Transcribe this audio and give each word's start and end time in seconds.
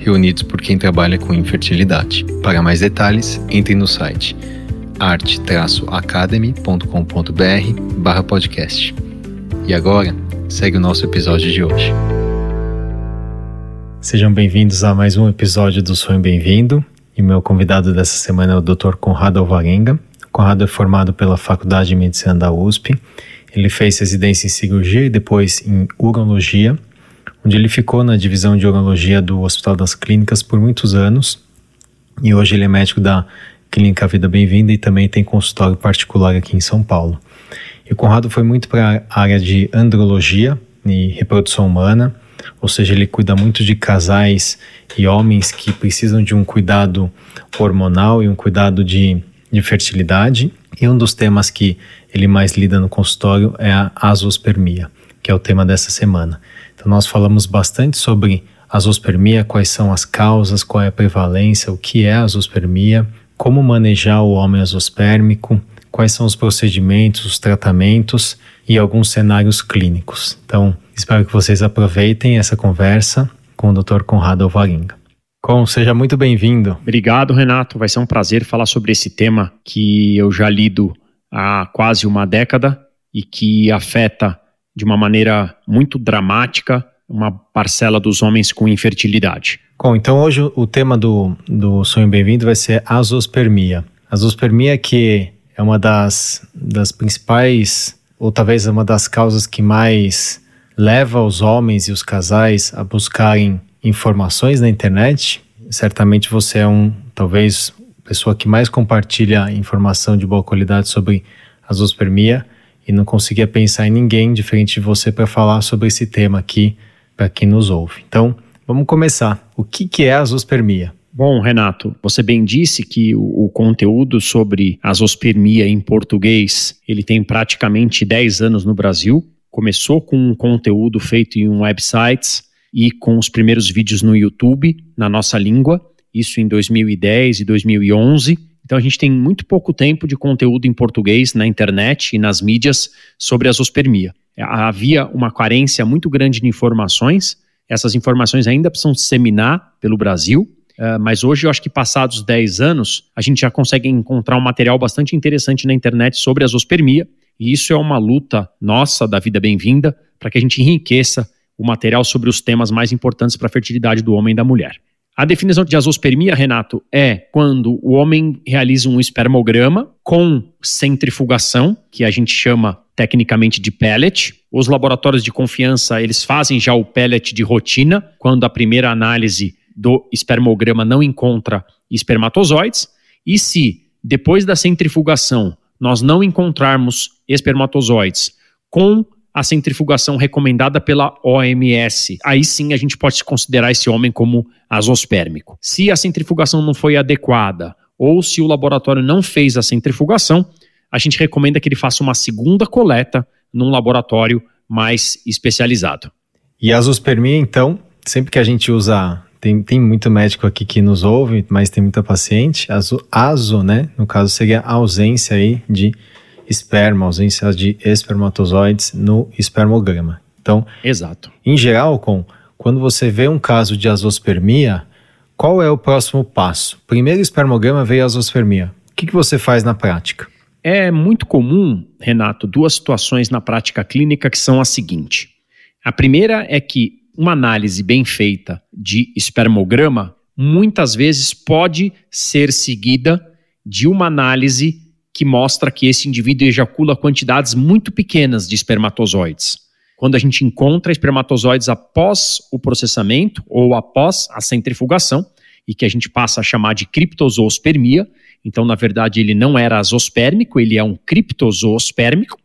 reunidos 0.00 0.42
por 0.42 0.60
quem 0.60 0.76
trabalha 0.78 1.18
com 1.18 1.32
infertilidade. 1.32 2.26
Para 2.42 2.60
mais 2.62 2.80
detalhes, 2.80 3.40
entre 3.50 3.74
no 3.74 3.86
site 3.86 4.36
arte-academy.com.br 4.98 7.98
barra 7.98 8.22
podcast. 8.22 8.94
E 9.66 9.72
agora, 9.72 10.14
segue 10.48 10.76
o 10.76 10.80
nosso 10.80 11.06
episódio 11.06 11.50
de 11.50 11.64
hoje. 11.64 11.90
Sejam 14.00 14.30
bem-vindos 14.32 14.84
a 14.84 14.94
mais 14.94 15.16
um 15.16 15.26
episódio 15.28 15.82
do 15.82 15.96
Sonho 15.96 16.20
Bem-vindo. 16.20 16.84
E 17.16 17.22
meu 17.22 17.40
convidado 17.40 17.94
dessa 17.94 18.18
semana 18.18 18.52
é 18.54 18.56
o 18.56 18.60
Dr. 18.60 18.96
Conrado 19.00 19.38
Alvarenga. 19.38 19.98
Conrado 20.30 20.64
é 20.64 20.66
formado 20.66 21.14
pela 21.14 21.38
Faculdade 21.38 21.88
de 21.90 21.96
Medicina 21.96 22.34
da 22.34 22.52
USP. 22.52 22.98
Ele 23.54 23.70
fez 23.70 23.98
residência 23.98 24.46
em 24.46 24.50
cirurgia 24.50 25.06
e 25.06 25.10
depois 25.10 25.66
em 25.66 25.88
urologia 25.98 26.78
onde 27.44 27.56
ele 27.56 27.68
ficou 27.68 28.04
na 28.04 28.16
divisão 28.16 28.56
de 28.56 28.66
urologia 28.66 29.20
do 29.20 29.42
Hospital 29.42 29.76
das 29.76 29.94
Clínicas 29.94 30.42
por 30.42 30.60
muitos 30.60 30.94
anos. 30.94 31.38
E 32.22 32.34
hoje 32.34 32.54
ele 32.54 32.64
é 32.64 32.68
médico 32.68 33.00
da 33.00 33.26
Clínica 33.70 34.06
Vida 34.06 34.28
Bem-vinda 34.28 34.72
e 34.72 34.78
também 34.78 35.08
tem 35.08 35.24
consultório 35.24 35.76
particular 35.76 36.34
aqui 36.34 36.56
em 36.56 36.60
São 36.60 36.82
Paulo. 36.82 37.18
E 37.88 37.92
o 37.92 37.96
Conrado 37.96 38.28
foi 38.28 38.42
muito 38.42 38.68
para 38.68 39.04
a 39.08 39.20
área 39.20 39.38
de 39.38 39.70
andrologia 39.72 40.58
e 40.84 41.08
reprodução 41.08 41.66
humana, 41.66 42.14
ou 42.60 42.68
seja, 42.68 42.94
ele 42.94 43.06
cuida 43.06 43.34
muito 43.36 43.64
de 43.64 43.74
casais 43.74 44.58
e 44.96 45.06
homens 45.06 45.52
que 45.52 45.72
precisam 45.72 46.22
de 46.22 46.34
um 46.34 46.44
cuidado 46.44 47.10
hormonal 47.58 48.22
e 48.22 48.28
um 48.28 48.34
cuidado 48.34 48.82
de, 48.84 49.22
de 49.50 49.62
fertilidade. 49.62 50.52
E 50.80 50.88
um 50.88 50.96
dos 50.96 51.12
temas 51.14 51.50
que 51.50 51.76
ele 52.12 52.26
mais 52.26 52.52
lida 52.52 52.80
no 52.80 52.88
consultório 52.88 53.54
é 53.58 53.72
a 53.72 53.90
azospermia, 53.94 54.90
que 55.22 55.30
é 55.30 55.34
o 55.34 55.38
tema 55.38 55.64
dessa 55.64 55.90
semana. 55.90 56.40
Então, 56.80 56.90
nós 56.90 57.06
falamos 57.06 57.44
bastante 57.44 57.98
sobre 57.98 58.42
azospermia, 58.66 59.44
quais 59.44 59.68
são 59.68 59.92
as 59.92 60.06
causas, 60.06 60.64
qual 60.64 60.82
é 60.82 60.86
a 60.86 60.92
prevalência, 60.92 61.70
o 61.70 61.76
que 61.76 62.04
é 62.06 62.14
azospermia, 62.14 63.06
como 63.36 63.62
manejar 63.62 64.22
o 64.22 64.30
homem 64.30 64.62
azospérmico, 64.62 65.60
quais 65.90 66.12
são 66.12 66.24
os 66.24 66.34
procedimentos, 66.34 67.26
os 67.26 67.38
tratamentos 67.38 68.38
e 68.66 68.78
alguns 68.78 69.10
cenários 69.10 69.60
clínicos. 69.60 70.38
Então, 70.46 70.74
espero 70.96 71.26
que 71.26 71.32
vocês 71.32 71.62
aproveitem 71.62 72.38
essa 72.38 72.56
conversa 72.56 73.30
com 73.56 73.70
o 73.70 73.74
Dr. 73.74 74.02
Conrado 74.04 74.44
Alvarenga. 74.44 74.94
Com, 75.42 75.66
seja 75.66 75.92
muito 75.92 76.16
bem-vindo. 76.16 76.78
Obrigado, 76.80 77.34
Renato. 77.34 77.78
Vai 77.78 77.90
ser 77.90 77.98
um 77.98 78.06
prazer 78.06 78.42
falar 78.42 78.66
sobre 78.66 78.92
esse 78.92 79.10
tema 79.10 79.52
que 79.62 80.16
eu 80.16 80.32
já 80.32 80.48
lido 80.48 80.94
há 81.30 81.68
quase 81.74 82.06
uma 82.06 82.26
década 82.26 82.80
e 83.12 83.22
que 83.22 83.70
afeta 83.70 84.39
de 84.80 84.84
uma 84.86 84.96
maneira 84.96 85.54
muito 85.68 85.98
dramática 85.98 86.82
uma 87.06 87.30
parcela 87.30 88.00
dos 88.00 88.22
homens 88.22 88.50
com 88.50 88.66
infertilidade. 88.66 89.60
Bom, 89.78 89.94
então 89.94 90.20
hoje 90.20 90.40
o 90.56 90.66
tema 90.66 90.96
do, 90.96 91.36
do 91.46 91.84
Sonho 91.84 92.08
Bem-vindo 92.08 92.46
vai 92.46 92.54
ser 92.54 92.82
azospermia. 92.86 93.84
Azospermia 94.10 94.78
que 94.78 95.28
é 95.54 95.62
uma 95.62 95.78
das, 95.78 96.48
das 96.54 96.92
principais, 96.92 98.00
ou 98.18 98.32
talvez 98.32 98.66
uma 98.66 98.84
das 98.84 99.06
causas 99.06 99.46
que 99.46 99.60
mais 99.60 100.40
leva 100.78 101.22
os 101.22 101.42
homens 101.42 101.88
e 101.88 101.92
os 101.92 102.02
casais 102.02 102.72
a 102.74 102.82
buscarem 102.82 103.60
informações 103.84 104.62
na 104.62 104.68
internet. 104.68 105.44
Certamente 105.70 106.30
você 106.30 106.60
é 106.60 106.66
um, 106.66 106.90
talvez, 107.14 107.70
pessoa 108.02 108.34
que 108.34 108.48
mais 108.48 108.70
compartilha 108.70 109.50
informação 109.50 110.16
de 110.16 110.26
boa 110.26 110.42
qualidade 110.42 110.88
sobre 110.88 111.22
azospermia 111.68 112.46
e 112.86 112.92
não 112.92 113.04
conseguia 113.04 113.46
pensar 113.46 113.86
em 113.86 113.90
ninguém 113.90 114.32
diferente 114.32 114.74
de 114.74 114.80
você 114.80 115.12
para 115.12 115.26
falar 115.26 115.60
sobre 115.62 115.88
esse 115.88 116.06
tema 116.06 116.38
aqui 116.38 116.76
para 117.16 117.28
quem 117.28 117.48
nos 117.48 117.70
ouve. 117.70 118.02
Então, 118.08 118.34
vamos 118.66 118.86
começar. 118.86 119.50
O 119.56 119.62
que, 119.62 119.86
que 119.86 120.04
é 120.04 120.14
a 120.14 120.20
azospermia? 120.20 120.92
Bom, 121.12 121.40
Renato, 121.40 121.94
você 122.02 122.22
bem 122.22 122.44
disse 122.44 122.84
que 122.84 123.14
o, 123.14 123.44
o, 123.44 123.48
conteúdo 123.48 124.20
sobre 124.20 124.78
azospermia 124.80 125.66
em 125.66 125.80
português, 125.80 126.78
ele 126.86 127.02
tem 127.02 127.22
praticamente 127.22 128.04
10 128.04 128.42
anos 128.42 128.64
no 128.64 128.74
Brasil. 128.74 129.26
Começou 129.50 130.00
com 130.00 130.16
um 130.16 130.34
conteúdo 130.34 131.00
feito 131.00 131.36
em 131.38 131.48
websites 131.48 132.44
e 132.72 132.92
com 132.92 133.18
os 133.18 133.28
primeiros 133.28 133.68
vídeos 133.68 134.02
no 134.02 134.16
YouTube, 134.16 134.76
na 134.96 135.08
nossa 135.08 135.36
língua, 135.36 135.80
isso 136.14 136.40
em 136.40 136.46
2010 136.46 137.40
e 137.40 137.44
2011. 137.44 138.38
Então 138.70 138.78
a 138.78 138.80
gente 138.80 138.98
tem 138.98 139.10
muito 139.10 139.44
pouco 139.44 139.72
tempo 139.72 140.06
de 140.06 140.16
conteúdo 140.16 140.64
em 140.64 140.72
português 140.72 141.34
na 141.34 141.44
internet 141.44 142.14
e 142.14 142.20
nas 142.20 142.40
mídias 142.40 142.88
sobre 143.18 143.48
a 143.48 143.52
zoospermia. 143.52 144.14
Havia 144.38 145.08
uma 145.08 145.28
carência 145.32 145.84
muito 145.84 146.08
grande 146.08 146.40
de 146.40 146.46
informações, 146.46 147.36
essas 147.68 147.96
informações 147.96 148.46
ainda 148.46 148.70
precisam 148.70 148.92
disseminar 148.92 149.72
pelo 149.80 149.96
Brasil, 149.96 150.48
uh, 150.78 151.00
mas 151.00 151.24
hoje 151.24 151.46
eu 151.46 151.50
acho 151.50 151.60
que 151.60 151.68
passados 151.68 152.22
10 152.22 152.60
anos, 152.60 153.10
a 153.16 153.20
gente 153.20 153.40
já 153.40 153.50
consegue 153.50 153.88
encontrar 153.88 154.36
um 154.36 154.40
material 154.40 154.78
bastante 154.78 155.16
interessante 155.16 155.66
na 155.66 155.74
internet 155.74 156.16
sobre 156.16 156.44
a 156.44 156.46
zoospermia, 156.46 157.08
e 157.40 157.52
isso 157.52 157.72
é 157.72 157.76
uma 157.76 157.98
luta 157.98 158.48
nossa 158.60 159.08
da 159.08 159.18
Vida 159.18 159.40
Bem-vinda 159.40 159.98
para 160.16 160.30
que 160.30 160.38
a 160.38 160.40
gente 160.40 160.62
enriqueça 160.62 161.28
o 161.58 161.66
material 161.66 162.04
sobre 162.04 162.30
os 162.30 162.40
temas 162.40 162.70
mais 162.70 162.92
importantes 162.92 163.36
para 163.36 163.48
a 163.48 163.50
fertilidade 163.50 164.00
do 164.00 164.14
homem 164.14 164.30
e 164.30 164.36
da 164.36 164.44
mulher. 164.44 164.80
A 165.20 165.26
definição 165.26 165.66
de 165.66 165.76
azospermia, 165.76 166.34
Renato, 166.34 166.82
é 166.90 167.14
quando 167.14 167.78
o 167.82 167.92
homem 167.92 168.40
realiza 168.46 168.88
um 168.88 168.98
espermograma 168.98 169.94
com 170.02 170.42
centrifugação, 170.62 171.76
que 171.90 172.04
a 172.04 172.10
gente 172.10 172.32
chama 172.32 172.80
tecnicamente 172.96 173.60
de 173.60 173.70
pellet. 173.70 174.32
Os 174.50 174.66
laboratórios 174.66 175.22
de 175.22 175.30
confiança, 175.30 176.00
eles 176.00 176.24
fazem 176.24 176.58
já 176.58 176.72
o 176.72 176.86
pellet 176.86 177.34
de 177.34 177.42
rotina, 177.42 178.02
quando 178.18 178.44
a 178.44 178.48
primeira 178.48 178.90
análise 178.90 179.58
do 179.76 180.08
espermograma 180.10 180.86
não 180.86 181.02
encontra 181.02 181.66
espermatozoides. 181.90 182.88
E 183.26 183.38
se, 183.38 183.82
depois 184.02 184.46
da 184.46 184.56
centrifugação, 184.56 185.54
nós 185.78 186.00
não 186.00 186.24
encontrarmos 186.24 187.10
espermatozoides 187.28 188.32
com 188.70 189.04
a 189.32 189.42
centrifugação 189.42 190.16
recomendada 190.16 190.80
pela 190.80 191.14
OMS. 191.24 192.18
Aí 192.24 192.44
sim 192.44 192.72
a 192.72 192.76
gente 192.76 192.96
pode 192.96 193.22
considerar 193.24 193.70
esse 193.70 193.88
homem 193.88 194.10
como 194.10 194.46
azospérmico. 194.68 195.58
Se 195.60 195.90
a 195.90 195.96
centrifugação 195.96 196.62
não 196.62 196.74
foi 196.74 196.96
adequada 196.96 197.74
ou 197.98 198.22
se 198.22 198.40
o 198.40 198.46
laboratório 198.46 199.02
não 199.02 199.22
fez 199.22 199.56
a 199.56 199.62
centrifugação, 199.62 200.44
a 200.90 200.98
gente 200.98 201.18
recomenda 201.18 201.60
que 201.60 201.68
ele 201.68 201.76
faça 201.76 202.02
uma 202.02 202.14
segunda 202.14 202.66
coleta 202.66 203.26
num 203.52 203.70
laboratório 203.70 204.42
mais 204.68 205.18
especializado. 205.26 206.10
E 206.60 206.72
a 206.72 206.78
azospermia, 206.78 207.36
então, 207.36 207.78
sempre 208.04 208.30
que 208.30 208.38
a 208.38 208.44
gente 208.44 208.70
usa 208.70 209.22
tem, 209.40 209.62
tem 209.62 209.80
muito 209.80 210.10
médico 210.10 210.46
aqui 210.46 210.64
que 210.64 210.82
nos 210.82 211.02
ouve, 211.02 211.44
mas 211.48 211.70
tem 211.70 211.82
muita 211.82 212.02
paciente. 212.02 212.70
Azo, 212.70 213.02
azo, 213.10 213.62
né? 213.62 213.88
No 213.96 214.06
caso, 214.06 214.28
seria 214.28 214.60
a 214.60 214.72
ausência 214.72 215.34
aí 215.34 215.62
de 215.68 215.92
esperma, 216.50 217.06
ausência 217.06 217.52
de 217.52 217.78
espermatozoides 217.84 218.92
no 218.92 219.30
espermograma. 219.38 220.20
Então, 220.42 220.66
exato. 220.82 221.30
Em 221.46 221.56
geral, 221.56 221.98
com 221.98 222.24
quando 222.58 222.80
você 222.80 223.10
vê 223.10 223.28
um 223.28 223.38
caso 223.38 223.76
de 223.76 223.88
azospermia, 223.88 224.82
qual 225.36 225.62
é 225.62 225.70
o 225.70 225.78
próximo 225.78 226.22
passo? 226.22 226.78
Primeiro 226.86 227.20
espermograma 227.20 227.84
veio 227.84 228.02
a 228.02 228.06
azospermia. 228.06 228.74
O 228.90 228.94
que, 228.94 229.06
que 229.06 229.14
você 229.14 229.38
faz 229.38 229.64
na 229.64 229.72
prática? 229.72 230.26
É 230.62 230.90
muito 230.90 231.24
comum, 231.24 231.86
Renato, 231.98 232.46
duas 232.46 232.74
situações 232.74 233.30
na 233.30 233.40
prática 233.40 233.82
clínica 233.82 234.28
que 234.28 234.36
são 234.36 234.60
a 234.60 234.64
seguinte. 234.64 235.30
A 235.82 235.90
primeira 235.90 236.46
é 236.50 236.60
que 236.60 237.00
uma 237.16 237.32
análise 237.32 237.82
bem 237.82 238.04
feita 238.04 238.62
de 238.72 239.10
espermograma 239.16 240.14
muitas 240.36 240.94
vezes 240.94 241.32
pode 241.32 241.92
ser 242.10 242.52
seguida 242.52 243.24
de 243.64 243.88
uma 243.88 244.06
análise 244.06 244.89
que 245.12 245.24
mostra 245.24 245.70
que 245.70 245.86
esse 245.86 246.08
indivíduo 246.08 246.46
ejacula 246.46 246.96
quantidades 246.96 247.54
muito 247.54 247.90
pequenas 247.90 248.48
de 248.48 248.54
espermatozoides. 248.54 249.58
Quando 249.96 250.14
a 250.14 250.18
gente 250.18 250.44
encontra 250.44 250.92
espermatozoides 250.92 251.68
após 251.68 252.38
o 252.50 252.58
processamento 252.58 253.42
ou 253.48 253.74
após 253.74 254.28
a 254.30 254.40
centrifugação, 254.40 255.26
e 255.70 255.74
que 255.74 255.84
a 255.84 255.88
gente 255.88 256.08
passa 256.08 256.40
a 256.40 256.42
chamar 256.42 256.74
de 256.74 256.84
criptozoospermia, 256.84 258.08
então, 258.44 258.64
na 258.64 258.74
verdade, 258.74 259.20
ele 259.20 259.34
não 259.34 259.58
era 259.58 259.78
azospérmico, 259.78 260.58
ele 260.58 260.76
é 260.76 260.82
um 260.82 260.96
criptozoospermico. 260.96 262.38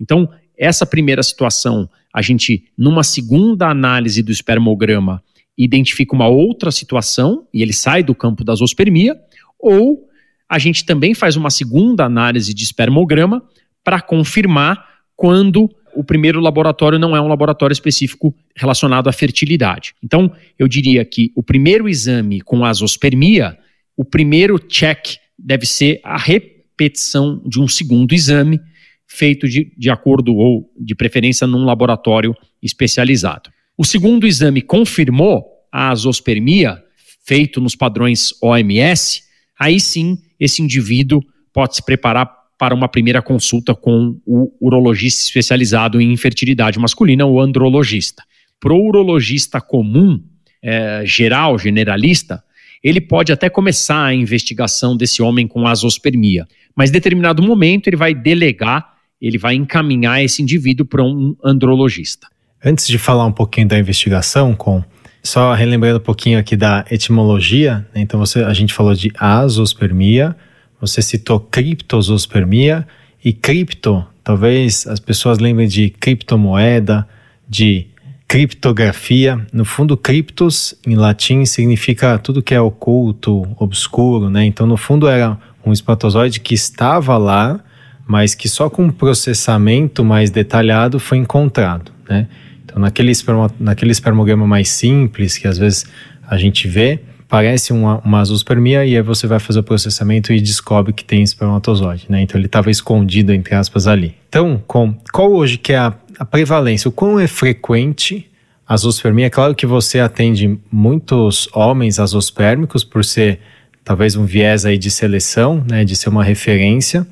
Então, 0.00 0.28
essa 0.58 0.84
primeira 0.84 1.22
situação, 1.22 1.88
a 2.12 2.22
gente, 2.22 2.64
numa 2.76 3.04
segunda 3.04 3.68
análise 3.68 4.22
do 4.22 4.32
espermograma, 4.32 5.22
identifica 5.56 6.14
uma 6.14 6.26
outra 6.26 6.72
situação 6.72 7.46
e 7.52 7.62
ele 7.62 7.72
sai 7.72 8.02
do 8.02 8.14
campo 8.14 8.42
da 8.42 8.54
zoospermia, 8.54 9.14
ou 9.60 10.08
a 10.52 10.58
gente 10.58 10.84
também 10.84 11.14
faz 11.14 11.34
uma 11.34 11.48
segunda 11.48 12.04
análise 12.04 12.52
de 12.52 12.62
espermograma 12.62 13.42
para 13.82 14.02
confirmar 14.02 14.86
quando 15.16 15.66
o 15.94 16.04
primeiro 16.04 16.40
laboratório 16.40 16.98
não 16.98 17.16
é 17.16 17.20
um 17.22 17.26
laboratório 17.26 17.72
específico 17.72 18.36
relacionado 18.54 19.08
à 19.08 19.12
fertilidade. 19.12 19.94
Então, 20.04 20.30
eu 20.58 20.68
diria 20.68 21.06
que 21.06 21.32
o 21.34 21.42
primeiro 21.42 21.88
exame 21.88 22.42
com 22.42 22.66
azospermia, 22.66 23.56
o 23.96 24.04
primeiro 24.04 24.58
check 24.58 25.16
deve 25.38 25.64
ser 25.64 25.98
a 26.04 26.18
repetição 26.18 27.42
de 27.46 27.58
um 27.58 27.66
segundo 27.66 28.12
exame 28.12 28.60
feito 29.06 29.48
de, 29.48 29.72
de 29.74 29.88
acordo 29.88 30.36
ou 30.36 30.70
de 30.78 30.94
preferência 30.94 31.46
num 31.46 31.64
laboratório 31.64 32.34
especializado. 32.62 33.48
O 33.74 33.86
segundo 33.86 34.26
exame 34.26 34.60
confirmou 34.60 35.46
a 35.72 35.88
azospermia, 35.88 36.78
feito 37.24 37.58
nos 37.58 37.74
padrões 37.74 38.34
OMS, 38.42 39.31
aí 39.62 39.78
sim 39.78 40.18
esse 40.38 40.60
indivíduo 40.60 41.22
pode 41.52 41.76
se 41.76 41.84
preparar 41.84 42.28
para 42.58 42.74
uma 42.74 42.88
primeira 42.88 43.22
consulta 43.22 43.74
com 43.74 44.16
o 44.26 44.52
urologista 44.60 45.22
especializado 45.22 46.00
em 46.00 46.12
infertilidade 46.12 46.78
masculina, 46.78 47.26
o 47.26 47.40
andrologista. 47.40 48.22
Para 48.60 48.72
o 48.72 48.86
urologista 48.86 49.60
comum, 49.60 50.20
é, 50.62 51.02
geral, 51.04 51.58
generalista, 51.58 52.42
ele 52.82 53.00
pode 53.00 53.32
até 53.32 53.48
começar 53.48 54.04
a 54.04 54.14
investigação 54.14 54.96
desse 54.96 55.22
homem 55.22 55.46
com 55.46 55.66
azospermia, 55.66 56.46
mas 56.74 56.90
em 56.90 56.92
determinado 56.92 57.42
momento 57.42 57.88
ele 57.88 57.96
vai 57.96 58.14
delegar, 58.14 58.94
ele 59.20 59.38
vai 59.38 59.54
encaminhar 59.54 60.22
esse 60.22 60.42
indivíduo 60.42 60.86
para 60.86 61.02
um 61.02 61.36
andrologista. 61.44 62.26
Antes 62.64 62.86
de 62.86 62.98
falar 62.98 63.26
um 63.26 63.32
pouquinho 63.32 63.68
da 63.68 63.78
investigação, 63.78 64.54
com 64.54 64.82
só 65.22 65.54
relembrando 65.54 65.98
um 65.98 66.02
pouquinho 66.02 66.38
aqui 66.38 66.56
da 66.56 66.84
etimologia, 66.90 67.86
né? 67.94 68.00
então 68.00 68.18
você, 68.18 68.42
a 68.42 68.52
gente 68.52 68.74
falou 68.74 68.92
de 68.92 69.12
azospermia, 69.16 70.34
você 70.80 71.00
citou 71.00 71.38
criptosospermia 71.38 72.86
e 73.24 73.32
cripto, 73.32 74.04
talvez 74.24 74.86
as 74.86 74.98
pessoas 74.98 75.38
lembrem 75.38 75.68
de 75.68 75.90
criptomoeda, 75.90 77.06
de 77.48 77.86
criptografia. 78.26 79.46
No 79.52 79.64
fundo, 79.64 79.96
criptos 79.96 80.74
em 80.86 80.96
latim 80.96 81.44
significa 81.44 82.18
tudo 82.18 82.42
que 82.42 82.54
é 82.54 82.60
oculto, 82.60 83.46
obscuro, 83.58 84.28
né? 84.28 84.44
Então, 84.44 84.66
no 84.66 84.76
fundo, 84.76 85.06
era 85.06 85.38
um 85.64 85.72
espermatozoide 85.72 86.40
que 86.40 86.54
estava 86.54 87.16
lá, 87.16 87.60
mas 88.06 88.34
que 88.34 88.48
só 88.48 88.68
com 88.68 88.84
um 88.84 88.90
processamento 88.90 90.04
mais 90.04 90.30
detalhado 90.30 90.98
foi 90.98 91.18
encontrado, 91.18 91.92
né? 92.08 92.26
Então, 92.72 92.80
naquele, 92.80 93.10
esperma, 93.10 93.50
naquele 93.60 93.92
espermograma 93.92 94.46
mais 94.46 94.70
simples, 94.70 95.36
que 95.36 95.46
às 95.46 95.58
vezes 95.58 95.84
a 96.26 96.38
gente 96.38 96.66
vê, 96.66 97.00
parece 97.28 97.70
uma, 97.70 97.98
uma 97.98 98.20
azospermia 98.20 98.84
e 98.86 98.96
aí 98.96 99.02
você 99.02 99.26
vai 99.26 99.38
fazer 99.38 99.60
o 99.60 99.62
processamento 99.62 100.32
e 100.32 100.40
descobre 100.40 100.92
que 100.94 101.04
tem 101.04 101.22
espermatozoide, 101.22 102.06
né? 102.08 102.22
Então 102.22 102.38
ele 102.38 102.46
estava 102.46 102.70
escondido, 102.70 103.32
entre 103.32 103.54
aspas, 103.54 103.86
ali. 103.86 104.14
Então, 104.26 104.62
com, 104.66 104.94
qual 105.12 105.30
hoje 105.30 105.58
que 105.58 105.74
é 105.74 105.76
a, 105.76 105.92
a 106.18 106.24
prevalência? 106.24 106.88
O 106.88 106.92
quão 106.92 107.20
é 107.20 107.26
frequente 107.26 108.26
a 108.66 108.72
azospermia? 108.72 109.26
É 109.26 109.30
claro 109.30 109.54
que 109.54 109.66
você 109.66 110.00
atende 110.00 110.58
muitos 110.70 111.48
homens 111.52 111.98
azospérmicos 111.98 112.84
por 112.84 113.04
ser 113.04 113.38
talvez 113.84 114.16
um 114.16 114.24
viés 114.24 114.64
aí 114.64 114.78
de 114.78 114.90
seleção, 114.90 115.62
né? 115.68 115.84
De 115.84 115.94
ser 115.94 116.08
uma 116.08 116.24
referência. 116.24 117.06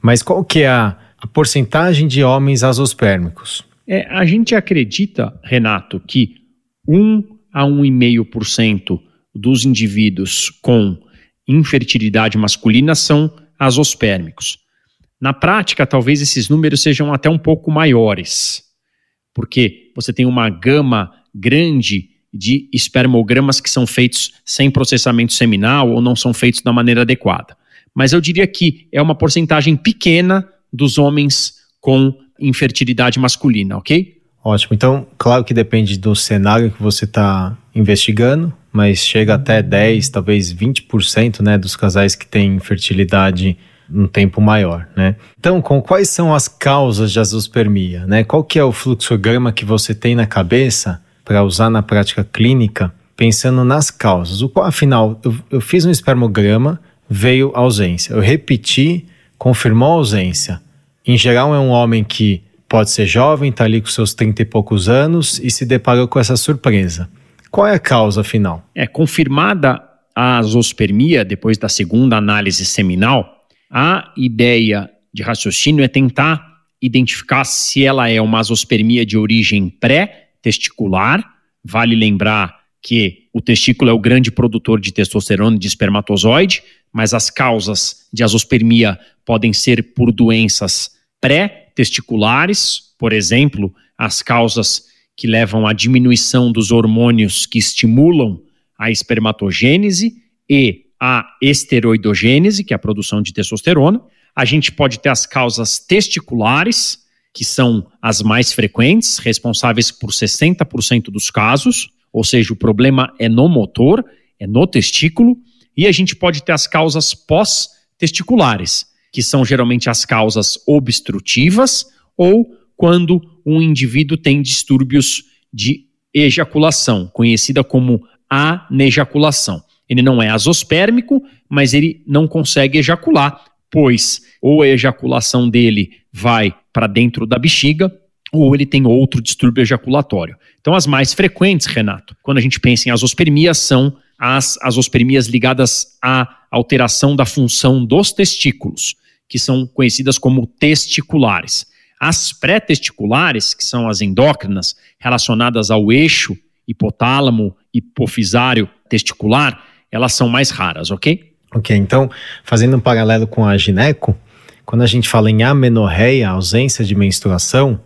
Mas 0.00 0.22
qual 0.22 0.42
que 0.42 0.62
é 0.62 0.68
a, 0.68 0.96
a 1.20 1.26
porcentagem 1.26 2.08
de 2.08 2.24
homens 2.24 2.64
azospérmicos? 2.64 3.70
É, 3.86 4.06
a 4.08 4.24
gente 4.24 4.54
acredita, 4.54 5.38
Renato, 5.42 6.00
que 6.00 6.36
1 6.86 7.22
a 7.52 7.64
1,5% 7.64 9.00
dos 9.34 9.64
indivíduos 9.64 10.50
com 10.50 10.96
infertilidade 11.46 12.38
masculina 12.38 12.94
são 12.94 13.34
azospérmicos. 13.58 14.58
Na 15.20 15.32
prática, 15.32 15.86
talvez 15.86 16.20
esses 16.20 16.48
números 16.48 16.82
sejam 16.82 17.12
até 17.12 17.28
um 17.28 17.38
pouco 17.38 17.70
maiores, 17.70 18.62
porque 19.34 19.92
você 19.94 20.12
tem 20.12 20.26
uma 20.26 20.50
gama 20.50 21.12
grande 21.34 22.10
de 22.32 22.68
espermogramas 22.72 23.60
que 23.60 23.70
são 23.70 23.86
feitos 23.86 24.32
sem 24.44 24.70
processamento 24.70 25.32
seminal 25.32 25.90
ou 25.90 26.00
não 26.00 26.16
são 26.16 26.32
feitos 26.32 26.62
da 26.62 26.72
maneira 26.72 27.02
adequada. 27.02 27.56
Mas 27.94 28.12
eu 28.12 28.20
diria 28.20 28.46
que 28.46 28.88
é 28.90 29.02
uma 29.02 29.14
porcentagem 29.14 29.76
pequena 29.76 30.48
dos 30.72 30.96
homens 30.96 31.54
com 31.78 32.16
infertilidade 32.38 33.18
masculina, 33.18 33.76
ok? 33.76 34.20
Ótimo. 34.44 34.74
Então, 34.74 35.06
claro 35.16 35.44
que 35.44 35.54
depende 35.54 35.96
do 35.98 36.16
cenário 36.16 36.70
que 36.70 36.82
você 36.82 37.04
está 37.04 37.56
investigando, 37.74 38.52
mas 38.72 38.98
chega 38.98 39.34
até 39.34 39.62
10, 39.62 40.08
talvez 40.08 40.52
20% 40.52 41.40
né, 41.40 41.56
dos 41.56 41.76
casais 41.76 42.14
que 42.14 42.26
têm 42.26 42.58
fertilidade 42.58 43.56
um 43.94 44.06
tempo 44.06 44.40
maior, 44.40 44.88
né? 44.96 45.16
Então, 45.38 45.60
com 45.60 45.80
quais 45.82 46.08
são 46.08 46.34
as 46.34 46.48
causas 46.48 47.12
de 47.12 47.20
azospermia, 47.20 48.06
né? 48.06 48.24
Qual 48.24 48.42
que 48.42 48.58
é 48.58 48.64
o 48.64 48.72
fluxograma 48.72 49.52
que 49.52 49.64
você 49.64 49.94
tem 49.94 50.14
na 50.14 50.26
cabeça 50.26 51.02
para 51.24 51.44
usar 51.44 51.68
na 51.68 51.82
prática 51.82 52.24
clínica, 52.24 52.92
pensando 53.14 53.64
nas 53.64 53.90
causas? 53.90 54.40
O 54.40 54.50
afinal, 54.60 55.20
eu, 55.22 55.34
eu 55.50 55.60
fiz 55.60 55.84
um 55.84 55.90
espermograma, 55.90 56.80
veio 57.08 57.52
ausência. 57.54 58.14
Eu 58.14 58.20
repeti, 58.20 59.06
confirmou 59.36 59.92
ausência. 59.92 60.60
Em 61.04 61.16
geral, 61.16 61.54
é 61.54 61.58
um 61.58 61.68
homem 61.68 62.04
que 62.04 62.42
pode 62.68 62.90
ser 62.90 63.06
jovem, 63.06 63.50
está 63.50 63.64
ali 63.64 63.80
com 63.80 63.88
seus 63.88 64.14
30 64.14 64.42
e 64.42 64.44
poucos 64.44 64.88
anos 64.88 65.38
e 65.40 65.50
se 65.50 65.66
deparou 65.66 66.08
com 66.08 66.18
essa 66.18 66.36
surpresa. 66.36 67.10
Qual 67.50 67.66
é 67.66 67.74
a 67.74 67.78
causa 67.78 68.24
final? 68.24 68.66
É 68.74 68.86
confirmada 68.86 69.82
a 70.14 70.38
azospermia 70.38 71.24
depois 71.24 71.58
da 71.58 71.68
segunda 71.68 72.16
análise 72.16 72.64
seminal. 72.64 73.46
A 73.70 74.12
ideia 74.16 74.88
de 75.12 75.22
raciocínio 75.22 75.84
é 75.84 75.88
tentar 75.88 76.42
identificar 76.80 77.44
se 77.44 77.84
ela 77.84 78.08
é 78.08 78.20
uma 78.20 78.38
azospermia 78.38 79.04
de 79.04 79.18
origem 79.18 79.68
pré-testicular. 79.68 81.22
Vale 81.64 81.94
lembrar 81.94 82.62
que 82.82 83.28
o 83.32 83.40
testículo 83.40 83.90
é 83.90 83.92
o 83.92 83.98
grande 83.98 84.30
produtor 84.30 84.80
de 84.80 84.92
testosterona 84.92 85.58
de 85.58 85.66
espermatozoide, 85.68 86.62
mas 86.92 87.14
as 87.14 87.30
causas 87.30 88.06
de 88.12 88.22
azospermia 88.22 88.98
podem 89.24 89.52
ser 89.52 89.94
por 89.94 90.12
doenças 90.12 90.90
pré-testiculares, 91.20 92.94
por 92.98 93.12
exemplo, 93.12 93.74
as 93.96 94.22
causas 94.22 94.84
que 95.16 95.26
levam 95.26 95.66
à 95.66 95.72
diminuição 95.72 96.50
dos 96.50 96.70
hormônios 96.70 97.46
que 97.46 97.58
estimulam 97.58 98.40
a 98.78 98.90
espermatogênese 98.90 100.16
e 100.48 100.86
a 101.00 101.26
esteroidogênese, 101.40 102.64
que 102.64 102.74
é 102.74 102.76
a 102.76 102.78
produção 102.78 103.22
de 103.22 103.32
testosterona. 103.32 104.00
A 104.34 104.44
gente 104.44 104.72
pode 104.72 104.98
ter 104.98 105.08
as 105.08 105.26
causas 105.26 105.78
testiculares, 105.78 106.98
que 107.34 107.44
são 107.44 107.86
as 108.00 108.22
mais 108.22 108.52
frequentes, 108.52 109.18
responsáveis 109.18 109.90
por 109.90 110.10
60% 110.10 111.04
dos 111.04 111.30
casos, 111.30 111.90
ou 112.12 112.24
seja, 112.24 112.52
o 112.52 112.56
problema 112.56 113.12
é 113.18 113.28
no 113.28 113.48
motor, 113.48 114.04
é 114.38 114.46
no 114.46 114.66
testículo, 114.66 115.36
e 115.76 115.86
a 115.86 115.92
gente 115.92 116.14
pode 116.14 116.42
ter 116.42 116.52
as 116.52 116.66
causas 116.66 117.14
pós-testiculares, 117.14 118.86
que 119.12 119.22
são 119.22 119.44
geralmente 119.44 119.90
as 119.90 120.04
causas 120.04 120.58
obstrutivas 120.66 121.86
ou 122.16 122.56
quando 122.76 123.20
um 123.44 123.60
indivíduo 123.60 124.16
tem 124.16 124.42
distúrbios 124.42 125.24
de 125.52 125.86
ejaculação, 126.14 127.10
conhecida 127.12 127.62
como 127.62 128.02
anejaculação. 128.28 129.62
Ele 129.88 130.02
não 130.02 130.22
é 130.22 130.28
azospérmico, 130.28 131.22
mas 131.48 131.74
ele 131.74 132.02
não 132.06 132.26
consegue 132.26 132.78
ejacular, 132.78 133.44
pois 133.70 134.22
ou 134.40 134.62
a 134.62 134.68
ejaculação 134.68 135.48
dele 135.48 135.90
vai 136.12 136.54
para 136.72 136.86
dentro 136.86 137.26
da 137.26 137.38
bexiga 137.38 137.92
ou 138.32 138.54
ele 138.54 138.64
tem 138.64 138.86
outro 138.86 139.20
distúrbio 139.20 139.60
ejaculatório. 139.60 140.36
Então, 140.60 140.74
as 140.74 140.86
mais 140.86 141.12
frequentes, 141.12 141.66
Renato, 141.66 142.16
quando 142.22 142.38
a 142.38 142.40
gente 142.40 142.58
pensa 142.58 142.88
em 142.88 142.92
azospermia, 142.92 143.52
são 143.52 143.94
as 144.24 144.56
azospermias 144.62 145.26
ligadas 145.26 145.98
à 146.00 146.28
alteração 146.48 147.16
da 147.16 147.26
função 147.26 147.84
dos 147.84 148.12
testículos, 148.12 148.94
que 149.28 149.36
são 149.36 149.66
conhecidas 149.66 150.16
como 150.16 150.46
testiculares. 150.46 151.66
As 152.00 152.32
pré-testiculares, 152.32 153.52
que 153.52 153.64
são 153.64 153.88
as 153.88 154.00
endócrinas, 154.00 154.76
relacionadas 154.96 155.72
ao 155.72 155.90
eixo 155.90 156.36
hipotálamo 156.68 157.56
hipofisário 157.74 158.70
testicular, 158.88 159.60
elas 159.90 160.12
são 160.12 160.28
mais 160.28 160.50
raras, 160.50 160.92
ok? 160.92 161.32
Ok, 161.52 161.76
então, 161.76 162.08
fazendo 162.44 162.76
um 162.76 162.80
paralelo 162.80 163.26
com 163.26 163.44
a 163.44 163.58
gineco, 163.58 164.16
quando 164.64 164.82
a 164.82 164.86
gente 164.86 165.08
fala 165.08 165.32
em 165.32 165.42
amenorreia, 165.42 166.28
ausência 166.28 166.84
de 166.84 166.94
menstruação, 166.94 167.80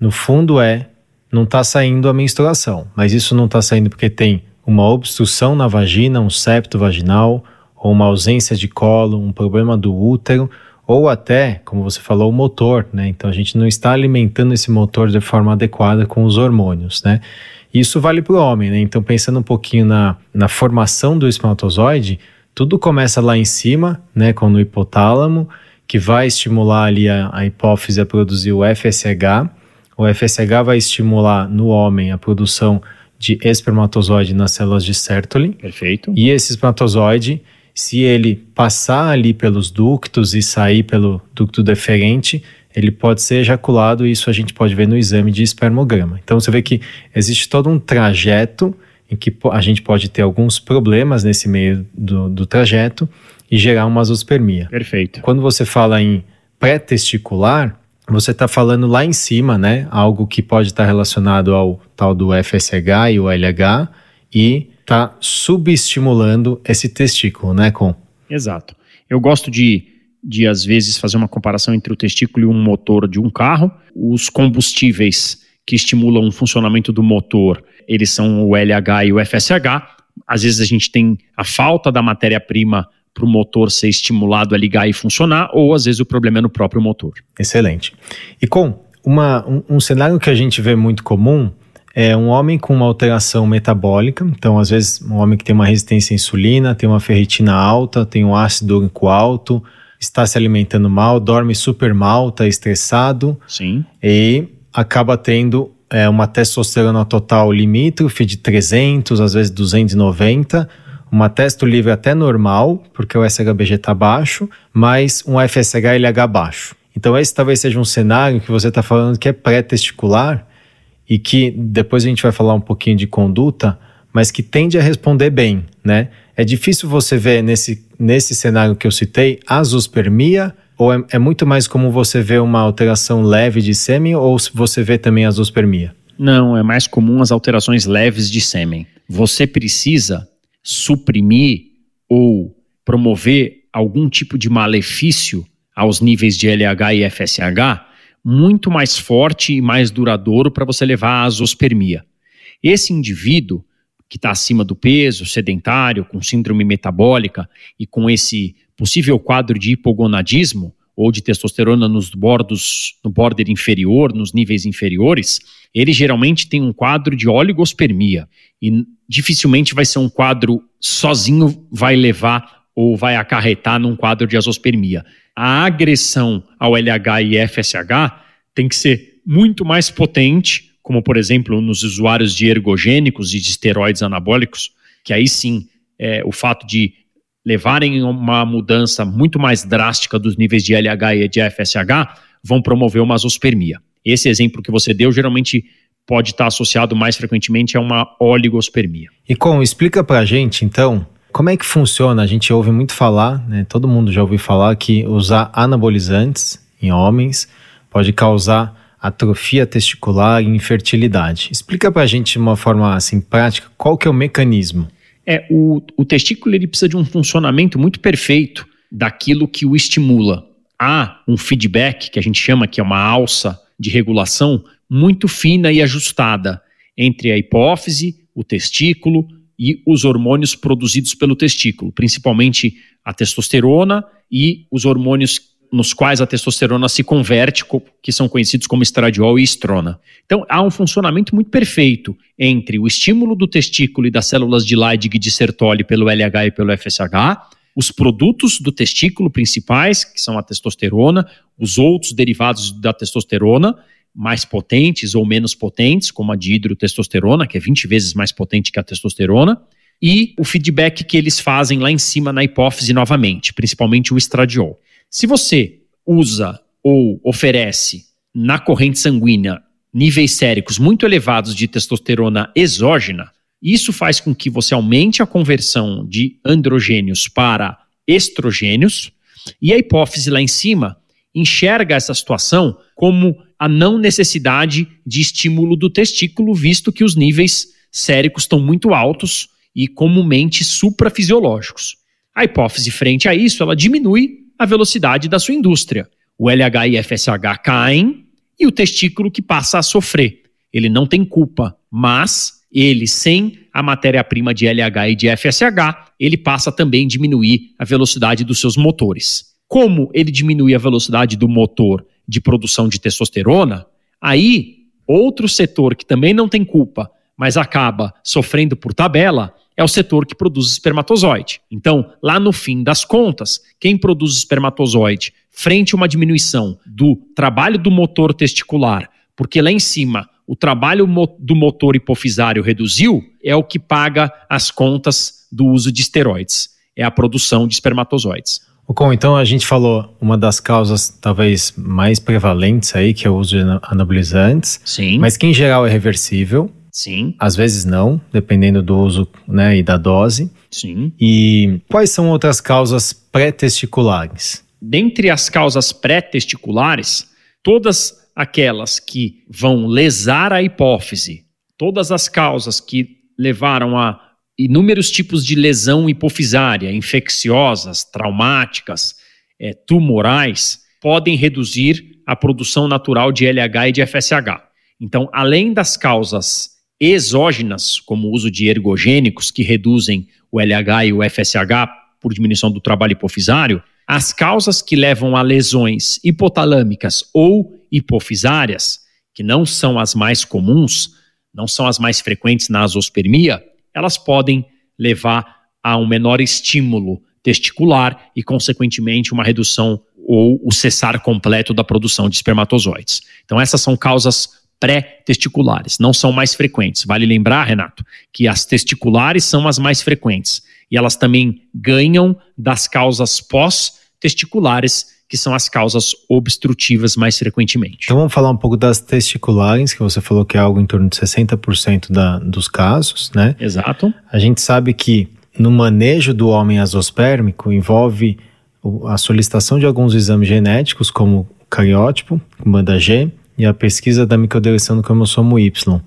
no 0.00 0.10
fundo 0.10 0.60
é 0.60 0.90
não 1.30 1.44
está 1.44 1.62
saindo 1.62 2.08
a 2.08 2.12
menstruação, 2.12 2.88
mas 2.96 3.12
isso 3.12 3.36
não 3.36 3.44
está 3.44 3.62
saindo 3.62 3.88
porque 3.88 4.10
tem 4.10 4.42
uma 4.66 4.88
obstrução 4.88 5.54
na 5.54 5.68
vagina, 5.68 6.20
um 6.20 6.28
septo 6.28 6.78
vaginal, 6.78 7.44
ou 7.76 7.92
uma 7.92 8.06
ausência 8.06 8.56
de 8.56 8.66
colo, 8.66 9.18
um 9.18 9.32
problema 9.32 9.76
do 9.76 9.94
útero, 9.94 10.50
ou 10.86 11.08
até, 11.08 11.60
como 11.64 11.82
você 11.82 12.00
falou, 12.00 12.30
o 12.30 12.32
motor, 12.32 12.86
né? 12.92 13.08
Então 13.08 13.28
a 13.30 13.32
gente 13.32 13.56
não 13.56 13.66
está 13.66 13.92
alimentando 13.92 14.52
esse 14.52 14.70
motor 14.70 15.08
de 15.08 15.20
forma 15.20 15.52
adequada 15.52 16.06
com 16.06 16.24
os 16.24 16.36
hormônios, 16.36 17.02
né? 17.04 17.20
Isso 17.72 18.00
vale 18.00 18.22
para 18.22 18.34
o 18.34 18.38
homem, 18.38 18.70
né? 18.70 18.78
Então, 18.78 19.02
pensando 19.02 19.38
um 19.38 19.42
pouquinho 19.42 19.84
na, 19.84 20.16
na 20.32 20.48
formação 20.48 21.18
do 21.18 21.28
espermatozoide, 21.28 22.18
tudo 22.54 22.78
começa 22.78 23.20
lá 23.20 23.36
em 23.36 23.44
cima, 23.44 24.00
né, 24.14 24.32
com 24.32 24.50
o 24.50 24.58
hipotálamo, 24.58 25.46
que 25.86 25.98
vai 25.98 26.26
estimular 26.26 26.84
ali 26.84 27.06
a, 27.06 27.28
a 27.32 27.44
hipófise 27.44 28.00
a 28.00 28.06
produzir 28.06 28.52
o 28.52 28.62
FSH. 28.64 29.50
O 29.94 30.06
FSH 30.06 30.64
vai 30.64 30.78
estimular 30.78 31.48
no 31.48 31.66
homem 31.66 32.12
a 32.12 32.18
produção 32.18 32.80
de 33.18 33.38
espermatozoide 33.42 34.34
nas 34.34 34.52
células 34.52 34.84
de 34.84 34.94
Sertoli. 34.94 35.50
Perfeito. 35.50 36.12
E 36.14 36.30
esse 36.30 36.52
espermatozoide, 36.52 37.42
se 37.74 38.00
ele 38.00 38.36
passar 38.54 39.08
ali 39.08 39.32
pelos 39.32 39.70
ductos 39.70 40.34
e 40.34 40.42
sair 40.42 40.82
pelo 40.82 41.20
ducto 41.34 41.62
deferente, 41.62 42.42
ele 42.74 42.90
pode 42.90 43.22
ser 43.22 43.36
ejaculado 43.36 44.06
e 44.06 44.10
isso 44.10 44.28
a 44.28 44.32
gente 44.32 44.52
pode 44.52 44.74
ver 44.74 44.86
no 44.86 44.96
exame 44.96 45.32
de 45.32 45.42
espermograma. 45.42 46.20
Então 46.22 46.38
você 46.38 46.50
vê 46.50 46.60
que 46.60 46.80
existe 47.14 47.48
todo 47.48 47.70
um 47.70 47.78
trajeto 47.78 48.74
em 49.10 49.16
que 49.16 49.34
a 49.50 49.60
gente 49.60 49.80
pode 49.80 50.10
ter 50.10 50.22
alguns 50.22 50.58
problemas 50.58 51.24
nesse 51.24 51.48
meio 51.48 51.86
do, 51.96 52.28
do 52.28 52.44
trajeto 52.44 53.08
e 53.50 53.56
gerar 53.56 53.86
uma 53.86 54.00
azospermia. 54.00 54.66
Perfeito. 54.68 55.20
Quando 55.20 55.40
você 55.40 55.64
fala 55.64 56.02
em 56.02 56.24
pré-testicular, 56.58 57.78
você 58.08 58.30
está 58.30 58.46
falando 58.46 58.86
lá 58.86 59.04
em 59.04 59.12
cima, 59.12 59.58
né? 59.58 59.88
Algo 59.90 60.26
que 60.26 60.42
pode 60.42 60.68
estar 60.68 60.84
tá 60.84 60.86
relacionado 60.86 61.54
ao 61.54 61.80
tal 61.96 62.14
do 62.14 62.30
FSH 62.32 63.12
e 63.12 63.20
o 63.20 63.28
LH 63.28 63.88
e 64.32 64.68
está 64.80 65.16
subestimulando 65.20 66.60
esse 66.64 66.88
testículo, 66.88 67.52
né, 67.52 67.70
Com? 67.70 67.94
Exato. 68.30 68.76
Eu 69.10 69.18
gosto 69.20 69.50
de, 69.50 69.84
de, 70.22 70.46
às 70.46 70.64
vezes, 70.64 70.98
fazer 70.98 71.16
uma 71.16 71.28
comparação 71.28 71.74
entre 71.74 71.92
o 71.92 71.96
testículo 71.96 72.46
e 72.46 72.48
um 72.48 72.62
motor 72.62 73.08
de 73.08 73.18
um 73.18 73.28
carro. 73.28 73.70
Os 73.94 74.28
combustíveis 74.28 75.44
que 75.66 75.74
estimulam 75.74 76.28
o 76.28 76.32
funcionamento 76.32 76.92
do 76.92 77.02
motor, 77.02 77.62
eles 77.88 78.10
são 78.10 78.48
o 78.48 78.56
LH 78.56 79.06
e 79.06 79.12
o 79.12 79.24
FSH. 79.24 79.82
Às 80.26 80.42
vezes 80.44 80.60
a 80.60 80.64
gente 80.64 80.90
tem 80.90 81.18
a 81.36 81.44
falta 81.44 81.90
da 81.90 82.02
matéria-prima 82.02 82.88
para 83.16 83.24
o 83.24 83.28
motor 83.28 83.70
ser 83.70 83.88
estimulado 83.88 84.54
a 84.54 84.58
ligar 84.58 84.86
e 84.86 84.92
funcionar, 84.92 85.48
ou 85.54 85.72
às 85.72 85.86
vezes 85.86 86.00
o 86.00 86.04
problema 86.04 86.38
é 86.38 86.42
no 86.42 86.50
próprio 86.50 86.82
motor. 86.82 87.14
Excelente. 87.40 87.94
E 88.40 88.46
com 88.46 88.78
uma, 89.02 89.42
um, 89.48 89.62
um 89.70 89.80
cenário 89.80 90.20
que 90.20 90.28
a 90.28 90.34
gente 90.34 90.60
vê 90.60 90.76
muito 90.76 91.02
comum 91.02 91.50
é 91.94 92.14
um 92.14 92.26
homem 92.26 92.58
com 92.58 92.74
uma 92.74 92.84
alteração 92.84 93.46
metabólica, 93.46 94.22
então 94.36 94.58
às 94.58 94.68
vezes 94.68 95.00
um 95.00 95.14
homem 95.14 95.38
que 95.38 95.44
tem 95.44 95.54
uma 95.54 95.64
resistência 95.64 96.12
à 96.12 96.16
insulina, 96.16 96.74
tem 96.74 96.86
uma 96.86 97.00
ferritina 97.00 97.54
alta, 97.54 98.04
tem 98.04 98.22
um 98.22 98.36
ácido 98.36 98.80
úrico 98.80 99.08
alto, 99.08 99.64
está 99.98 100.26
se 100.26 100.36
alimentando 100.36 100.90
mal, 100.90 101.18
dorme 101.18 101.54
super 101.54 101.94
mal, 101.94 102.28
está 102.28 102.46
estressado. 102.46 103.40
Sim. 103.48 103.82
E 104.02 104.44
acaba 104.74 105.16
tendo 105.16 105.72
é, 105.88 106.06
uma 106.06 106.26
testosterona 106.26 107.02
total 107.06 107.50
limítrofe 107.50 108.26
de 108.26 108.36
300, 108.36 109.18
às 109.18 109.32
vezes 109.32 109.50
290, 109.50 110.68
uma 111.16 111.30
testo 111.30 111.64
livre 111.64 111.90
até 111.90 112.14
normal, 112.14 112.84
porque 112.92 113.16
o 113.16 113.26
SHBG 113.26 113.76
está 113.76 113.94
baixo, 113.94 114.50
mas 114.70 115.24
um 115.26 115.36
FSH-LH 115.40 116.26
baixo. 116.28 116.76
Então 116.94 117.16
esse 117.16 117.34
talvez 117.34 117.58
seja 117.58 117.80
um 117.80 117.86
cenário 117.86 118.38
que 118.38 118.50
você 118.50 118.68
está 118.68 118.82
falando 118.82 119.18
que 119.18 119.26
é 119.26 119.32
pré-testicular 119.32 120.46
e 121.08 121.18
que 121.18 121.50
depois 121.56 122.04
a 122.04 122.08
gente 122.08 122.22
vai 122.22 122.32
falar 122.32 122.52
um 122.52 122.60
pouquinho 122.60 122.98
de 122.98 123.06
conduta, 123.06 123.78
mas 124.12 124.30
que 124.30 124.42
tende 124.42 124.78
a 124.78 124.82
responder 124.82 125.30
bem, 125.30 125.64
né? 125.82 126.08
É 126.36 126.44
difícil 126.44 126.86
você 126.86 127.16
ver 127.16 127.42
nesse, 127.42 127.82
nesse 127.98 128.34
cenário 128.34 128.76
que 128.76 128.86
eu 128.86 128.92
citei 128.92 129.40
azospermia 129.46 130.54
ou 130.76 130.92
é, 130.92 131.02
é 131.12 131.18
muito 131.18 131.46
mais 131.46 131.66
comum 131.66 131.90
você 131.90 132.20
ver 132.20 132.42
uma 132.42 132.60
alteração 132.60 133.22
leve 133.22 133.62
de 133.62 133.74
sêmen 133.74 134.14
ou 134.14 134.36
você 134.52 134.82
vê 134.82 134.98
também 134.98 135.24
azospermia? 135.24 135.94
Não, 136.18 136.54
é 136.54 136.62
mais 136.62 136.86
comum 136.86 137.22
as 137.22 137.32
alterações 137.32 137.86
leves 137.86 138.30
de 138.30 138.42
sêmen. 138.42 138.86
Você 139.08 139.46
precisa 139.46 140.28
suprimir 140.66 141.66
ou 142.08 142.52
promover 142.84 143.68
algum 143.72 144.08
tipo 144.08 144.36
de 144.36 144.50
malefício 144.50 145.46
aos 145.74 146.00
níveis 146.00 146.36
de 146.36 146.48
LH 146.48 146.94
e 146.94 147.08
FSH 147.08 147.86
muito 148.24 148.68
mais 148.68 148.98
forte 148.98 149.54
e 149.54 149.60
mais 149.60 149.92
duradouro 149.92 150.50
para 150.50 150.64
você 150.64 150.84
levar 150.84 151.22
à 151.22 151.22
azospermia. 151.22 152.04
Esse 152.60 152.92
indivíduo 152.92 153.64
que 154.08 154.16
está 154.16 154.32
acima 154.32 154.64
do 154.64 154.74
peso, 154.74 155.24
sedentário, 155.24 156.04
com 156.04 156.20
síndrome 156.20 156.64
metabólica 156.64 157.48
e 157.78 157.86
com 157.86 158.10
esse 158.10 158.56
possível 158.76 159.20
quadro 159.20 159.56
de 159.56 159.72
hipogonadismo 159.72 160.74
ou 160.96 161.12
de 161.12 161.22
testosterona 161.22 161.88
nos 161.88 162.10
bordos, 162.10 162.98
no 163.04 163.10
border 163.10 163.48
inferior, 163.48 164.12
nos 164.12 164.32
níveis 164.32 164.66
inferiores, 164.66 165.40
ele 165.74 165.92
geralmente 165.92 166.48
tem 166.48 166.62
um 166.62 166.72
quadro 166.72 167.16
de 167.16 167.28
oligospermia 167.28 168.28
e 168.60 168.84
dificilmente 169.08 169.74
vai 169.74 169.84
ser 169.84 169.98
um 169.98 170.08
quadro 170.08 170.62
sozinho 170.80 171.66
vai 171.70 171.94
levar 171.94 172.64
ou 172.74 172.96
vai 172.96 173.16
acarretar 173.16 173.78
num 173.78 173.96
quadro 173.96 174.26
de 174.26 174.36
azospermia. 174.36 175.04
A 175.34 175.64
agressão 175.64 176.42
ao 176.58 176.76
LH 176.76 177.22
e 177.22 177.46
FSH 177.46 178.12
tem 178.54 178.68
que 178.68 178.76
ser 178.76 179.20
muito 179.24 179.64
mais 179.64 179.90
potente, 179.90 180.72
como 180.82 181.02
por 181.02 181.16
exemplo 181.16 181.60
nos 181.60 181.82
usuários 181.82 182.34
de 182.34 182.48
ergogênicos 182.48 183.34
e 183.34 183.40
de 183.40 183.50
esteroides 183.50 184.02
anabólicos, 184.02 184.70
que 185.04 185.12
aí 185.12 185.26
sim 185.28 185.66
é, 185.98 186.22
o 186.24 186.32
fato 186.32 186.66
de 186.66 186.92
levarem 187.44 188.02
uma 188.02 188.44
mudança 188.44 189.04
muito 189.04 189.38
mais 189.38 189.64
drástica 189.64 190.18
dos 190.18 190.36
níveis 190.36 190.64
de 190.64 190.74
LH 190.74 191.14
e 191.14 191.28
de 191.28 191.40
FSH 191.50 192.20
vão 192.42 192.60
promover 192.60 193.00
uma 193.00 193.14
azospermia. 193.14 193.80
Esse 194.12 194.28
exemplo 194.28 194.62
que 194.62 194.70
você 194.70 194.94
deu 194.94 195.10
geralmente 195.10 195.64
pode 196.06 196.30
estar 196.30 196.46
associado 196.46 196.94
mais 196.94 197.16
frequentemente 197.16 197.76
a 197.76 197.80
uma 197.80 198.06
oligospermia. 198.20 199.08
E 199.28 199.34
com 199.34 199.60
explica 199.60 200.04
pra 200.04 200.24
gente 200.24 200.64
então 200.64 201.04
como 201.32 201.50
é 201.50 201.56
que 201.56 201.66
funciona? 201.66 202.22
A 202.22 202.26
gente 202.26 202.50
ouve 202.50 202.70
muito 202.70 202.94
falar, 202.94 203.46
né? 203.46 203.66
Todo 203.68 203.86
mundo 203.86 204.10
já 204.10 204.22
ouviu 204.22 204.38
falar 204.38 204.74
que 204.74 205.04
usar 205.06 205.50
anabolizantes 205.52 206.58
em 206.80 206.90
homens 206.90 207.46
pode 207.90 208.10
causar 208.10 208.96
atrofia 208.98 209.66
testicular 209.66 210.42
e 210.42 210.46
infertilidade. 210.46 211.50
Explica 211.52 211.92
pra 211.92 212.06
gente 212.06 212.32
de 212.32 212.38
uma 212.38 212.56
forma 212.56 212.94
assim 212.94 213.20
prática 213.20 213.68
qual 213.76 213.98
que 213.98 214.08
é 214.08 214.10
o 214.10 214.14
mecanismo. 214.14 214.88
É, 215.26 215.46
o, 215.50 215.82
o 215.94 216.06
testículo 216.06 216.54
ele 216.54 216.66
precisa 216.66 216.88
de 216.88 216.96
um 216.96 217.04
funcionamento 217.04 217.78
muito 217.78 218.00
perfeito 218.00 218.66
daquilo 218.90 219.46
que 219.46 219.66
o 219.66 219.76
estimula. 219.76 220.42
Há 220.80 221.20
um 221.28 221.36
feedback 221.36 222.10
que 222.10 222.18
a 222.18 222.22
gente 222.22 222.40
chama 222.40 222.66
que 222.66 222.80
é 222.80 222.82
uma 222.82 222.98
alça 222.98 223.60
de 223.78 223.90
regulação 223.90 224.64
muito 224.88 225.28
fina 225.28 225.72
e 225.72 225.82
ajustada 225.82 226.62
entre 226.96 227.30
a 227.32 227.38
hipófise, 227.38 228.26
o 228.34 228.42
testículo 228.42 229.26
e 229.58 229.82
os 229.86 230.04
hormônios 230.04 230.54
produzidos 230.54 231.14
pelo 231.14 231.34
testículo, 231.34 231.92
principalmente 231.92 232.76
a 233.04 233.12
testosterona 233.12 234.04
e 234.30 234.66
os 234.70 234.84
hormônios 234.84 235.56
nos 235.72 235.92
quais 235.92 236.20
a 236.20 236.26
testosterona 236.26 236.88
se 236.88 237.02
converte, 237.02 237.64
que 238.02 238.12
são 238.12 238.28
conhecidos 238.28 238.66
como 238.66 238.82
estradiol 238.82 239.38
e 239.38 239.42
estrona. 239.42 239.98
Então, 240.24 240.44
há 240.48 240.62
um 240.62 240.70
funcionamento 240.70 241.34
muito 241.34 241.50
perfeito 241.50 242.16
entre 242.38 242.78
o 242.78 242.86
estímulo 242.86 243.34
do 243.34 243.46
testículo 243.46 244.06
e 244.06 244.10
das 244.10 244.26
células 244.26 244.64
de 244.64 244.76
Leydig 244.76 245.18
de 245.18 245.30
Sertoli 245.30 245.84
pelo 245.84 246.08
LH 246.08 246.46
e 246.46 246.50
pelo 246.50 246.76
FSH, 246.76 247.55
os 247.76 247.92
produtos 247.92 248.58
do 248.58 248.72
testículo 248.72 249.30
principais, 249.30 250.02
que 250.02 250.18
são 250.18 250.38
a 250.38 250.42
testosterona, 250.42 251.28
os 251.58 251.76
outros 251.76 252.14
derivados 252.14 252.72
da 252.72 252.90
testosterona, 252.94 253.76
mais 254.14 254.46
potentes 254.46 255.14
ou 255.14 255.26
menos 255.26 255.54
potentes, 255.54 256.10
como 256.10 256.32
a 256.32 256.36
de 256.36 256.54
hidrotestosterona, 256.54 257.46
que 257.46 257.58
é 257.58 257.60
20 257.60 257.86
vezes 257.86 258.14
mais 258.14 258.32
potente 258.32 258.72
que 258.72 258.80
a 258.80 258.82
testosterona, 258.82 259.60
e 260.00 260.34
o 260.38 260.44
feedback 260.44 261.04
que 261.04 261.18
eles 261.18 261.38
fazem 261.38 261.78
lá 261.78 261.90
em 261.90 261.98
cima 261.98 262.32
na 262.32 262.42
hipófise 262.42 262.94
novamente, 262.94 263.52
principalmente 263.52 264.14
o 264.14 264.16
estradiol. 264.16 264.80
Se 265.10 265.26
você 265.26 265.80
usa 266.06 266.58
ou 266.82 267.20
oferece 267.22 268.06
na 268.34 268.58
corrente 268.58 268.98
sanguínea 268.98 269.60
níveis 269.92 270.32
séricos 270.32 270.78
muito 270.78 271.04
elevados 271.04 271.54
de 271.54 271.68
testosterona 271.68 272.50
exógena, 272.54 273.32
isso 273.72 273.92
faz 273.92 274.20
com 274.20 274.34
que 274.34 274.48
você 274.48 274.74
aumente 274.74 275.22
a 275.22 275.26
conversão 275.26 276.06
de 276.06 276.38
androgênios 276.44 277.26
para 277.26 277.76
estrogênios, 278.06 279.12
e 279.60 279.72
a 279.72 279.78
hipófise 279.78 280.30
lá 280.30 280.40
em 280.40 280.46
cima 280.46 280.96
enxerga 281.34 281.94
essa 281.94 282.14
situação 282.14 282.76
como 282.94 283.36
a 283.58 283.68
não 283.68 283.98
necessidade 283.98 284.88
de 285.06 285.20
estímulo 285.20 285.76
do 285.76 285.90
testículo, 285.90 286.54
visto 286.54 286.92
que 286.92 287.04
os 287.04 287.14
níveis 287.14 287.68
séricos 287.90 288.44
estão 288.44 288.60
muito 288.60 288.94
altos 288.94 289.48
e 289.74 289.86
comumente 289.86 290.64
suprafisiológicos. 290.64 291.96
A 292.34 292.44
hipófise, 292.44 292.90
frente 292.90 293.28
a 293.28 293.34
isso, 293.34 293.62
ela 293.62 293.76
diminui 293.76 294.46
a 294.58 294.64
velocidade 294.64 295.28
da 295.28 295.38
sua 295.38 295.54
indústria. 295.54 296.08
O 296.38 296.50
LH 296.50 296.88
e 296.88 297.02
FSH 297.02 297.58
caem 297.62 298.26
e 298.58 298.66
o 298.66 298.72
testículo 298.72 299.30
que 299.30 299.42
passa 299.42 299.78
a 299.78 299.82
sofrer. 299.82 300.42
Ele 300.72 300.88
não 300.88 301.06
tem 301.06 301.24
culpa, 301.24 301.76
mas 301.90 302.55
ele, 302.72 303.06
sem 303.06 303.58
a 303.72 303.82
matéria-prima 303.82 304.52
de 304.52 304.66
LH 304.66 305.10
e 305.10 305.14
de 305.14 305.36
FSH, 305.36 306.12
ele 306.18 306.36
passa 306.36 306.72
também 306.72 307.04
a 307.04 307.08
diminuir 307.08 307.72
a 307.78 307.84
velocidade 307.84 308.44
dos 308.44 308.60
seus 308.60 308.76
motores. 308.76 309.54
Como 309.68 310.10
ele 310.14 310.30
diminui 310.30 310.74
a 310.74 310.78
velocidade 310.78 311.36
do 311.36 311.48
motor 311.48 312.04
de 312.26 312.40
produção 312.40 312.88
de 312.88 313.00
testosterona, 313.00 313.86
aí 314.20 314.76
outro 315.06 315.48
setor 315.48 315.94
que 315.94 316.04
também 316.04 316.32
não 316.32 316.48
tem 316.48 316.64
culpa, 316.64 317.10
mas 317.36 317.56
acaba 317.56 318.14
sofrendo 318.24 318.76
por 318.76 318.94
tabela, 318.94 319.54
é 319.76 319.84
o 319.84 319.88
setor 319.88 320.24
que 320.24 320.34
produz 320.34 320.70
espermatozoide. 320.70 321.60
Então, 321.70 322.10
lá 322.22 322.40
no 322.40 322.50
fim 322.52 322.82
das 322.82 323.04
contas, 323.04 323.60
quem 323.78 323.96
produz 323.96 324.36
espermatozoide 324.36 325.34
frente 325.50 325.94
a 325.94 325.96
uma 325.96 326.08
diminuição 326.08 326.78
do 326.86 327.16
trabalho 327.34 327.78
do 327.78 327.90
motor 327.90 328.32
testicular, 328.32 329.10
porque 329.36 329.60
lá 329.60 329.70
em 329.70 329.78
cima 329.78 330.28
o 330.46 330.54
trabalho 330.54 331.06
do 331.38 331.56
motor 331.56 331.96
hipofisário 331.96 332.62
reduziu, 332.62 333.22
é 333.42 333.54
o 333.56 333.64
que 333.64 333.78
paga 333.78 334.32
as 334.48 334.70
contas 334.70 335.46
do 335.50 335.66
uso 335.66 335.90
de 335.90 336.02
esteroides. 336.02 336.70
É 336.96 337.02
a 337.02 337.10
produção 337.10 337.66
de 337.66 337.74
espermatozoides. 337.74 338.60
Com 338.86 339.12
então 339.12 339.36
a 339.36 339.44
gente 339.44 339.66
falou 339.66 340.16
uma 340.20 340.38
das 340.38 340.60
causas 340.60 341.08
talvez 341.08 341.74
mais 341.76 342.20
prevalentes 342.20 342.94
aí, 342.94 343.12
que 343.12 343.26
é 343.26 343.30
o 343.30 343.36
uso 343.36 343.58
de 343.58 343.64
anabolizantes. 343.82 344.80
Sim. 344.84 345.18
Mas 345.18 345.36
que 345.36 345.46
em 345.46 345.52
geral 345.52 345.84
é 345.84 345.90
reversível. 345.90 346.70
Sim. 346.92 347.34
Às 347.38 347.56
vezes 347.56 347.84
não, 347.84 348.20
dependendo 348.32 348.82
do 348.82 348.96
uso 348.96 349.28
né, 349.46 349.76
e 349.76 349.82
da 349.82 349.96
dose. 349.96 350.50
Sim. 350.70 351.12
E 351.20 351.80
quais 351.90 352.10
são 352.10 352.30
outras 352.30 352.60
causas 352.60 353.12
pré-testiculares? 353.12 354.64
Dentre 354.80 355.30
as 355.30 355.50
causas 355.50 355.92
pré-testiculares, 355.92 357.28
todas 357.62 358.25
aquelas 358.36 359.00
que 359.00 359.42
vão 359.48 359.86
lesar 359.86 360.52
a 360.52 360.62
hipófise, 360.62 361.46
todas 361.78 362.12
as 362.12 362.28
causas 362.28 362.78
que 362.78 363.16
levaram 363.38 363.98
a 363.98 364.20
inúmeros 364.58 365.10
tipos 365.10 365.44
de 365.44 365.54
lesão 365.54 366.08
hipofisária, 366.08 366.92
infecciosas, 366.92 368.04
traumáticas, 368.04 369.14
é, 369.58 369.72
tumorais, 369.72 370.80
podem 371.00 371.34
reduzir 371.34 372.20
a 372.26 372.36
produção 372.36 372.86
natural 372.86 373.32
de 373.32 373.46
LH 373.46 373.88
e 373.88 373.92
de 373.92 374.06
FSH. 374.06 374.62
Então, 375.00 375.28
além 375.32 375.72
das 375.72 375.96
causas 375.96 376.70
exógenas, 377.00 378.00
como 378.00 378.28
o 378.28 378.32
uso 378.32 378.50
de 378.50 378.68
ergogênicos, 378.68 379.50
que 379.50 379.62
reduzem 379.62 380.28
o 380.50 380.60
LH 380.60 381.06
e 381.06 381.12
o 381.12 381.22
FSH 381.22 381.88
por 382.20 382.32
diminuição 382.32 382.70
do 382.70 382.80
trabalho 382.80 383.12
hipofisário, 383.12 383.82
as 384.06 384.32
causas 384.32 384.80
que 384.80 384.94
levam 384.94 385.34
a 385.34 385.42
lesões 385.42 386.20
hipotalâmicas 386.22 387.24
ou 387.34 387.74
hipofisárias, 387.90 389.00
que 389.34 389.42
não 389.42 389.66
são 389.66 389.98
as 389.98 390.14
mais 390.14 390.44
comuns, 390.44 391.10
não 391.52 391.66
são 391.66 391.86
as 391.86 391.98
mais 391.98 392.20
frequentes 392.20 392.68
na 392.68 392.82
azospermia, 392.82 393.62
elas 393.94 394.16
podem 394.16 394.64
levar 394.98 395.56
a 395.82 395.96
um 395.96 396.06
menor 396.06 396.40
estímulo 396.40 397.22
testicular 397.42 398.30
e, 398.34 398.42
consequentemente, 398.42 399.32
uma 399.32 399.44
redução 399.44 400.02
ou 400.16 400.60
o 400.64 400.72
cessar 400.72 401.20
completo 401.20 401.72
da 401.72 401.84
produção 401.84 402.28
de 402.28 402.34
espermatozoides. 402.34 403.22
Então, 403.44 403.60
essas 403.60 403.80
são 403.80 403.96
causas 403.96 404.48
pré-testiculares, 404.80 405.98
não 405.98 406.12
são 406.12 406.32
mais 406.32 406.54
frequentes. 406.54 407.04
Vale 407.04 407.24
lembrar, 407.24 407.64
Renato, 407.64 408.04
que 408.32 408.48
as 408.48 408.64
testiculares 408.64 409.44
são 409.44 409.68
as 409.68 409.78
mais 409.78 410.02
frequentes 410.02 410.62
e 410.90 410.96
elas 410.96 411.16
também 411.16 411.62
ganham 411.74 412.36
das 412.56 412.86
causas 412.86 413.40
pós-testiculares, 413.40 415.16
que 415.28 415.36
são 415.36 415.54
as 415.54 415.68
causas 415.68 416.14
obstrutivas 416.28 417.16
mais 417.16 417.36
frequentemente. 417.36 418.04
Então 418.04 418.16
vamos 418.16 418.32
falar 418.32 418.50
um 418.50 418.56
pouco 418.56 418.76
das 418.76 419.00
testiculares, 419.00 419.92
que 419.92 420.00
você 420.00 420.20
falou 420.20 420.44
que 420.44 420.56
é 420.56 420.60
algo 420.60 420.80
em 420.80 420.86
torno 420.86 421.08
de 421.08 421.16
60% 421.16 422.12
da, 422.12 422.38
dos 422.38 422.68
casos, 422.68 423.32
né? 423.34 423.56
Exato. 423.58 424.14
A 424.30 424.38
gente 424.38 424.60
sabe 424.60 424.94
que 424.94 425.28
no 425.58 425.70
manejo 425.70 426.32
do 426.32 426.48
homem 426.48 426.78
azospérmico 426.78 427.72
envolve 427.72 428.38
a 429.06 429.18
solicitação 429.18 429.78
de 429.78 429.86
alguns 429.86 430.14
exames 430.14 430.48
genéticos, 430.48 431.10
como 431.10 431.38
o 431.38 431.66
cariótipo, 431.68 432.40
banda 432.64 432.98
G, 432.98 433.30
e 433.58 433.64
a 433.64 433.74
pesquisa 433.74 434.26
da 434.26 434.36
microdeleção 434.36 434.96
do 434.96 435.02
cromossomo 435.02 435.58
Y. 435.58 436.00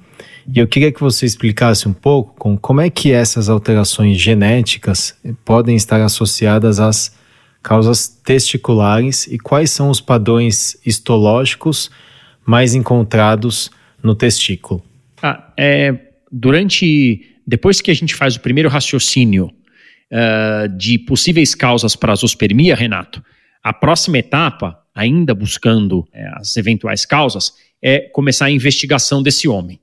E 0.54 0.60
eu 0.60 0.68
queria 0.68 0.92
que 0.92 1.00
você 1.00 1.26
explicasse 1.26 1.88
um 1.88 1.94
pouco 1.94 2.34
com 2.36 2.58
como 2.58 2.82
é 2.82 2.90
que 2.90 3.12
essas 3.12 3.50
alterações 3.50 4.18
genéticas 4.18 5.16
podem 5.46 5.76
estar 5.76 6.02
associadas 6.02 6.80
às 6.80 7.16
causas 7.62 8.08
testiculares 8.08 9.28
e 9.28 9.38
quais 9.38 9.70
são 9.70 9.90
os 9.90 10.02
padrões 10.02 10.76
histológicos 10.86 11.92
mais 12.46 12.74
encontrados 12.74 13.70
no 14.02 14.16
testículo. 14.16 14.84
Ah, 15.22 15.54
é, 15.58 15.94
durante 16.32 17.38
depois 17.46 17.82
que 17.82 17.92
a 17.92 17.94
gente 17.94 18.16
faz 18.16 18.36
o 18.36 18.40
primeiro 18.40 18.70
raciocínio 18.70 19.48
uh, 20.12 20.78
de 20.78 20.98
possíveis 20.98 21.54
causas 21.54 21.96
para 21.96 22.14
a 22.14 22.16
zoospermia, 22.16 22.76
Renato, 22.76 23.24
a 23.64 23.74
próxima 23.74 24.18
etapa, 24.18 24.80
ainda 24.96 25.36
buscando 25.36 26.08
é, 26.14 26.28
as 26.36 26.56
eventuais 26.58 27.06
causas, 27.06 27.54
é 27.82 28.00
começar 28.00 28.46
a 28.46 28.52
investigação 28.52 29.22
desse 29.22 29.48
homem. 29.48 29.80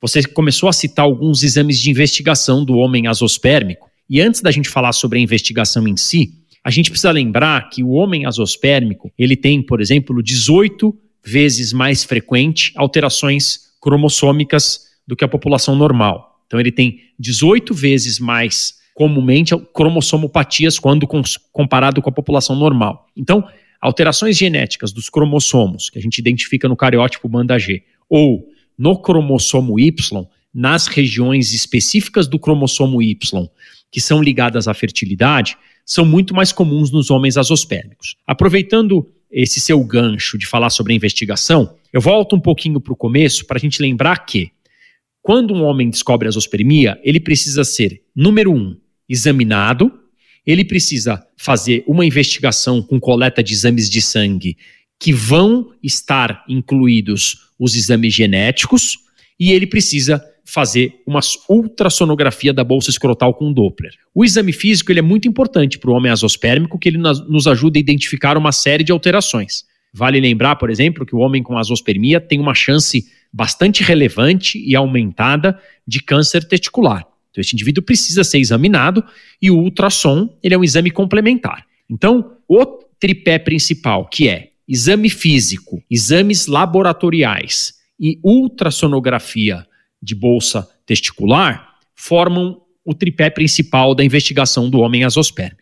Você 0.00 0.22
começou 0.22 0.68
a 0.68 0.72
citar 0.72 1.04
alguns 1.04 1.42
exames 1.42 1.80
de 1.80 1.90
investigação 1.90 2.64
do 2.64 2.74
homem 2.76 3.06
azospérmico, 3.06 3.90
e 4.08 4.20
antes 4.20 4.40
da 4.40 4.50
gente 4.50 4.68
falar 4.68 4.92
sobre 4.92 5.18
a 5.18 5.22
investigação 5.22 5.86
em 5.86 5.96
si, 5.96 6.32
a 6.64 6.70
gente 6.70 6.90
precisa 6.90 7.10
lembrar 7.10 7.68
que 7.70 7.82
o 7.82 7.90
homem 7.90 8.26
azospérmico, 8.26 9.12
ele 9.18 9.36
tem, 9.36 9.62
por 9.62 9.80
exemplo, 9.80 10.22
18 10.22 10.94
vezes 11.24 11.72
mais 11.72 12.02
frequente 12.02 12.72
alterações 12.76 13.70
cromossômicas 13.80 14.88
do 15.06 15.16
que 15.16 15.24
a 15.24 15.28
população 15.28 15.74
normal. 15.74 16.40
Então 16.46 16.58
ele 16.58 16.72
tem 16.72 17.00
18 17.18 17.72
vezes 17.74 18.18
mais 18.18 18.74
comumente 18.94 19.56
cromossomopatias 19.72 20.78
quando 20.78 21.06
comparado 21.52 22.02
com 22.02 22.10
a 22.10 22.12
população 22.12 22.56
normal. 22.56 23.06
Então, 23.16 23.46
alterações 23.80 24.36
genéticas 24.36 24.92
dos 24.92 25.08
cromossomos 25.08 25.88
que 25.88 25.98
a 25.98 26.02
gente 26.02 26.18
identifica 26.18 26.68
no 26.68 26.76
cariótipo 26.76 27.28
banda 27.28 27.58
G 27.58 27.82
ou 28.08 28.46
no 28.80 28.96
cromossomo 28.96 29.78
Y, 29.78 30.26
nas 30.54 30.86
regiões 30.86 31.52
específicas 31.52 32.26
do 32.26 32.38
cromossomo 32.38 33.02
Y, 33.02 33.14
que 33.92 34.00
são 34.00 34.22
ligadas 34.22 34.66
à 34.66 34.72
fertilidade, 34.72 35.54
são 35.84 36.06
muito 36.06 36.34
mais 36.34 36.50
comuns 36.50 36.90
nos 36.90 37.10
homens 37.10 37.36
azospérmicos. 37.36 38.16
Aproveitando 38.26 39.06
esse 39.30 39.60
seu 39.60 39.84
gancho 39.84 40.38
de 40.38 40.46
falar 40.46 40.70
sobre 40.70 40.94
a 40.94 40.96
investigação, 40.96 41.76
eu 41.92 42.00
volto 42.00 42.34
um 42.34 42.40
pouquinho 42.40 42.80
para 42.80 42.94
o 42.94 42.96
começo 42.96 43.44
para 43.44 43.58
a 43.58 43.60
gente 43.60 43.82
lembrar 43.82 44.24
que, 44.24 44.50
quando 45.20 45.52
um 45.52 45.62
homem 45.62 45.90
descobre 45.90 46.26
azospermia, 46.26 46.98
ele 47.04 47.20
precisa 47.20 47.64
ser, 47.64 48.02
número 48.16 48.50
um, 48.50 48.74
examinado, 49.06 49.92
ele 50.46 50.64
precisa 50.64 51.22
fazer 51.36 51.84
uma 51.86 52.06
investigação 52.06 52.80
com 52.80 52.98
coleta 52.98 53.42
de 53.42 53.52
exames 53.52 53.90
de 53.90 54.00
sangue 54.00 54.56
que 54.98 55.12
vão 55.12 55.70
estar 55.82 56.44
incluídos 56.48 57.49
os 57.60 57.76
exames 57.76 58.14
genéticos 58.14 58.98
e 59.38 59.52
ele 59.52 59.66
precisa 59.66 60.24
fazer 60.44 60.94
uma 61.06 61.20
ultrassonografia 61.48 62.52
da 62.52 62.64
bolsa 62.64 62.90
escrotal 62.90 63.32
com 63.34 63.52
Doppler. 63.52 63.92
O 64.12 64.24
exame 64.24 64.52
físico 64.52 64.90
ele 64.90 64.98
é 64.98 65.02
muito 65.02 65.28
importante 65.28 65.78
para 65.78 65.90
o 65.90 65.94
homem 65.94 66.10
azospérmico, 66.10 66.78
que 66.78 66.88
ele 66.88 66.98
nos 66.98 67.46
ajuda 67.46 67.78
a 67.78 67.80
identificar 67.80 68.36
uma 68.36 68.50
série 68.50 68.82
de 68.82 68.90
alterações. 68.90 69.64
Vale 69.92 70.18
lembrar, 70.20 70.56
por 70.56 70.70
exemplo, 70.70 71.06
que 71.06 71.14
o 71.14 71.18
homem 71.18 71.42
com 71.42 71.56
azospermia 71.56 72.20
tem 72.20 72.40
uma 72.40 72.54
chance 72.54 73.04
bastante 73.32 73.82
relevante 73.84 74.58
e 74.58 74.74
aumentada 74.74 75.58
de 75.86 76.02
câncer 76.02 76.44
testicular. 76.44 77.06
Então, 77.30 77.40
esse 77.40 77.54
indivíduo 77.54 77.84
precisa 77.84 78.24
ser 78.24 78.38
examinado 78.38 79.04
e 79.40 79.50
o 79.50 79.56
ultrassom 79.56 80.36
ele 80.42 80.54
é 80.54 80.58
um 80.58 80.64
exame 80.64 80.90
complementar. 80.90 81.64
Então, 81.88 82.36
o 82.48 82.64
tripé 82.98 83.38
principal, 83.38 84.08
que 84.08 84.28
é 84.28 84.49
exame 84.70 85.10
físico, 85.10 85.82
exames 85.90 86.46
laboratoriais 86.46 87.74
e 87.98 88.20
ultrassonografia 88.22 89.66
de 90.00 90.14
bolsa 90.14 90.66
testicular, 90.86 91.74
formam 91.94 92.62
o 92.84 92.94
tripé 92.94 93.28
principal 93.28 93.94
da 93.94 94.04
investigação 94.04 94.70
do 94.70 94.78
homem 94.78 95.02
azospérmico. 95.04 95.60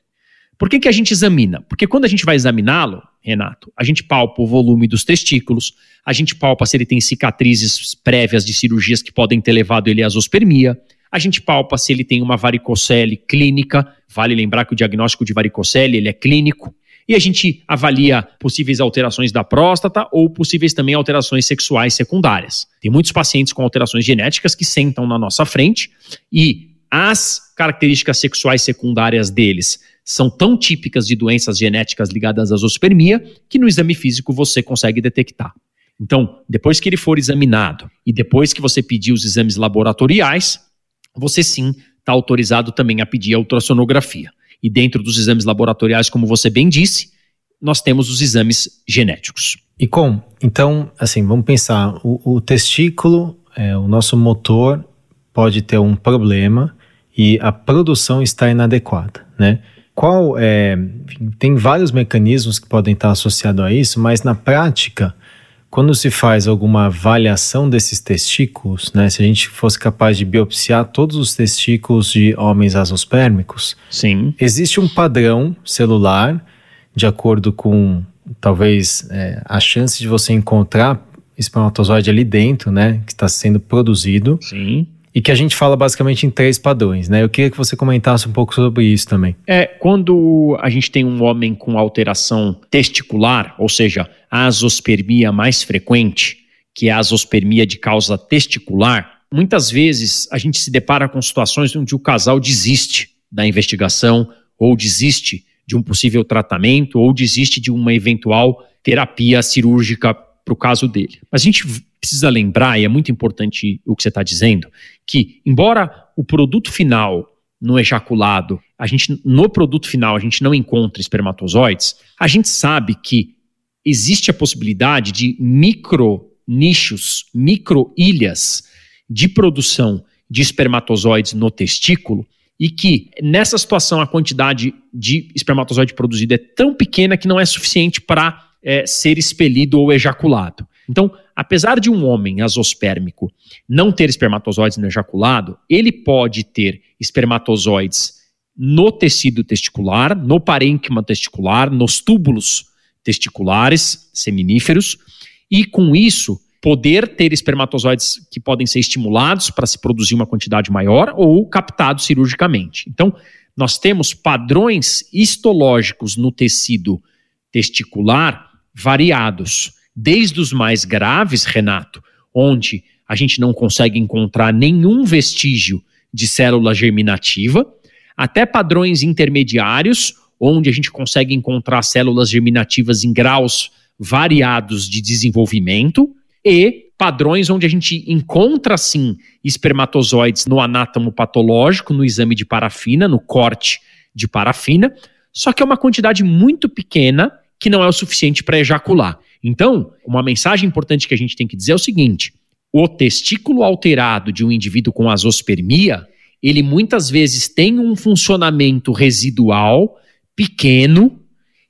Por 0.59 0.69
que, 0.69 0.79
que 0.79 0.89
a 0.89 0.93
gente 0.93 1.13
examina? 1.13 1.63
Porque 1.63 1.87
quando 1.87 2.05
a 2.05 2.09
gente 2.09 2.25
vai 2.25 2.37
examiná-lo, 2.37 3.03
Renato, 3.23 3.73
a 3.77 3.83
gente 3.83 4.05
palpa 4.05 4.43
o 4.43 4.47
volume 4.47 4.87
dos 4.87 5.05
testículos, 5.05 5.73
a 6.05 6.13
gente 6.13 6.35
palpa 6.35 6.67
se 6.67 6.77
ele 6.77 6.87
tem 6.87 7.01
cicatrizes 7.01 7.95
prévias 7.95 8.45
de 8.45 8.53
cirurgias 8.53 9.03
que 9.03 9.13
podem 9.13 9.41
ter 9.41 9.53
levado 9.53 9.89
ele 9.89 10.03
à 10.03 10.07
azospermia, 10.07 10.79
a 11.11 11.19
gente 11.19 11.41
palpa 11.41 11.79
se 11.79 11.93
ele 11.93 12.05
tem 12.05 12.21
uma 12.21 12.37
varicocele 12.37 13.17
clínica, 13.17 13.87
vale 14.09 14.35
lembrar 14.35 14.67
que 14.67 14.75
o 14.75 14.77
diagnóstico 14.77 15.25
de 15.25 15.33
varicocele 15.33 15.97
ele 15.97 16.09
é 16.09 16.13
clínico, 16.13 16.75
e 17.09 17.15
a 17.15 17.19
gente 17.19 17.63
avalia 17.67 18.23
possíveis 18.39 18.81
alterações 18.81 19.33
da 19.33 19.43
próstata 19.43 20.07
ou 20.13 20.29
possíveis 20.29 20.75
também 20.75 20.95
alterações 20.95 21.47
sexuais 21.47 21.95
secundárias. 21.95 22.67
Tem 22.81 22.91
muitos 22.91 23.13
pacientes 23.13 23.53
com 23.53 23.63
alterações 23.63 24.05
genéticas 24.05 24.55
que 24.55 24.65
sentam 24.65 25.07
na 25.07 25.19
nossa 25.19 25.47
frente 25.47 25.91
e 26.31 26.69
as 26.91 27.53
características 27.57 28.19
sexuais 28.19 28.63
secundárias 28.63 29.31
deles 29.31 29.81
são 30.05 30.31
tão 30.31 30.57
típicas 30.57 31.07
de 31.07 31.17
doenças 31.17 31.59
genéticas 31.59 32.11
ligadas 32.11 32.53
à 32.53 32.57
zoospermia 32.57 33.23
que 33.49 33.59
no 33.59 33.69
exame 33.69 33.95
físico 33.95 34.33
você 34.33 34.63
consegue 34.63 35.01
detectar. 35.01 35.53
Então, 36.01 36.41
depois 36.49 36.79
que 36.79 36.89
ele 36.89 36.97
for 36.97 37.19
examinado 37.19 37.91
e 38.07 38.13
depois 38.13 38.53
que 38.53 38.61
você 38.61 38.83
pedir 38.83 39.13
os 39.13 39.25
exames 39.25 39.57
laboratoriais, 39.57 40.61
você 41.15 41.43
sim 41.43 41.75
está 41.99 42.13
autorizado 42.13 42.73
também 42.73 43.01
a 43.01 43.07
pedir 43.07 43.35
a 43.35 43.39
ultrassonografia. 43.39 44.31
E 44.63 44.69
dentro 44.69 45.03
dos 45.03 45.19
exames 45.19 45.45
laboratoriais, 45.45 46.11
como 46.11 46.27
você 46.27 46.51
bem 46.51 46.69
disse, 46.69 47.11
nós 47.61 47.81
temos 47.81 48.11
os 48.11 48.21
exames 48.21 48.83
genéticos. 48.87 49.59
E 49.79 49.87
com, 49.87 50.21
então, 50.43 50.91
assim, 50.99 51.25
vamos 51.25 51.45
pensar, 51.45 51.95
o, 52.05 52.37
o 52.37 52.41
testículo 52.41 53.39
é 53.57 53.77
o 53.77 53.89
nosso 53.89 54.17
motor 54.17 54.85
pode 55.33 55.63
ter 55.63 55.79
um 55.79 55.95
problema 55.95 56.77
e 57.17 57.39
a 57.41 57.51
produção 57.51 58.23
está 58.23 58.51
inadequada, 58.51 59.27
né? 59.39 59.61
Qual 59.95 60.39
é, 60.39 60.79
tem 61.41 61.57
vários 61.57 61.91
mecanismos 61.91 62.61
que 62.61 62.69
podem 62.69 62.95
estar 62.95 63.11
associados 63.11 63.65
a 63.65 63.73
isso, 63.73 63.99
mas 63.99 64.23
na 64.23 64.33
prática, 64.33 65.13
quando 65.71 65.95
se 65.95 66.11
faz 66.11 66.49
alguma 66.49 66.87
avaliação 66.87 67.69
desses 67.69 68.01
testículos, 68.01 68.93
né, 68.95 69.11
se 69.11 69.23
a 69.23 69.27
gente 69.27 69.49
fosse 69.49 69.79
capaz 69.79 70.17
de 70.17 70.25
biopsiar 70.25 70.87
todos 70.87 71.17
os 71.17 71.35
testículos 71.35 72.11
de 72.13 72.35
homens 72.39 72.75
azospérmicos, 72.75 73.77
Sim. 73.91 74.35
existe 74.41 74.81
um 74.81 74.89
padrão 74.89 75.55
celular 75.65 76.45
de 76.95 77.07
acordo 77.07 77.53
com 77.53 78.03
talvez 78.41 79.07
é, 79.11 79.43
a 79.45 79.61
chance 79.61 79.99
de 79.99 80.09
você 80.09 80.33
encontrar 80.33 81.07
espermatozoide 81.37 82.11
ali 82.11 82.25
dentro, 82.25 82.73
né, 82.73 83.01
que 83.07 83.13
está 83.13 83.29
sendo 83.29 83.61
produzido. 83.61 84.39
Sim. 84.43 84.87
E 85.19 85.21
que 85.21 85.33
a 85.33 85.35
gente 85.35 85.57
fala 85.57 85.75
basicamente 85.75 86.25
em 86.27 86.31
três 86.31 86.61
padrões, 86.61 87.09
né? 87.09 87.25
Eu 87.25 87.29
queria 87.29 87.51
que 87.51 87.57
você 87.57 87.75
comentasse 87.75 88.29
um 88.29 88.31
pouco 88.31 88.55
sobre 88.55 88.85
isso 88.85 89.09
também. 89.09 89.35
É, 89.49 89.67
quando 89.67 90.57
a 90.61 90.71
gente 90.71 90.93
tem 90.93 91.05
um 91.05 91.25
homem 91.25 91.57
com 91.57 91.77
alteração 91.77 92.57
testicular, 92.71 93.53
ou 93.59 93.69
seja, 93.69 94.09
a 94.31 94.47
azospermia 94.47 95.33
mais 95.33 95.65
frequente, 95.65 96.37
que 96.73 96.89
é 96.89 96.93
a 96.93 96.99
azospermia 96.99 97.67
de 97.67 97.79
causa 97.79 98.17
testicular, 98.17 99.23
muitas 99.35 99.69
vezes 99.69 100.29
a 100.31 100.39
gente 100.39 100.57
se 100.61 100.71
depara 100.71 101.09
com 101.09 101.21
situações 101.21 101.75
onde 101.75 101.97
o 101.97 101.99
casal 101.99 102.39
desiste 102.39 103.09
da 103.29 103.45
investigação 103.45 104.31
ou 104.57 104.77
desiste 104.77 105.45
de 105.67 105.77
um 105.77 105.83
possível 105.83 106.23
tratamento 106.23 107.01
ou 107.01 107.13
desiste 107.13 107.61
de 107.61 107.73
uma 107.73 107.93
eventual 107.93 108.65
terapia 108.85 109.43
cirúrgica 109.43 110.15
para 110.15 110.55
o 110.55 110.57
caso 110.57 110.87
dele. 110.87 111.19
Mas 111.29 111.43
a 111.43 111.45
gente 111.45 111.67
precisa 112.01 112.29
lembrar, 112.29 112.79
e 112.79 112.85
é 112.85 112.89
muito 112.89 113.11
importante 113.11 113.81
o 113.85 113.95
que 113.95 114.03
você 114.03 114.09
está 114.09 114.23
dizendo, 114.23 114.69
que 115.07 115.41
embora 115.45 115.91
o 116.17 116.25
produto 116.25 116.71
final 116.73 117.29
no 117.61 117.79
ejaculado, 117.79 118.61
a 118.79 118.87
gente 118.87 119.21
no 119.25 119.49
produto 119.49 119.89
final 119.89 120.17
a 120.17 120.21
gente 120.21 120.43
não 120.43 120.55
encontra 120.55 121.01
espermatozoides, 121.01 121.97
a 122.19 122.29
gente 122.29 122.49
sabe 122.49 122.95
que 122.95 123.35
existe 123.85 124.31
a 124.31 124.35
possibilidade 124.35 125.13
de 125.13 125.37
micro 125.41 126.29
nichos, 126.47 127.27
micro 127.35 127.93
ilhas 127.97 128.63
de 129.09 129.29
produção 129.29 130.05
de 130.31 130.43
espermatozoides 130.43 131.33
no 131.33 131.51
testículo 131.51 132.27
e 132.61 132.71
que 132.71 133.11
nessa 133.23 133.57
situação 133.57 134.01
a 134.01 134.07
quantidade 134.07 134.75
de 134.93 135.31
espermatozoide 135.35 135.95
produzido 135.95 136.35
é 136.35 136.39
tão 136.39 136.75
pequena 136.75 137.17
que 137.17 137.29
não 137.29 137.39
é 137.39 137.47
suficiente 137.47 138.01
para 138.01 138.49
é, 138.63 138.87
ser 138.87 139.17
expelido 139.17 139.81
ou 139.81 139.93
ejaculado. 139.93 140.67
Então, 140.89 141.13
apesar 141.39 141.79
de 141.79 141.89
um 141.89 142.05
homem 142.05 142.41
azospérmico 142.41 143.33
não 143.69 143.93
ter 143.93 144.11
espermatozoides 144.11 144.77
no 144.77 144.89
ejaculado, 144.89 145.57
ele 145.71 145.93
pode 145.93 146.43
ter 146.43 146.83
espermatozoides 146.99 148.15
no 148.57 148.91
tecido 148.91 149.45
testicular, 149.45 150.19
no 150.19 150.41
parênquima 150.41 151.01
testicular, 151.01 151.71
nos 151.71 152.01
túbulos 152.01 152.65
testiculares 153.05 154.11
seminíferos, 154.13 154.99
e 155.49 155.65
com 155.65 155.95
isso 155.95 156.41
poder 156.61 157.15
ter 157.15 157.33
espermatozoides 157.33 158.19
que 158.33 158.41
podem 158.41 158.67
ser 158.67 158.81
estimulados 158.81 159.49
para 159.49 159.65
se 159.65 159.81
produzir 159.81 160.17
uma 160.17 160.27
quantidade 160.27 160.73
maior 160.73 161.15
ou 161.17 161.49
captados 161.49 162.05
cirurgicamente. 162.05 162.91
Então, 162.91 163.15
nós 163.57 163.79
temos 163.79 164.13
padrões 164.13 165.05
histológicos 165.13 166.17
no 166.17 166.33
tecido 166.33 167.01
testicular 167.53 168.45
variados 168.75 169.78
desde 170.01 170.41
os 170.41 170.53
mais 170.53 170.85
graves, 170.85 171.43
Renato, 171.43 172.01
onde 172.33 172.85
a 173.09 173.17
gente 173.17 173.41
não 173.41 173.53
consegue 173.53 173.99
encontrar 173.99 174.53
nenhum 174.53 175.03
vestígio 175.03 175.83
de 176.15 176.29
célula 176.29 176.73
germinativa, 176.73 177.67
até 178.17 178.47
padrões 178.47 179.03
intermediários, 179.03 180.15
onde 180.39 180.71
a 180.71 180.73
gente 180.73 180.89
consegue 180.89 181.35
encontrar 181.35 181.83
células 181.83 182.31
germinativas 182.31 183.03
em 183.03 183.13
graus 183.13 183.73
variados 183.99 184.89
de 184.89 185.03
desenvolvimento, 185.03 186.15
e 186.45 186.93
padrões 186.97 187.51
onde 187.51 187.67
a 187.67 187.69
gente 187.69 188.05
encontra 188.07 188.77
sim 188.77 189.17
espermatozoides 189.43 190.47
no 190.47 190.61
anátomo 190.61 191.11
patológico, 191.11 191.93
no 191.93 192.05
exame 192.05 192.37
de 192.37 192.45
parafina, 192.45 193.09
no 193.09 193.19
corte 193.19 193.81
de 194.15 194.29
parafina, 194.29 194.95
só 195.33 195.53
que 195.53 195.61
é 195.61 195.67
uma 195.67 195.77
quantidade 195.77 196.23
muito 196.23 196.69
pequena 196.69 197.33
que 197.59 197.69
não 197.69 197.83
é 197.83 197.89
o 197.89 197.93
suficiente 197.93 198.45
para 198.45 198.61
ejacular. 198.61 199.19
Então, 199.43 199.93
uma 200.07 200.23
mensagem 200.23 200.69
importante 200.69 201.07
que 201.07 201.15
a 201.15 201.19
gente 201.19 201.37
tem 201.37 201.47
que 201.47 201.57
dizer 201.57 201.73
é 201.73 201.75
o 201.75 201.79
seguinte: 201.79 202.33
o 202.73 202.89
testículo 202.89 203.63
alterado 203.63 204.33
de 204.33 204.45
um 204.45 204.53
indivíduo 204.53 204.93
com 204.93 205.11
azospermia, 205.11 206.07
ele 206.43 206.63
muitas 206.63 207.11
vezes 207.11 207.49
tem 207.49 207.79
um 207.79 207.97
funcionamento 207.97 208.93
residual 208.93 209.97
pequeno 210.35 211.19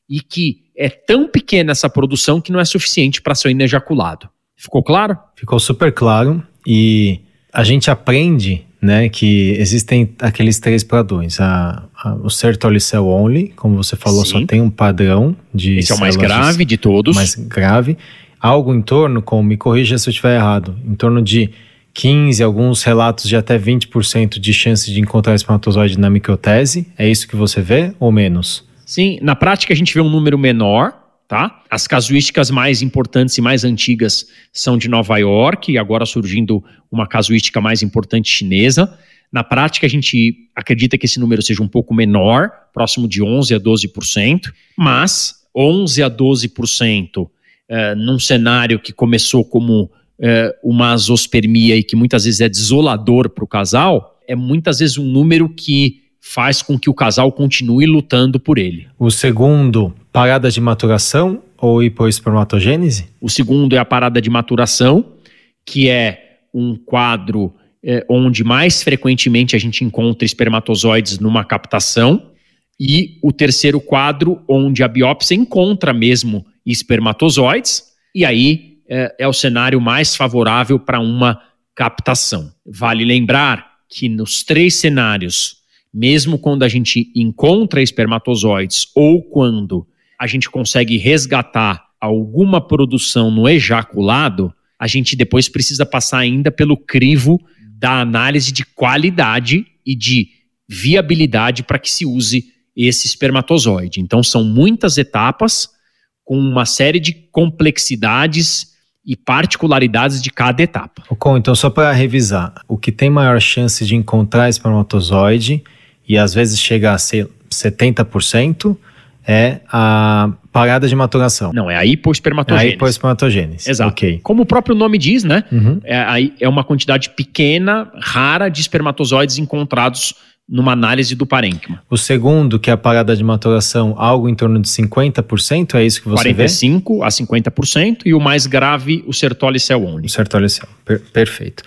e 0.09 0.21
que 0.21 0.65
é 0.77 0.89
tão 0.89 1.29
pequena 1.29 1.73
essa 1.73 1.89
produção 1.89 2.41
que 2.41 2.53
não 2.53 2.61
é 2.61 2.65
suficiente 2.65 3.21
para 3.21 3.35
ser 3.35 3.51
inejaculado. 3.51 4.29
Ficou 4.57 4.83
claro? 4.83 5.17
Ficou 5.37 5.59
super 5.59 5.93
claro 5.93 6.43
e 6.67 7.21
a 7.53 7.65
gente 7.65 7.91
aprende 7.91 8.65
né, 8.81 9.09
que 9.09 9.57
existem 9.59 10.11
aqueles 10.21 10.61
três 10.61 10.85
padrões. 10.85 11.41
A, 11.41 11.85
a, 11.97 12.15
o 12.15 12.31
Sertolicel 12.31 13.07
Only, 13.07 13.53
como 13.57 13.77
você 13.77 13.97
falou, 13.97 14.25
Sim. 14.25 14.41
só 14.41 14.47
tem 14.47 14.61
um 14.61 14.71
padrão 14.71 15.37
de. 15.53 15.79
Esse 15.79 15.93
é 15.93 15.95
o 15.95 16.01
mais 16.01 16.17
grave 16.17 16.65
de 16.65 16.77
todos. 16.77 17.15
Mais 17.15 17.35
grave. 17.35 17.97
Algo 18.41 18.73
em 18.73 18.81
torno, 18.81 19.21
como 19.21 19.43
me 19.43 19.57
corrija 19.57 19.99
se 19.99 20.09
eu 20.09 20.13
estiver 20.13 20.37
errado, 20.37 20.77
em 20.87 20.95
torno 20.95 21.21
de 21.21 21.51
15, 21.93 22.41
alguns 22.45 22.85
relatos 22.85 23.29
de 23.29 23.35
até 23.35 23.59
20% 23.59 24.39
de 24.39 24.53
chance 24.55 24.89
de 24.89 25.01
encontrar 25.01 25.35
espermatozoide 25.35 25.99
na 25.99 26.09
microtese. 26.09 26.87
É 26.97 27.09
isso 27.09 27.27
que 27.27 27.35
você 27.35 27.61
vê 27.61 27.93
ou 27.99 28.13
menos? 28.13 28.65
Sim, 28.87 29.19
na 29.21 29.35
prática 29.35 29.73
a 29.75 29.77
gente 29.77 29.93
vê 29.93 30.01
um 30.01 30.09
número 30.09 30.39
menor, 30.39 30.95
Tá? 31.29 31.63
As 31.71 31.87
casuísticas 31.87 32.51
mais 32.51 32.81
importantes 32.81 33.37
e 33.37 33.43
mais 33.43 33.63
antigas 33.63 34.27
são 34.51 34.79
de 34.79 34.89
Nova 34.89 35.19
York, 35.19 35.71
e 35.71 35.77
agora 35.77 36.07
surgindo 36.07 36.65
uma 36.91 37.07
casuística 37.07 37.61
mais 37.61 37.83
importante 37.83 38.31
chinesa. 38.31 38.99
Na 39.31 39.45
prática, 39.45 39.87
a 39.87 39.91
gente 39.91 40.49
acredita 40.57 40.97
que 40.97 41.05
esse 41.05 41.21
número 41.21 41.43
seja 41.43 41.63
um 41.63 41.69
pouco 41.69 41.95
menor, 41.95 42.51
próximo 42.73 43.07
de 43.07 43.23
11 43.23 43.55
a 43.55 43.61
12%, 43.61 44.51
mas 44.75 45.35
11 45.55 46.03
a 46.03 46.11
12% 46.11 47.29
eh, 47.69 47.95
num 47.95 48.19
cenário 48.19 48.81
que 48.81 48.95
começou 48.95 49.45
como 49.45 49.91
eh, 50.19 50.57
uma 50.65 50.93
azospermia 50.93 51.77
e 51.77 51.83
que 51.83 51.95
muitas 51.95 52.25
vezes 52.25 52.41
é 52.41 52.49
desolador 52.49 53.29
para 53.29 53.45
o 53.45 53.47
casal, 53.47 54.19
é 54.27 54.35
muitas 54.35 54.79
vezes 54.79 54.97
um 54.97 55.05
número 55.05 55.47
que 55.51 56.08
faz 56.29 56.61
com 56.61 56.79
que 56.79 56.91
o 56.91 56.95
casal 56.95 57.33
continue 57.33 57.87
lutando 57.87 58.39
por 58.39 58.59
ele. 58.59 58.87
O 58.99 59.11
segundo, 59.11 59.95
parada 60.13 60.51
de 60.51 60.61
maturação 60.61 61.43
ou 61.57 61.83
hipoespermatogênese? 61.83 63.09
O 63.19 63.31
segundo 63.31 63.75
é 63.75 63.79
a 63.79 63.85
parada 63.85 64.21
de 64.21 64.29
maturação, 64.29 65.15
que 65.65 65.89
é 65.89 66.41
um 66.53 66.77
quadro 66.77 67.55
é, 67.83 68.05
onde 68.11 68.45
mais 68.45 68.83
frequentemente 68.83 69.57
a 69.57 69.59
gente 69.59 69.83
encontra 69.83 70.27
espermatozoides 70.27 71.19
numa 71.19 71.45
captação. 71.47 72.31
E 72.79 73.19
o 73.23 73.33
terceiro 73.33 73.81
quadro, 73.81 74.43
onde 74.47 74.83
a 74.83 74.89
biópsia 74.89 75.35
encontra 75.35 75.95
mesmo 75.95 76.45
espermatozoides, 76.65 77.85
e 78.15 78.27
aí 78.27 78.81
é, 78.87 79.15
é 79.21 79.27
o 79.27 79.33
cenário 79.33 79.81
mais 79.81 80.15
favorável 80.15 80.79
para 80.79 81.01
uma 81.01 81.41
captação. 81.75 82.53
Vale 82.67 83.03
lembrar 83.03 83.67
que 83.89 84.11
nos 84.11 84.43
três 84.43 84.75
cenários 84.75 85.58
mesmo 85.93 86.39
quando 86.39 86.63
a 86.63 86.69
gente 86.69 87.11
encontra 87.15 87.83
espermatozoides 87.83 88.87
ou 88.95 89.23
quando 89.23 89.87
a 90.19 90.27
gente 90.27 90.51
consegue 90.51 90.97
resgatar 90.97 91.85
alguma 92.01 92.61
produção 92.61 93.31
no 93.31 93.49
ejaculado, 93.49 94.53
a 94.79 94.87
gente 94.87 95.17
depois 95.17 95.49
precisa 95.49 95.85
passar 95.85 96.19
ainda 96.19 96.51
pelo 96.51 96.77
crivo 96.77 97.41
da 97.79 98.01
análise 98.01 98.53
de 98.53 98.65
qualidade 98.65 99.67
e 99.85 99.97
de 99.97 100.29
viabilidade 100.69 101.63
para 101.63 101.79
que 101.79 101.91
se 101.91 102.05
use 102.05 102.45
esse 102.77 103.07
espermatozoide. 103.07 104.01
Então 104.01 104.23
são 104.23 104.45
muitas 104.45 104.99
etapas 104.99 105.69
com 106.25 106.39
uma 106.39 106.67
série 106.67 107.01
de 107.01 107.13
complexidades 107.13 108.77
e 109.05 109.17
particularidades 109.17 110.21
de 110.21 110.31
cada 110.31 110.63
etapa. 110.63 111.03
Ocon, 111.09 111.39
então 111.39 111.55
só 111.55 111.71
para 111.71 111.91
revisar, 111.93 112.55
o 112.69 112.77
que 112.77 112.93
tem 112.93 113.09
maior 113.09 113.41
chance 113.41 113.85
de 113.87 113.97
encontrar 113.97 114.51
espermatozoide 114.51 115.65
e 116.09 116.17
às 116.17 116.33
vezes 116.33 116.59
chega 116.59 116.93
a 116.93 116.99
ser 116.99 117.29
70%, 117.51 118.77
é 119.27 119.61
a 119.71 120.33
parada 120.51 120.89
de 120.89 120.97
maturação. 120.97 121.53
Não, 121.53 121.71
é 121.71 121.77
a 121.77 121.85
hipoespermatogênese. 121.85 122.67
É 122.67 122.71
a 122.71 122.75
hipoespermatogênese. 122.75 123.71
Exato. 123.71 123.91
Okay. 123.91 124.21
Como 124.23 124.43
o 124.43 124.47
próprio 124.47 124.75
nome 124.75 124.97
diz, 124.97 125.23
né? 125.23 125.45
Uhum. 125.53 125.81
É, 125.85 126.31
é 126.41 126.49
uma 126.49 126.65
quantidade 126.65 127.11
pequena, 127.11 127.91
rara 128.01 128.49
de 128.49 128.61
espermatozoides 128.61 129.37
encontrados 129.37 130.15
numa 130.49 130.73
análise 130.73 131.15
do 131.15 131.27
parênquima. 131.27 131.83
O 131.91 131.99
segundo, 131.99 132.59
que 132.59 132.71
é 132.71 132.73
a 132.73 132.77
parada 132.77 133.15
de 133.15 133.23
maturação, 133.23 133.95
algo 133.99 134.31
em 134.31 134.35
torno 134.35 134.59
de 134.59 134.67
50%, 134.67 135.75
é 135.75 135.85
isso 135.85 136.01
que 136.01 136.09
você 136.09 136.33
45 136.33 136.95
vê? 136.95 137.01
45 137.01 137.05
a 137.05 137.09
50%, 137.09 137.99
e 138.07 138.15
o 138.15 138.21
mais 138.21 138.47
grave, 138.47 139.05
o 139.07 139.13
Sertoli 139.13 139.61
Cell 139.61 139.85
Only. 139.85 140.07
O 140.07 140.09
Sertoli 140.09 140.49
Cell, 140.49 140.69
per 140.87 141.01
perfeito. 141.13 141.63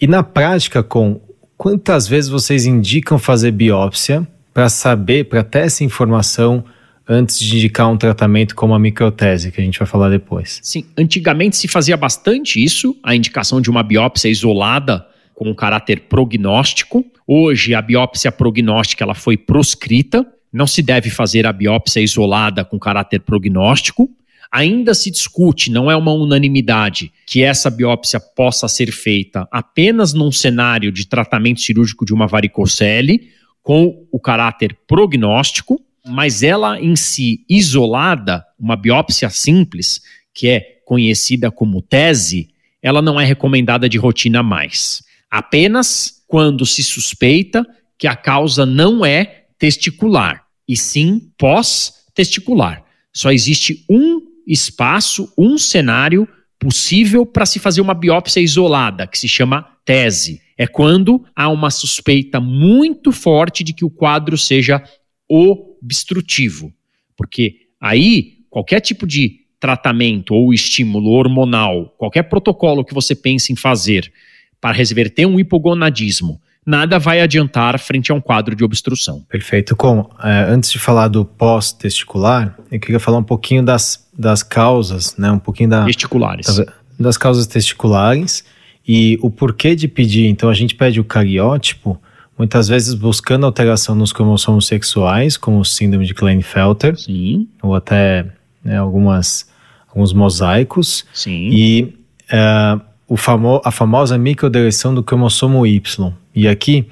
E 0.00 0.06
na 0.06 0.22
prática, 0.22 0.80
com 0.80 1.20
quantas 1.60 2.08
vezes 2.08 2.30
vocês 2.30 2.64
indicam 2.64 3.18
fazer 3.18 3.50
biópsia 3.50 4.26
para 4.54 4.70
saber, 4.70 5.24
para 5.24 5.44
ter 5.44 5.58
essa 5.58 5.84
informação 5.84 6.64
antes 7.06 7.38
de 7.38 7.54
indicar 7.54 7.86
um 7.86 7.98
tratamento 7.98 8.54
como 8.54 8.72
a 8.72 8.78
microtese, 8.78 9.52
que 9.52 9.60
a 9.60 9.64
gente 9.64 9.78
vai 9.78 9.86
falar 9.86 10.08
depois? 10.08 10.58
Sim, 10.62 10.86
antigamente 10.96 11.58
se 11.58 11.68
fazia 11.68 11.98
bastante 11.98 12.64
isso, 12.64 12.98
a 13.02 13.14
indicação 13.14 13.60
de 13.60 13.68
uma 13.68 13.82
biópsia 13.82 14.30
isolada 14.30 15.06
com 15.34 15.50
um 15.50 15.54
caráter 15.54 16.04
prognóstico. 16.08 17.04
Hoje 17.26 17.74
a 17.74 17.82
biópsia 17.82 18.32
prognóstica 18.32 19.04
ela 19.04 19.14
foi 19.14 19.36
proscrita, 19.36 20.26
não 20.50 20.66
se 20.66 20.80
deve 20.80 21.10
fazer 21.10 21.46
a 21.46 21.52
biópsia 21.52 22.00
isolada 22.00 22.64
com 22.64 22.78
caráter 22.78 23.20
prognóstico. 23.20 24.08
Ainda 24.52 24.94
se 24.94 25.10
discute, 25.10 25.70
não 25.70 25.90
é 25.90 25.94
uma 25.94 26.12
unanimidade, 26.12 27.12
que 27.24 27.42
essa 27.42 27.70
biópsia 27.70 28.18
possa 28.18 28.66
ser 28.66 28.90
feita 28.90 29.46
apenas 29.50 30.12
num 30.12 30.32
cenário 30.32 30.90
de 30.90 31.06
tratamento 31.06 31.60
cirúrgico 31.60 32.04
de 32.04 32.12
uma 32.12 32.26
varicocele, 32.26 33.30
com 33.62 34.06
o 34.10 34.18
caráter 34.18 34.76
prognóstico, 34.88 35.80
mas 36.04 36.42
ela 36.42 36.80
em 36.80 36.96
si, 36.96 37.44
isolada, 37.48 38.44
uma 38.58 38.74
biópsia 38.74 39.30
simples, 39.30 40.00
que 40.34 40.48
é 40.48 40.80
conhecida 40.84 41.50
como 41.50 41.82
tese, 41.82 42.48
ela 42.82 43.00
não 43.00 43.20
é 43.20 43.24
recomendada 43.24 43.88
de 43.88 43.98
rotina 43.98 44.42
mais. 44.42 45.02
Apenas 45.30 46.24
quando 46.26 46.66
se 46.66 46.82
suspeita 46.82 47.64
que 47.98 48.08
a 48.08 48.16
causa 48.16 48.64
não 48.64 49.04
é 49.04 49.44
testicular, 49.58 50.44
e 50.66 50.76
sim 50.76 51.30
pós-testicular. 51.38 52.82
Só 53.12 53.30
existe 53.30 53.84
um 53.88 54.29
espaço, 54.52 55.32
um 55.38 55.56
cenário 55.56 56.28
possível 56.58 57.24
para 57.24 57.46
se 57.46 57.58
fazer 57.58 57.80
uma 57.80 57.94
biópsia 57.94 58.40
isolada, 58.40 59.06
que 59.06 59.18
se 59.18 59.28
chama 59.28 59.66
tese. 59.84 60.42
É 60.58 60.66
quando 60.66 61.24
há 61.34 61.48
uma 61.48 61.70
suspeita 61.70 62.40
muito 62.40 63.12
forte 63.12 63.64
de 63.64 63.72
que 63.72 63.84
o 63.84 63.90
quadro 63.90 64.36
seja 64.36 64.82
obstrutivo. 65.28 66.72
Porque 67.16 67.68
aí, 67.80 68.38
qualquer 68.50 68.80
tipo 68.80 69.06
de 69.06 69.40
tratamento 69.58 70.34
ou 70.34 70.52
estímulo 70.52 71.10
hormonal, 71.10 71.94
qualquer 71.96 72.24
protocolo 72.24 72.84
que 72.84 72.94
você 72.94 73.14
pense 73.14 73.52
em 73.52 73.56
fazer 73.56 74.12
para 74.60 74.74
reverter 74.74 75.26
um 75.26 75.38
hipogonadismo, 75.40 76.40
nada 76.70 76.98
vai 76.98 77.20
adiantar 77.20 77.78
frente 77.78 78.12
a 78.12 78.14
um 78.14 78.20
quadro 78.20 78.54
de 78.54 78.64
obstrução. 78.64 79.22
Perfeito. 79.28 79.74
Com, 79.74 80.08
é, 80.22 80.44
antes 80.48 80.70
de 80.70 80.78
falar 80.78 81.08
do 81.08 81.24
pós-testicular, 81.24 82.56
eu 82.70 82.78
queria 82.78 83.00
falar 83.00 83.18
um 83.18 83.24
pouquinho 83.24 83.62
das, 83.62 84.08
das 84.16 84.42
causas, 84.42 85.16
né? 85.16 85.30
Um 85.30 85.38
pouquinho 85.38 85.68
da, 85.68 85.84
testiculares. 85.84 86.46
Das, 86.46 86.66
das 86.98 87.16
causas 87.18 87.46
testiculares 87.46 88.44
e 88.86 89.18
o 89.20 89.30
porquê 89.30 89.74
de 89.74 89.88
pedir. 89.88 90.28
Então 90.28 90.48
a 90.48 90.54
gente 90.54 90.74
pede 90.74 91.00
o 91.00 91.04
cariótipo, 91.04 92.00
muitas 92.38 92.68
vezes 92.68 92.94
buscando 92.94 93.44
alteração 93.44 93.94
nos 93.94 94.12
cromossomos 94.12 94.66
sexuais, 94.66 95.36
como 95.36 95.58
o 95.58 95.64
síndrome 95.64 96.06
de 96.06 96.14
Klinefelter, 96.14 96.96
Sim. 96.96 97.48
ou 97.62 97.74
até 97.74 98.26
né, 98.64 98.78
algumas 98.78 99.50
alguns 99.88 100.12
mosaicos. 100.12 101.04
Sim. 101.12 101.48
E 101.50 101.94
uh, 102.32 102.80
famo 103.16 103.60
a 103.64 103.70
famosa 103.70 104.16
microdeleção 104.16 104.94
do 104.94 105.02
cromossomo 105.02 105.66
Y. 105.66 106.12
E 106.34 106.46
aqui, 106.46 106.86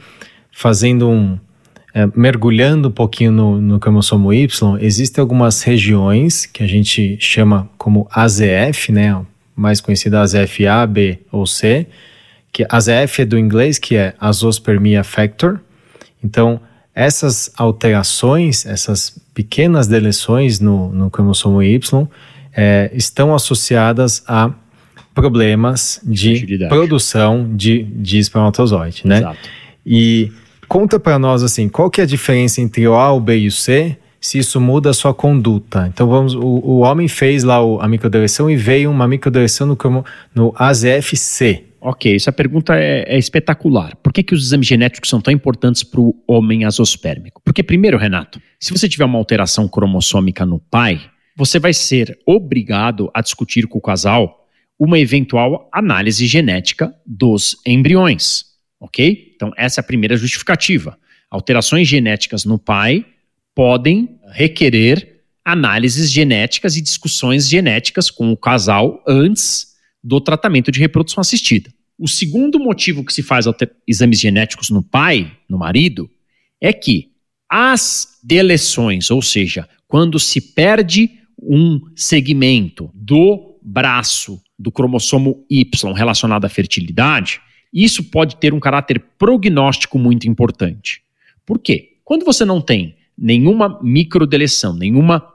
fazendo 0.51 1.09
um. 1.09 1.39
É, 1.95 2.07
mergulhando 2.15 2.89
um 2.89 2.93
pouquinho 2.93 3.33
no, 3.33 3.61
no 3.61 3.81
cromossomo 3.81 4.33
Y, 4.33 4.77
existem 4.81 5.23
algumas 5.23 5.63
regiões 5.63 6.45
que 6.45 6.63
a 6.63 6.67
gente 6.67 7.17
chama 7.19 7.69
como 7.79 8.07
AZF, 8.11 8.93
né? 8.93 9.25
Mais 9.57 9.81
conhecida 9.81 10.21
AZF 10.21 10.67
A, 10.67 10.87
B 10.87 11.21
ou 11.33 11.47
C, 11.47 11.87
que 12.53 12.67
AZF 12.69 13.23
é 13.23 13.25
do 13.25 13.39
inglês, 13.39 13.79
que 13.79 13.97
é 13.97 14.15
Azospermia 14.21 15.03
Factor. 15.03 15.61
Então, 16.23 16.61
essas 16.95 17.51
alterações, 17.57 18.67
essas 18.67 19.19
pequenas 19.33 19.87
deleções 19.87 20.59
no, 20.59 20.93
no 20.93 21.11
cromossomo 21.11 21.63
Y, 21.63 22.09
é, 22.53 22.91
estão 22.93 23.35
associadas 23.35 24.23
a 24.27 24.53
problemas 25.21 26.01
de 26.05 26.59
produção 26.69 27.49
de, 27.55 27.83
de 27.83 28.19
espermatozoide, 28.19 29.03
né? 29.05 29.19
Exato. 29.19 29.49
E 29.85 30.33
conta 30.69 31.01
para 31.01 31.19
nós 31.19 31.43
assim, 31.43 31.69
qual 31.69 31.91
que 31.91 32.01
é 32.01 32.05
a 32.05 32.07
diferença 32.07 32.61
entre 32.61 32.87
o 32.87 32.95
A, 32.95 33.13
o 33.13 33.21
B 33.21 33.39
e 33.39 33.47
o 33.47 33.53
C? 33.53 33.97
Se 34.21 34.39
isso 34.39 34.61
muda 34.61 34.91
a 34.91 34.93
sua 34.93 35.15
conduta. 35.15 35.89
Então 35.93 36.09
vamos, 36.09 36.35
o, 36.35 36.41
o 36.41 36.79
homem 36.81 37.07
fez 37.07 37.45
lá 37.45 37.65
o, 37.65 37.81
a 37.81 37.89
microdeleção 37.89 38.51
e 38.51 38.57
veio 38.57 38.91
uma 38.91 39.07
microdeleção 39.07 39.67
no, 39.67 40.05
no 40.35 40.53
AZF-C. 40.57 41.65
Ok, 41.81 42.17
essa 42.17 42.33
pergunta 42.33 42.75
é, 42.75 43.05
é, 43.07 43.17
espetacular. 43.17 43.95
Por 44.03 44.13
que, 44.13 44.25
que 44.25 44.35
os 44.35 44.47
exames 44.47 44.67
genéticos 44.67 45.09
são 45.09 45.21
tão 45.21 45.33
importantes 45.33 45.85
para 45.85 46.01
o 46.01 46.15
homem 46.27 46.65
azospérmico? 46.65 47.41
Porque, 47.45 47.63
primeiro, 47.63 47.97
Renato, 47.97 48.43
se 48.59 48.73
você 48.77 48.89
tiver 48.89 49.05
uma 49.05 49.19
alteração 49.19 49.69
cromossômica 49.69 50.45
no 50.45 50.59
pai, 50.59 51.01
você 51.37 51.61
vai 51.61 51.73
ser 51.73 52.19
obrigado 52.27 53.09
a 53.15 53.23
discutir 53.23 53.69
com 53.69 53.79
o 53.79 53.81
casal 53.81 54.48
uma 54.79 54.99
eventual 54.99 55.69
análise 55.73 56.27
genética 56.27 56.95
dos 57.05 57.57
embriões, 57.67 58.45
ok? 58.79 59.33
Então, 59.35 59.53
essa 59.57 59.81
é 59.81 59.83
a 59.83 59.85
primeira 59.85 60.17
justificativa. 60.17 60.99
Alterações 61.31 61.89
genéticas 61.89 62.45
no 62.45 62.59
pai 62.59 63.05
podem 63.55 64.19
requerer 64.31 65.23
análises 65.45 66.13
genéticas 66.13 66.77
e 66.77 66.83
discussões 66.83 67.49
genéticas 67.49 68.11
com 68.11 68.31
o 68.31 68.37
casal 68.37 69.03
antes 69.07 69.75
do 70.05 70.21
tratamento 70.21 70.71
de 70.71 70.79
reprodução 70.79 71.21
assistida. 71.21 71.73
O 71.99 72.07
segundo 72.07 72.61
motivo 72.61 73.05
que 73.05 73.13
se 73.13 73.23
faz 73.23 73.47
exames 73.87 74.21
genéticos 74.21 74.71
no 74.71 74.83
pai, 74.83 75.33
no 75.49 75.59
marido, 75.59 76.09
é 76.61 76.73
que 76.73 77.11
as 77.51 78.19
deleções, 78.23 79.11
ou 79.11 79.21
seja, 79.21 79.69
quando 79.89 80.19
se 80.19 80.41
perde 80.41 81.11
um 81.43 81.81
segmento 81.97 82.91
do 82.95 83.59
braço 83.63 84.41
do 84.59 84.73
cromossomo 84.73 85.45
Y 85.49 85.93
relacionado 85.95 86.45
à 86.45 86.49
fertilidade, 86.49 87.41
isso 87.73 88.05
pode 88.05 88.37
ter 88.37 88.53
um 88.53 88.61
caráter 88.61 89.03
prognóstico 89.19 89.99
muito 89.99 90.29
importante. 90.29 91.03
Por 91.47 91.59
quê? 91.59 91.97
Quando 92.05 92.25
você 92.25 92.45
não 92.45 92.61
tem 92.61 92.97
nenhuma 93.17 93.79
microdeleção, 93.83 94.75
nenhuma, 94.75 95.27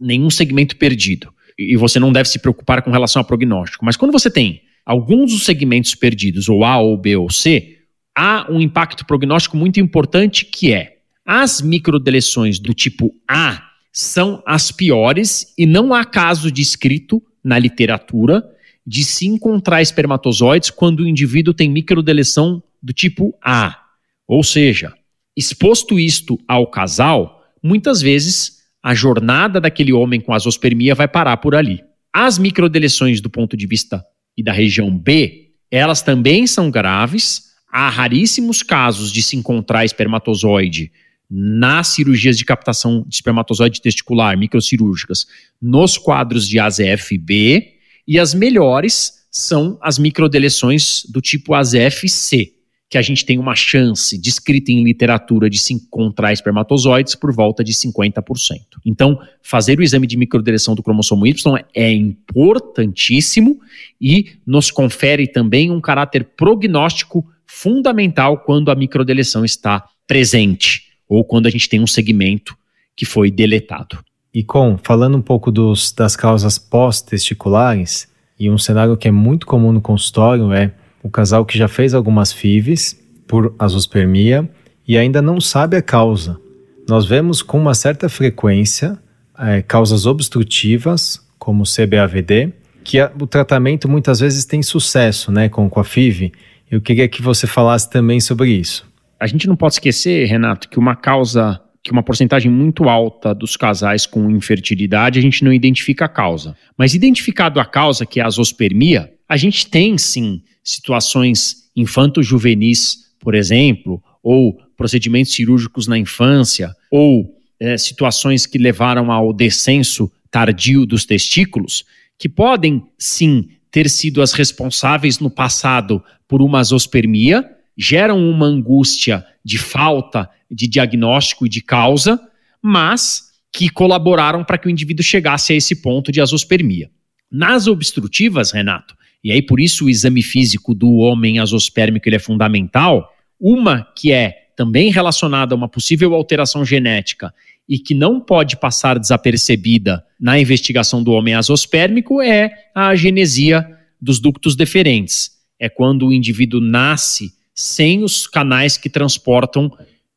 nenhum 0.00 0.30
segmento 0.30 0.76
perdido, 0.76 1.32
e 1.58 1.76
você 1.76 2.00
não 2.00 2.12
deve 2.12 2.28
se 2.28 2.38
preocupar 2.38 2.82
com 2.82 2.90
relação 2.90 3.20
ao 3.20 3.26
prognóstico, 3.26 3.84
mas 3.84 3.96
quando 3.96 4.12
você 4.12 4.30
tem 4.30 4.62
alguns 4.84 5.32
dos 5.32 5.44
segmentos 5.44 5.94
perdidos, 5.94 6.48
ou 6.48 6.64
A, 6.64 6.78
ou 6.78 6.96
B, 6.96 7.16
ou 7.16 7.30
C, 7.30 7.78
há 8.16 8.46
um 8.50 8.60
impacto 8.60 9.06
prognóstico 9.06 9.56
muito 9.56 9.78
importante 9.78 10.44
que 10.44 10.72
é 10.72 10.98
as 11.24 11.60
microdeleções 11.60 12.58
do 12.58 12.74
tipo 12.74 13.14
A 13.28 13.62
são 13.92 14.42
as 14.46 14.72
piores 14.72 15.52
e 15.56 15.66
não 15.66 15.92
há 15.92 16.04
caso 16.04 16.50
descrito 16.50 17.22
na 17.44 17.58
literatura 17.58 18.42
de 18.86 19.04
se 19.04 19.26
encontrar 19.26 19.80
espermatozoides 19.80 20.70
quando 20.70 21.00
o 21.00 21.08
indivíduo 21.08 21.54
tem 21.54 21.70
microdeleção 21.70 22.62
do 22.82 22.92
tipo 22.92 23.32
A. 23.42 23.78
Ou 24.26 24.42
seja, 24.42 24.92
exposto 25.36 25.98
isto 25.98 26.38
ao 26.48 26.66
casal, 26.66 27.44
muitas 27.62 28.00
vezes 28.00 28.62
a 28.82 28.94
jornada 28.94 29.60
daquele 29.60 29.92
homem 29.92 30.20
com 30.20 30.34
azospermia 30.34 30.94
vai 30.94 31.06
parar 31.06 31.36
por 31.36 31.54
ali. 31.54 31.80
As 32.12 32.38
microdeleções 32.38 33.20
do 33.20 33.30
ponto 33.30 33.56
de 33.56 33.66
vista 33.66 34.04
e 34.36 34.42
da 34.42 34.52
região 34.52 34.96
B, 34.96 35.52
elas 35.70 36.02
também 36.02 36.46
são 36.46 36.70
graves. 36.70 37.52
Há 37.70 37.88
raríssimos 37.88 38.62
casos 38.62 39.12
de 39.12 39.22
se 39.22 39.36
encontrar 39.36 39.84
espermatozoide 39.84 40.90
nas 41.30 41.88
cirurgias 41.88 42.36
de 42.36 42.44
captação 42.44 43.04
de 43.08 43.14
espermatozoide 43.14 43.80
testicular, 43.80 44.36
microcirúrgicas, 44.36 45.26
nos 45.60 45.96
quadros 45.96 46.46
de 46.46 46.58
AZF-B, 46.58 47.71
e 48.06 48.18
as 48.18 48.34
melhores 48.34 49.22
são 49.30 49.78
as 49.80 49.98
microdeleções 49.98 51.04
do 51.08 51.20
tipo 51.20 51.54
AZF-C, 51.54 52.52
que 52.90 52.98
a 52.98 53.02
gente 53.02 53.24
tem 53.24 53.38
uma 53.38 53.54
chance 53.54 54.20
descrita 54.20 54.70
em 54.70 54.84
literatura 54.84 55.48
de 55.48 55.58
se 55.58 55.72
encontrar 55.72 56.30
espermatozoides 56.30 57.14
por 57.14 57.32
volta 57.32 57.64
de 57.64 57.72
50%. 57.72 58.60
Então, 58.84 59.18
fazer 59.42 59.78
o 59.78 59.82
exame 59.82 60.06
de 60.06 60.18
microdeleção 60.18 60.74
do 60.74 60.82
cromossomo 60.82 61.26
Y 61.26 61.64
é 61.74 61.90
importantíssimo 61.90 63.58
e 63.98 64.32
nos 64.46 64.70
confere 64.70 65.26
também 65.26 65.70
um 65.70 65.80
caráter 65.80 66.22
prognóstico 66.36 67.26
fundamental 67.46 68.38
quando 68.38 68.70
a 68.70 68.74
microdeleção 68.74 69.42
está 69.42 69.88
presente 70.06 70.92
ou 71.08 71.24
quando 71.24 71.46
a 71.46 71.50
gente 71.50 71.70
tem 71.70 71.80
um 71.80 71.86
segmento 71.86 72.54
que 72.94 73.06
foi 73.06 73.30
deletado. 73.30 74.04
E 74.34 74.42
com, 74.42 74.78
falando 74.82 75.16
um 75.16 75.22
pouco 75.22 75.50
dos, 75.50 75.92
das 75.92 76.16
causas 76.16 76.58
pós-testiculares, 76.58 78.08
e 78.38 78.50
um 78.50 78.58
cenário 78.58 78.96
que 78.96 79.06
é 79.06 79.10
muito 79.10 79.46
comum 79.46 79.72
no 79.72 79.80
consultório 79.80 80.52
é 80.52 80.72
o 81.02 81.10
casal 81.10 81.44
que 81.44 81.56
já 81.56 81.68
fez 81.68 81.94
algumas 81.94 82.32
FIVs 82.32 82.98
por 83.28 83.54
azospermia 83.58 84.48
e 84.86 84.98
ainda 84.98 85.22
não 85.22 85.40
sabe 85.40 85.76
a 85.76 85.82
causa. 85.82 86.40
Nós 86.88 87.06
vemos 87.06 87.42
com 87.42 87.58
uma 87.58 87.74
certa 87.74 88.08
frequência 88.08 88.98
é, 89.38 89.62
causas 89.62 90.06
obstrutivas, 90.06 91.20
como 91.38 91.64
CBAVD, 91.64 92.52
que 92.84 92.98
a, 92.98 93.10
o 93.20 93.26
tratamento 93.26 93.88
muitas 93.88 94.20
vezes 94.20 94.44
tem 94.44 94.62
sucesso 94.62 95.30
né, 95.32 95.48
com, 95.48 95.68
com 95.68 95.80
a 95.80 95.84
FIV, 95.84 96.32
Eu 96.70 96.80
queria 96.80 97.08
que 97.08 97.22
você 97.22 97.46
falasse 97.46 97.88
também 97.88 98.20
sobre 98.20 98.50
isso. 98.50 98.90
A 99.20 99.26
gente 99.26 99.46
não 99.46 99.54
pode 99.54 99.74
esquecer, 99.74 100.26
Renato, 100.26 100.68
que 100.68 100.78
uma 100.78 100.96
causa, 100.96 101.60
que 101.82 101.90
uma 101.90 102.02
porcentagem 102.02 102.50
muito 102.50 102.88
alta 102.88 103.34
dos 103.34 103.56
casais 103.56 104.06
com 104.06 104.30
infertilidade, 104.30 105.18
a 105.18 105.22
gente 105.22 105.42
não 105.42 105.52
identifica 105.52 106.04
a 106.04 106.08
causa. 106.08 106.56
Mas 106.76 106.94
identificado 106.94 107.58
a 107.58 107.64
causa, 107.64 108.06
que 108.06 108.20
é 108.20 108.22
a 108.22 108.26
azospermia, 108.26 109.12
a 109.28 109.36
gente 109.36 109.66
tem 109.66 109.98
sim 109.98 110.42
situações 110.62 111.70
infanto-juvenis, 111.74 113.12
por 113.18 113.34
exemplo, 113.34 114.02
ou 114.22 114.58
procedimentos 114.76 115.32
cirúrgicos 115.32 115.88
na 115.88 115.98
infância, 115.98 116.74
ou 116.90 117.36
é, 117.58 117.76
situações 117.76 118.46
que 118.46 118.58
levaram 118.58 119.10
ao 119.10 119.32
descenso 119.32 120.10
tardio 120.30 120.86
dos 120.86 121.04
testículos, 121.04 121.84
que 122.18 122.28
podem 122.28 122.82
sim 122.98 123.48
ter 123.70 123.88
sido 123.88 124.22
as 124.22 124.32
responsáveis 124.32 125.18
no 125.18 125.30
passado 125.30 126.02
por 126.28 126.42
uma 126.42 126.60
azospermia, 126.60 127.48
geram 127.82 128.30
uma 128.30 128.46
angústia 128.46 129.26
de 129.44 129.58
falta 129.58 130.30
de 130.48 130.68
diagnóstico 130.68 131.44
e 131.46 131.48
de 131.48 131.60
causa, 131.60 132.20
mas 132.62 133.32
que 133.52 133.68
colaboraram 133.68 134.44
para 134.44 134.56
que 134.56 134.68
o 134.68 134.70
indivíduo 134.70 135.02
chegasse 135.02 135.52
a 135.52 135.56
esse 135.56 135.82
ponto 135.82 136.12
de 136.12 136.20
azospermia. 136.20 136.88
Nas 137.30 137.66
obstrutivas, 137.66 138.52
Renato, 138.52 138.94
e 139.24 139.32
aí 139.32 139.42
por 139.42 139.58
isso 139.58 139.86
o 139.86 139.90
exame 139.90 140.22
físico 140.22 140.74
do 140.74 140.94
homem 140.96 141.40
azospérmico 141.40 142.08
ele 142.08 142.16
é 142.16 142.20
fundamental, 142.20 143.12
uma 143.40 143.84
que 143.96 144.12
é 144.12 144.50
também 144.56 144.92
relacionada 144.92 145.52
a 145.52 145.56
uma 145.56 145.68
possível 145.68 146.14
alteração 146.14 146.64
genética 146.64 147.34
e 147.68 147.78
que 147.78 147.94
não 147.94 148.20
pode 148.20 148.56
passar 148.56 148.98
desapercebida 148.98 150.04
na 150.20 150.38
investigação 150.38 151.02
do 151.02 151.12
homem 151.12 151.34
azospérmico 151.34 152.20
é 152.22 152.52
a 152.74 152.94
genesia 152.94 153.66
dos 154.00 154.20
ductos 154.20 154.54
deferentes. 154.54 155.32
É 155.58 155.68
quando 155.68 156.06
o 156.06 156.12
indivíduo 156.12 156.60
nasce 156.60 157.32
sem 157.54 158.02
os 158.02 158.26
canais 158.26 158.76
que 158.76 158.88
transportam 158.88 159.70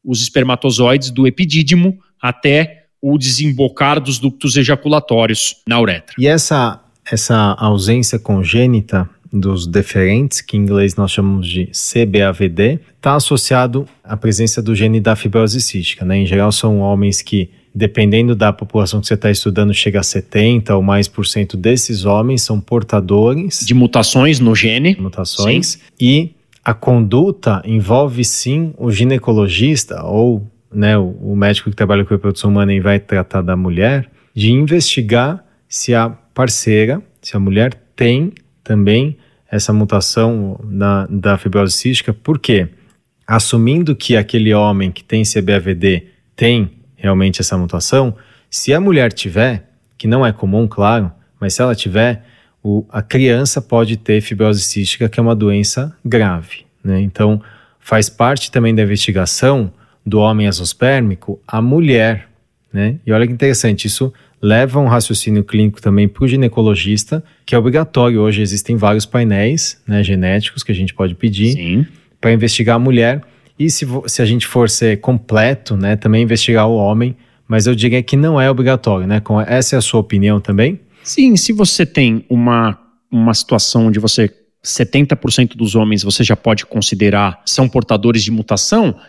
os 0.03 0.21
espermatozoides 0.21 1.09
do 1.09 1.25
epidídimo 1.25 1.99
até 2.21 2.85
o 3.01 3.17
desembocar 3.17 3.99
dos 3.99 4.19
ductos 4.19 4.55
ejaculatórios 4.55 5.57
na 5.67 5.79
uretra. 5.79 6.15
E 6.17 6.27
essa, 6.27 6.81
essa 7.11 7.55
ausência 7.59 8.17
congênita 8.17 9.09
dos 9.31 9.67
deferentes, 9.67 10.41
que 10.41 10.55
em 10.55 10.61
inglês 10.61 10.95
nós 10.95 11.11
chamamos 11.11 11.47
de 11.47 11.67
CBAVD, 11.67 12.79
está 12.95 13.15
associado 13.15 13.87
à 14.03 14.15
presença 14.15 14.61
do 14.61 14.73
gene 14.73 14.99
da 14.99 15.15
fibrose 15.15 15.61
cística. 15.61 16.05
Né? 16.05 16.19
Em 16.19 16.25
geral, 16.25 16.51
são 16.51 16.79
homens 16.79 17.21
que, 17.21 17.49
dependendo 17.73 18.33
da 18.33 18.53
população 18.53 19.01
que 19.01 19.07
você 19.07 19.15
está 19.15 19.29
estudando, 19.29 19.73
chega 19.73 19.99
a 19.99 20.03
70 20.03 20.75
ou 20.75 20.81
mais 20.81 21.07
por 21.07 21.27
cento 21.27 21.57
desses 21.57 22.05
homens 22.05 22.43
são 22.43 22.61
portadores 22.61 23.59
de 23.65 23.73
mutações 23.73 24.39
no 24.39 24.55
gene. 24.55 24.95
Mutações. 24.99 25.67
Sim. 25.67 25.79
E 25.99 26.35
a 26.65 26.73
conduta 26.73 27.61
envolve 27.63 28.25
sim 28.25 28.73
o 28.75 28.91
ginecologista 28.91 30.03
ou 30.03 30.51
né, 30.73 30.97
o, 30.97 31.11
o 31.21 31.35
médico 31.35 31.69
que 31.69 31.75
trabalha 31.75 32.03
com 32.03 32.09
reprodução 32.09 32.49
humana 32.49 32.73
e 32.73 32.79
vai 32.79 32.99
tratar 32.99 33.43
da 33.43 33.55
mulher, 33.55 34.09
de 34.33 34.51
investigar 34.51 35.45
se 35.69 35.93
a 35.93 36.09
parceira, 36.09 37.03
se 37.21 37.37
a 37.37 37.39
mulher 37.39 37.75
tem 37.95 38.33
também 38.63 39.15
essa 39.49 39.71
mutação 39.71 40.59
na, 40.63 41.05
da 41.07 41.37
fibrose 41.37 41.73
cística, 41.73 42.11
por 42.11 42.39
quê? 42.39 42.67
Assumindo 43.27 43.95
que 43.95 44.17
aquele 44.17 44.51
homem 44.51 44.91
que 44.91 45.03
tem 45.03 45.21
CBAVD 45.23 46.07
tem 46.35 46.71
realmente 46.95 47.41
essa 47.41 47.55
mutação, 47.57 48.15
se 48.49 48.73
a 48.73 48.81
mulher 48.81 49.13
tiver, 49.13 49.69
que 49.97 50.07
não 50.07 50.25
é 50.25 50.31
comum, 50.31 50.67
claro, 50.67 51.11
mas 51.39 51.53
se 51.53 51.61
ela 51.61 51.75
tiver, 51.75 52.25
o, 52.65 52.83
a 52.89 52.99
criança 53.03 53.61
pode 53.61 53.95
ter 53.95 54.19
fibrose 54.21 54.61
cística, 54.61 55.07
que 55.07 55.19
é 55.19 55.23
uma 55.23 55.35
doença 55.35 55.95
grave. 56.03 56.65
Né? 56.83 56.99
Então, 56.99 57.39
faz 57.79 58.09
parte 58.09 58.49
também 58.49 58.73
da 58.73 58.81
investigação 58.81 59.71
do 60.03 60.17
homem 60.17 60.47
azospérmico 60.47 61.39
a 61.47 61.61
mulher. 61.61 62.27
Né? 62.73 62.95
E 63.05 63.11
olha 63.11 63.27
que 63.27 63.31
interessante, 63.31 63.85
isso 63.85 64.11
leva 64.41 64.79
um 64.79 64.87
raciocínio 64.87 65.43
clínico 65.43 65.79
também 65.79 66.07
para 66.07 66.23
o 66.23 66.27
ginecologista, 66.27 67.23
que 67.45 67.53
é 67.53 67.57
obrigatório. 67.57 68.19
Hoje 68.19 68.41
existem 68.41 68.75
vários 68.75 69.05
painéis 69.05 69.79
né, 69.85 70.03
genéticos 70.03 70.63
que 70.63 70.71
a 70.71 70.75
gente 70.75 70.91
pode 70.91 71.13
pedir 71.13 71.55
para 72.19 72.33
investigar 72.33 72.77
a 72.77 72.79
mulher. 72.79 73.21
E 73.59 73.69
se, 73.69 73.85
se 74.07 74.23
a 74.23 74.25
gente 74.25 74.47
for 74.47 74.71
ser 74.71 74.99
completo, 75.01 75.77
né, 75.77 75.95
também 75.95 76.23
investigar 76.23 76.67
o 76.67 76.75
homem, 76.75 77.15
mas 77.47 77.67
eu 77.67 77.75
diria 77.75 78.01
que 78.01 78.17
não 78.17 78.41
é 78.41 78.49
obrigatório, 78.49 79.05
né? 79.05 79.19
Com, 79.19 79.39
essa 79.39 79.75
é 79.75 79.77
a 79.77 79.81
sua 79.81 79.99
opinião 79.99 80.39
também? 80.39 80.79
Sim, 81.05 81.37
se 81.37 81.53
você 81.53 81.85
tem 81.85 82.25
uma, 82.27 82.77
uma 83.11 83.33
situação 83.33 83.87
onde 83.87 83.99
você 83.99 84.33
70% 84.65 85.55
dos 85.55 85.75
homens 85.75 86.01
você 86.01 86.23
já 86.23 86.35
pode 86.35 86.65
considerar 86.65 87.39
são 87.45 87.69
portadores 87.69 88.23
de 88.23 88.31
mutação, 88.31 88.99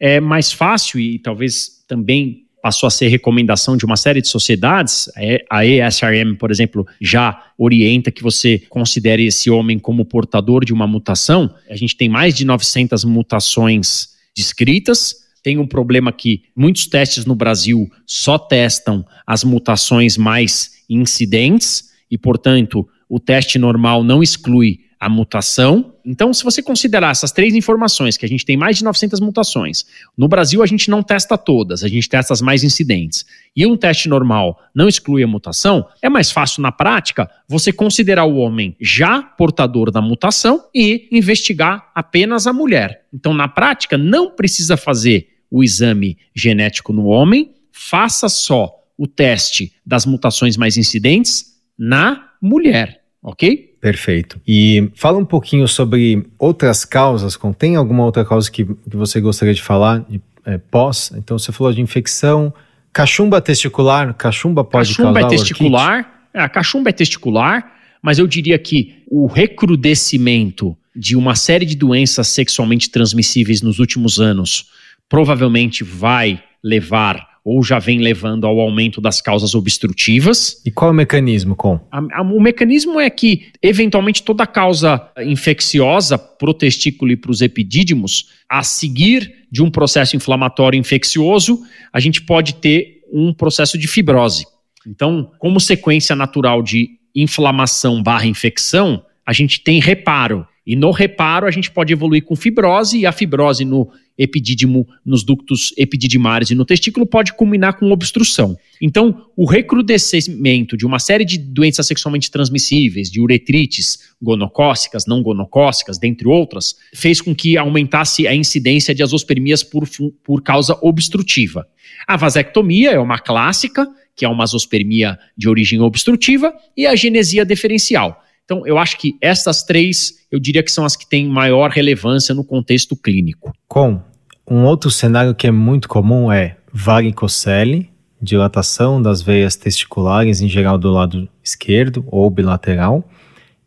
é 0.00 0.18
mais 0.18 0.50
fácil 0.50 0.98
e 0.98 1.18
talvez 1.18 1.84
também 1.86 2.46
passou 2.62 2.86
a 2.86 2.90
ser 2.90 3.08
recomendação 3.08 3.76
de 3.76 3.84
uma 3.84 3.96
série 3.96 4.22
de 4.22 4.28
sociedades. 4.28 5.10
A 5.50 5.66
ESRM, 5.66 6.36
por 6.38 6.50
exemplo, 6.50 6.86
já 7.00 7.52
orienta 7.58 8.10
que 8.10 8.22
você 8.22 8.60
considere 8.70 9.26
esse 9.26 9.50
homem 9.50 9.78
como 9.78 10.04
portador 10.04 10.64
de 10.64 10.72
uma 10.72 10.86
mutação. 10.86 11.52
A 11.68 11.76
gente 11.76 11.96
tem 11.96 12.08
mais 12.08 12.34
de 12.34 12.44
900 12.46 13.04
mutações 13.04 14.10
descritas. 14.34 15.16
Tem 15.42 15.58
um 15.58 15.66
problema 15.66 16.12
que 16.12 16.44
muitos 16.54 16.86
testes 16.86 17.26
no 17.26 17.34
Brasil 17.34 17.90
só 18.06 18.38
testam 18.38 19.04
as 19.26 19.42
mutações 19.42 20.16
mais 20.16 20.81
incidentes 20.94 21.90
e, 22.10 22.18
portanto, 22.18 22.88
o 23.08 23.20
teste 23.20 23.58
normal 23.58 24.02
não 24.02 24.22
exclui 24.22 24.80
a 25.02 25.08
mutação. 25.08 25.94
Então, 26.04 26.32
se 26.32 26.44
você 26.44 26.62
considerar 26.62 27.10
essas 27.10 27.32
três 27.32 27.56
informações, 27.56 28.16
que 28.16 28.24
a 28.24 28.28
gente 28.28 28.46
tem 28.46 28.56
mais 28.56 28.78
de 28.78 28.84
900 28.84 29.18
mutações, 29.18 29.84
no 30.16 30.28
Brasil 30.28 30.62
a 30.62 30.66
gente 30.66 30.88
não 30.88 31.02
testa 31.02 31.36
todas, 31.36 31.82
a 31.82 31.88
gente 31.88 32.08
testa 32.08 32.32
as 32.32 32.40
mais 32.40 32.62
incidentes, 32.62 33.26
e 33.56 33.66
um 33.66 33.76
teste 33.76 34.08
normal 34.08 34.62
não 34.72 34.86
exclui 34.86 35.24
a 35.24 35.26
mutação, 35.26 35.84
é 36.00 36.08
mais 36.08 36.30
fácil 36.30 36.62
na 36.62 36.70
prática 36.70 37.28
você 37.48 37.72
considerar 37.72 38.26
o 38.26 38.36
homem 38.36 38.76
já 38.80 39.20
portador 39.20 39.90
da 39.90 40.00
mutação 40.00 40.66
e 40.72 41.08
investigar 41.10 41.90
apenas 41.96 42.46
a 42.46 42.52
mulher. 42.52 43.06
Então, 43.12 43.34
na 43.34 43.48
prática, 43.48 43.98
não 43.98 44.30
precisa 44.30 44.76
fazer 44.76 45.30
o 45.50 45.64
exame 45.64 46.16
genético 46.32 46.92
no 46.92 47.06
homem, 47.06 47.56
faça 47.72 48.28
só 48.28 48.81
o 49.02 49.06
teste 49.08 49.72
das 49.84 50.06
mutações 50.06 50.56
mais 50.56 50.76
incidentes 50.76 51.56
na 51.76 52.28
mulher, 52.40 53.00
ok? 53.20 53.76
Perfeito. 53.80 54.40
E 54.46 54.92
fala 54.94 55.18
um 55.18 55.24
pouquinho 55.24 55.66
sobre 55.66 56.24
outras 56.38 56.84
causas. 56.84 57.36
Tem 57.58 57.74
alguma 57.74 58.04
outra 58.04 58.24
causa 58.24 58.48
que, 58.48 58.64
que 58.64 58.96
você 58.96 59.20
gostaria 59.20 59.52
de 59.52 59.60
falar 59.60 60.06
é, 60.46 60.56
pós? 60.56 61.10
Então 61.16 61.36
você 61.36 61.50
falou 61.50 61.72
de 61.72 61.80
infecção, 61.80 62.54
cachumba 62.92 63.40
testicular. 63.40 64.14
Cachumba 64.14 64.62
pode 64.62 64.90
cachumba 64.90 65.14
causar 65.14 65.26
é 65.26 65.36
testicular. 65.36 66.28
É, 66.32 66.40
a 66.40 66.48
cachumba 66.48 66.90
é 66.90 66.92
testicular, 66.92 67.72
mas 68.00 68.20
eu 68.20 68.28
diria 68.28 68.56
que 68.56 69.02
o 69.10 69.26
recrudescimento 69.26 70.76
de 70.94 71.16
uma 71.16 71.34
série 71.34 71.66
de 71.66 71.74
doenças 71.74 72.28
sexualmente 72.28 72.88
transmissíveis 72.88 73.62
nos 73.62 73.80
últimos 73.80 74.20
anos 74.20 74.70
provavelmente 75.08 75.82
vai 75.82 76.40
levar 76.62 77.31
ou 77.44 77.62
já 77.62 77.78
vem 77.78 77.98
levando 77.98 78.46
ao 78.46 78.60
aumento 78.60 79.00
das 79.00 79.20
causas 79.20 79.54
obstrutivas. 79.54 80.62
E 80.64 80.70
qual 80.70 80.90
é 80.90 80.92
o 80.92 80.96
mecanismo, 80.96 81.56
com? 81.56 81.80
A, 81.90 82.20
a, 82.20 82.22
o 82.22 82.40
mecanismo 82.40 83.00
é 83.00 83.10
que, 83.10 83.48
eventualmente, 83.60 84.22
toda 84.22 84.46
causa 84.46 85.10
infecciosa 85.18 86.16
para 86.16 86.50
o 86.50 86.54
testículo 86.54 87.10
e 87.10 87.16
para 87.16 87.30
os 87.30 87.40
epidídimos, 87.40 88.30
a 88.48 88.62
seguir 88.62 89.46
de 89.50 89.62
um 89.62 89.70
processo 89.70 90.16
inflamatório 90.16 90.78
infeccioso, 90.78 91.60
a 91.92 91.98
gente 91.98 92.22
pode 92.22 92.54
ter 92.54 93.02
um 93.12 93.34
processo 93.34 93.76
de 93.76 93.88
fibrose. 93.88 94.46
Então, 94.86 95.30
como 95.38 95.60
sequência 95.60 96.14
natural 96.14 96.62
de 96.62 96.90
inflamação 97.14 98.02
barra 98.02 98.26
infecção, 98.26 99.04
a 99.26 99.32
gente 99.32 99.62
tem 99.62 99.80
reparo. 99.80 100.46
E 100.66 100.76
no 100.76 100.92
reparo, 100.92 101.46
a 101.46 101.50
gente 101.50 101.70
pode 101.70 101.92
evoluir 101.92 102.24
com 102.24 102.36
fibrose, 102.36 103.00
e 103.00 103.06
a 103.06 103.12
fibrose 103.12 103.64
no 103.64 103.90
epidídimo, 104.16 104.86
nos 105.04 105.22
ductos 105.22 105.72
epididimares 105.76 106.50
e 106.50 106.54
no 106.54 106.64
testículo 106.64 107.06
pode 107.06 107.32
culminar 107.32 107.78
com 107.78 107.90
obstrução. 107.90 108.56
Então, 108.80 109.26
o 109.36 109.44
recrudescimento 109.44 110.76
de 110.76 110.84
uma 110.84 110.98
série 110.98 111.24
de 111.24 111.38
doenças 111.38 111.86
sexualmente 111.86 112.30
transmissíveis, 112.30 113.10
de 113.10 113.20
uretrites 113.20 114.14
gonocócicas, 114.20 115.06
não 115.06 115.22
gonocócicas, 115.22 115.98
dentre 115.98 116.28
outras, 116.28 116.74
fez 116.94 117.20
com 117.20 117.34
que 117.34 117.56
aumentasse 117.56 118.26
a 118.26 118.34
incidência 118.34 118.94
de 118.94 119.02
azospermias 119.02 119.62
por, 119.62 119.88
por 120.22 120.42
causa 120.42 120.78
obstrutiva. 120.82 121.66
A 122.06 122.16
vasectomia 122.16 122.90
é 122.90 122.98
uma 122.98 123.18
clássica, 123.18 123.86
que 124.14 124.24
é 124.24 124.28
uma 124.28 124.44
azospermia 124.44 125.18
de 125.36 125.48
origem 125.48 125.80
obstrutiva, 125.80 126.52
e 126.76 126.86
a 126.86 126.94
genesia 126.94 127.44
deferencial 127.44 128.22
então, 128.52 128.66
eu 128.66 128.76
acho 128.76 128.98
que 128.98 129.16
essas 129.18 129.62
três, 129.62 130.12
eu 130.30 130.38
diria 130.38 130.62
que 130.62 130.70
são 130.70 130.84
as 130.84 130.94
que 130.94 131.08
têm 131.08 131.26
maior 131.26 131.70
relevância 131.70 132.34
no 132.34 132.44
contexto 132.44 132.94
clínico. 132.94 133.50
Com 133.66 133.98
um 134.46 134.64
outro 134.64 134.90
cenário 134.90 135.34
que 135.34 135.46
é 135.46 135.50
muito 135.50 135.88
comum 135.88 136.30
é 136.30 136.56
varicocele, 136.70 137.88
dilatação 138.20 139.00
das 139.00 139.22
veias 139.22 139.56
testiculares, 139.56 140.42
em 140.42 140.48
geral 140.48 140.76
do 140.76 140.90
lado 140.90 141.26
esquerdo 141.42 142.04
ou 142.08 142.28
bilateral, 142.28 143.08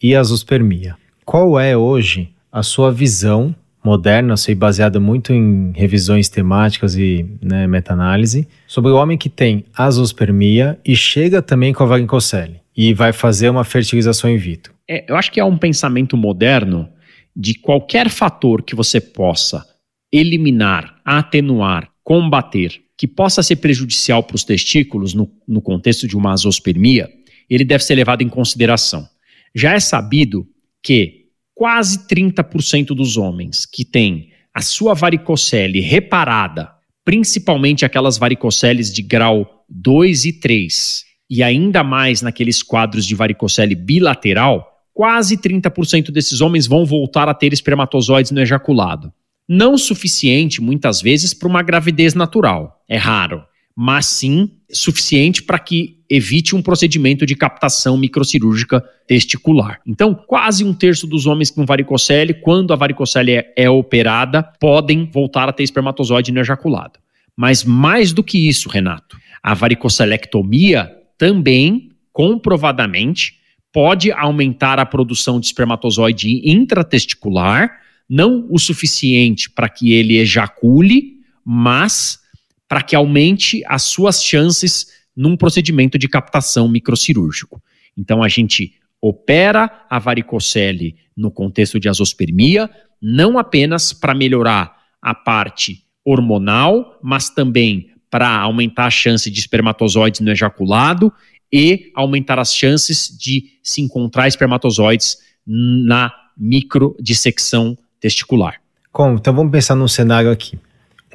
e 0.01 0.15
azospermia. 0.15 0.95
Qual 1.25 1.59
é 1.59 1.75
hoje 1.75 2.29
a 2.51 2.61
sua 2.61 2.91
visão 2.91 3.55
moderna, 3.83 4.37
sei 4.37 4.53
baseada 4.53 4.99
muito 4.99 5.33
em 5.33 5.71
revisões 5.75 6.29
temáticas 6.29 6.95
e 6.95 7.25
né, 7.41 7.65
meta-análise, 7.65 8.47
sobre 8.67 8.91
o 8.91 8.95
homem 8.95 9.17
que 9.17 9.29
tem 9.29 9.65
azospermia 9.75 10.77
e 10.85 10.95
chega 10.95 11.41
também 11.41 11.73
com 11.73 11.83
a 11.83 11.87
varicocele 11.87 12.61
e 12.77 12.93
vai 12.93 13.13
fazer 13.13 13.49
uma 13.49 13.63
fertilização 13.63 14.29
in 14.29 14.37
vitro. 14.37 14.74
É, 14.87 15.05
eu 15.09 15.15
acho 15.15 15.31
que 15.31 15.39
é 15.39 15.43
um 15.43 15.57
pensamento 15.57 16.15
moderno 16.15 16.89
de 17.35 17.55
qualquer 17.55 18.09
fator 18.09 18.63
que 18.63 18.75
você 18.75 19.01
possa 19.01 19.65
eliminar, 20.11 21.01
atenuar, 21.03 21.89
combater, 22.03 22.81
que 22.97 23.07
possa 23.07 23.43
ser 23.43 23.57
prejudicial 23.57 24.23
para 24.23 24.35
os 24.35 24.43
testículos 24.43 25.13
no, 25.13 25.29
no 25.47 25.61
contexto 25.61 26.07
de 26.07 26.15
uma 26.15 26.31
azospermia, 26.31 27.09
ele 27.49 27.65
deve 27.65 27.83
ser 27.83 27.95
levado 27.95 28.21
em 28.21 28.29
consideração. 28.29 29.07
Já 29.53 29.73
é 29.73 29.79
sabido 29.79 30.47
que 30.81 31.25
quase 31.53 32.07
30% 32.07 32.87
dos 32.87 33.17
homens 33.17 33.65
que 33.65 33.83
têm 33.83 34.29
a 34.53 34.61
sua 34.61 34.93
varicocele 34.93 35.81
reparada, 35.81 36.71
principalmente 37.03 37.83
aquelas 37.83 38.17
varicoceles 38.17 38.93
de 38.93 39.01
grau 39.01 39.65
2 39.69 40.25
e 40.25 40.33
3, 40.33 41.03
e 41.29 41.43
ainda 41.43 41.83
mais 41.83 42.21
naqueles 42.21 42.63
quadros 42.63 43.05
de 43.05 43.15
varicocele 43.15 43.75
bilateral, 43.75 44.74
quase 44.95 45.37
30% 45.37 46.09
desses 46.09 46.41
homens 46.41 46.65
vão 46.65 46.83
voltar 46.83 47.29
a 47.29 47.35
ter 47.35 47.53
espermatozoides 47.53 48.31
no 48.31 48.41
ejaculado. 48.41 49.13
Não 49.47 49.77
suficiente, 49.77 50.59
muitas 50.59 50.99
vezes, 50.99 51.35
para 51.35 51.47
uma 51.47 51.61
gravidez 51.61 52.15
natural. 52.15 52.81
É 52.89 52.97
raro 52.97 53.43
mas 53.75 54.05
sim 54.05 54.49
suficiente 54.71 55.43
para 55.43 55.59
que 55.59 55.97
evite 56.09 56.55
um 56.55 56.61
procedimento 56.61 57.25
de 57.25 57.35
captação 57.35 57.97
microcirúrgica 57.97 58.81
testicular. 59.05 59.81
Então, 59.85 60.15
quase 60.15 60.63
um 60.63 60.73
terço 60.73 61.05
dos 61.05 61.25
homens 61.25 61.51
com 61.51 61.65
varicocele, 61.65 62.33
quando 62.33 62.71
a 62.71 62.75
varicocele 62.75 63.33
é, 63.33 63.53
é 63.57 63.69
operada, 63.69 64.41
podem 64.41 65.09
voltar 65.11 65.49
a 65.49 65.53
ter 65.53 65.63
espermatozoide 65.63 66.31
no 66.31 66.39
ejaculado. 66.39 66.99
Mas 67.35 67.65
mais 67.65 68.13
do 68.13 68.23
que 68.23 68.47
isso, 68.47 68.69
Renato, 68.69 69.17
a 69.43 69.53
varicocelectomia 69.53 70.91
também, 71.17 71.89
comprovadamente, 72.13 73.39
pode 73.75 74.09
aumentar 74.09 74.79
a 74.79 74.85
produção 74.85 75.37
de 75.37 75.47
espermatozoide 75.47 76.49
intratesticular, 76.49 77.81
não 78.09 78.47
o 78.49 78.57
suficiente 78.57 79.49
para 79.49 79.67
que 79.67 79.91
ele 79.91 80.15
ejacule, 80.15 81.17
mas 81.43 82.19
para 82.69 82.81
que 82.81 82.95
aumente 82.95 83.61
as 83.67 83.83
suas 83.83 84.23
chances 84.23 84.87
num 85.13 85.35
procedimento 85.35 85.99
de 85.99 86.07
captação 86.07 86.69
microcirúrgico. 86.69 87.61
Então 87.97 88.23
a 88.23 88.29
gente 88.29 88.75
opera 89.01 89.69
a 89.89 89.99
varicocele 89.99 90.95
no 91.13 91.29
contexto 91.29 91.77
de 91.77 91.89
azospermia, 91.89 92.69
não 93.01 93.37
apenas 93.37 93.91
para 93.91 94.15
melhorar 94.15 94.73
a 95.01 95.13
parte 95.13 95.83
hormonal, 96.05 96.97
mas 97.03 97.29
também 97.29 97.89
para 98.09 98.39
aumentar 98.39 98.85
a 98.85 98.89
chance 98.89 99.29
de 99.29 99.37
espermatozoides 99.37 100.21
no 100.21 100.31
ejaculado 100.31 101.11
e 101.55 101.89
aumentar 101.95 102.37
as 102.37 102.53
chances 102.53 103.07
de 103.07 103.45
se 103.63 103.81
encontrar 103.81 104.27
espermatozoides 104.27 105.19
na 105.47 106.11
microdissecção 106.37 107.77
testicular. 107.97 108.55
Como? 108.91 109.15
Então 109.15 109.33
vamos 109.33 109.53
pensar 109.53 109.73
num 109.73 109.87
cenário 109.87 110.29
aqui. 110.29 110.59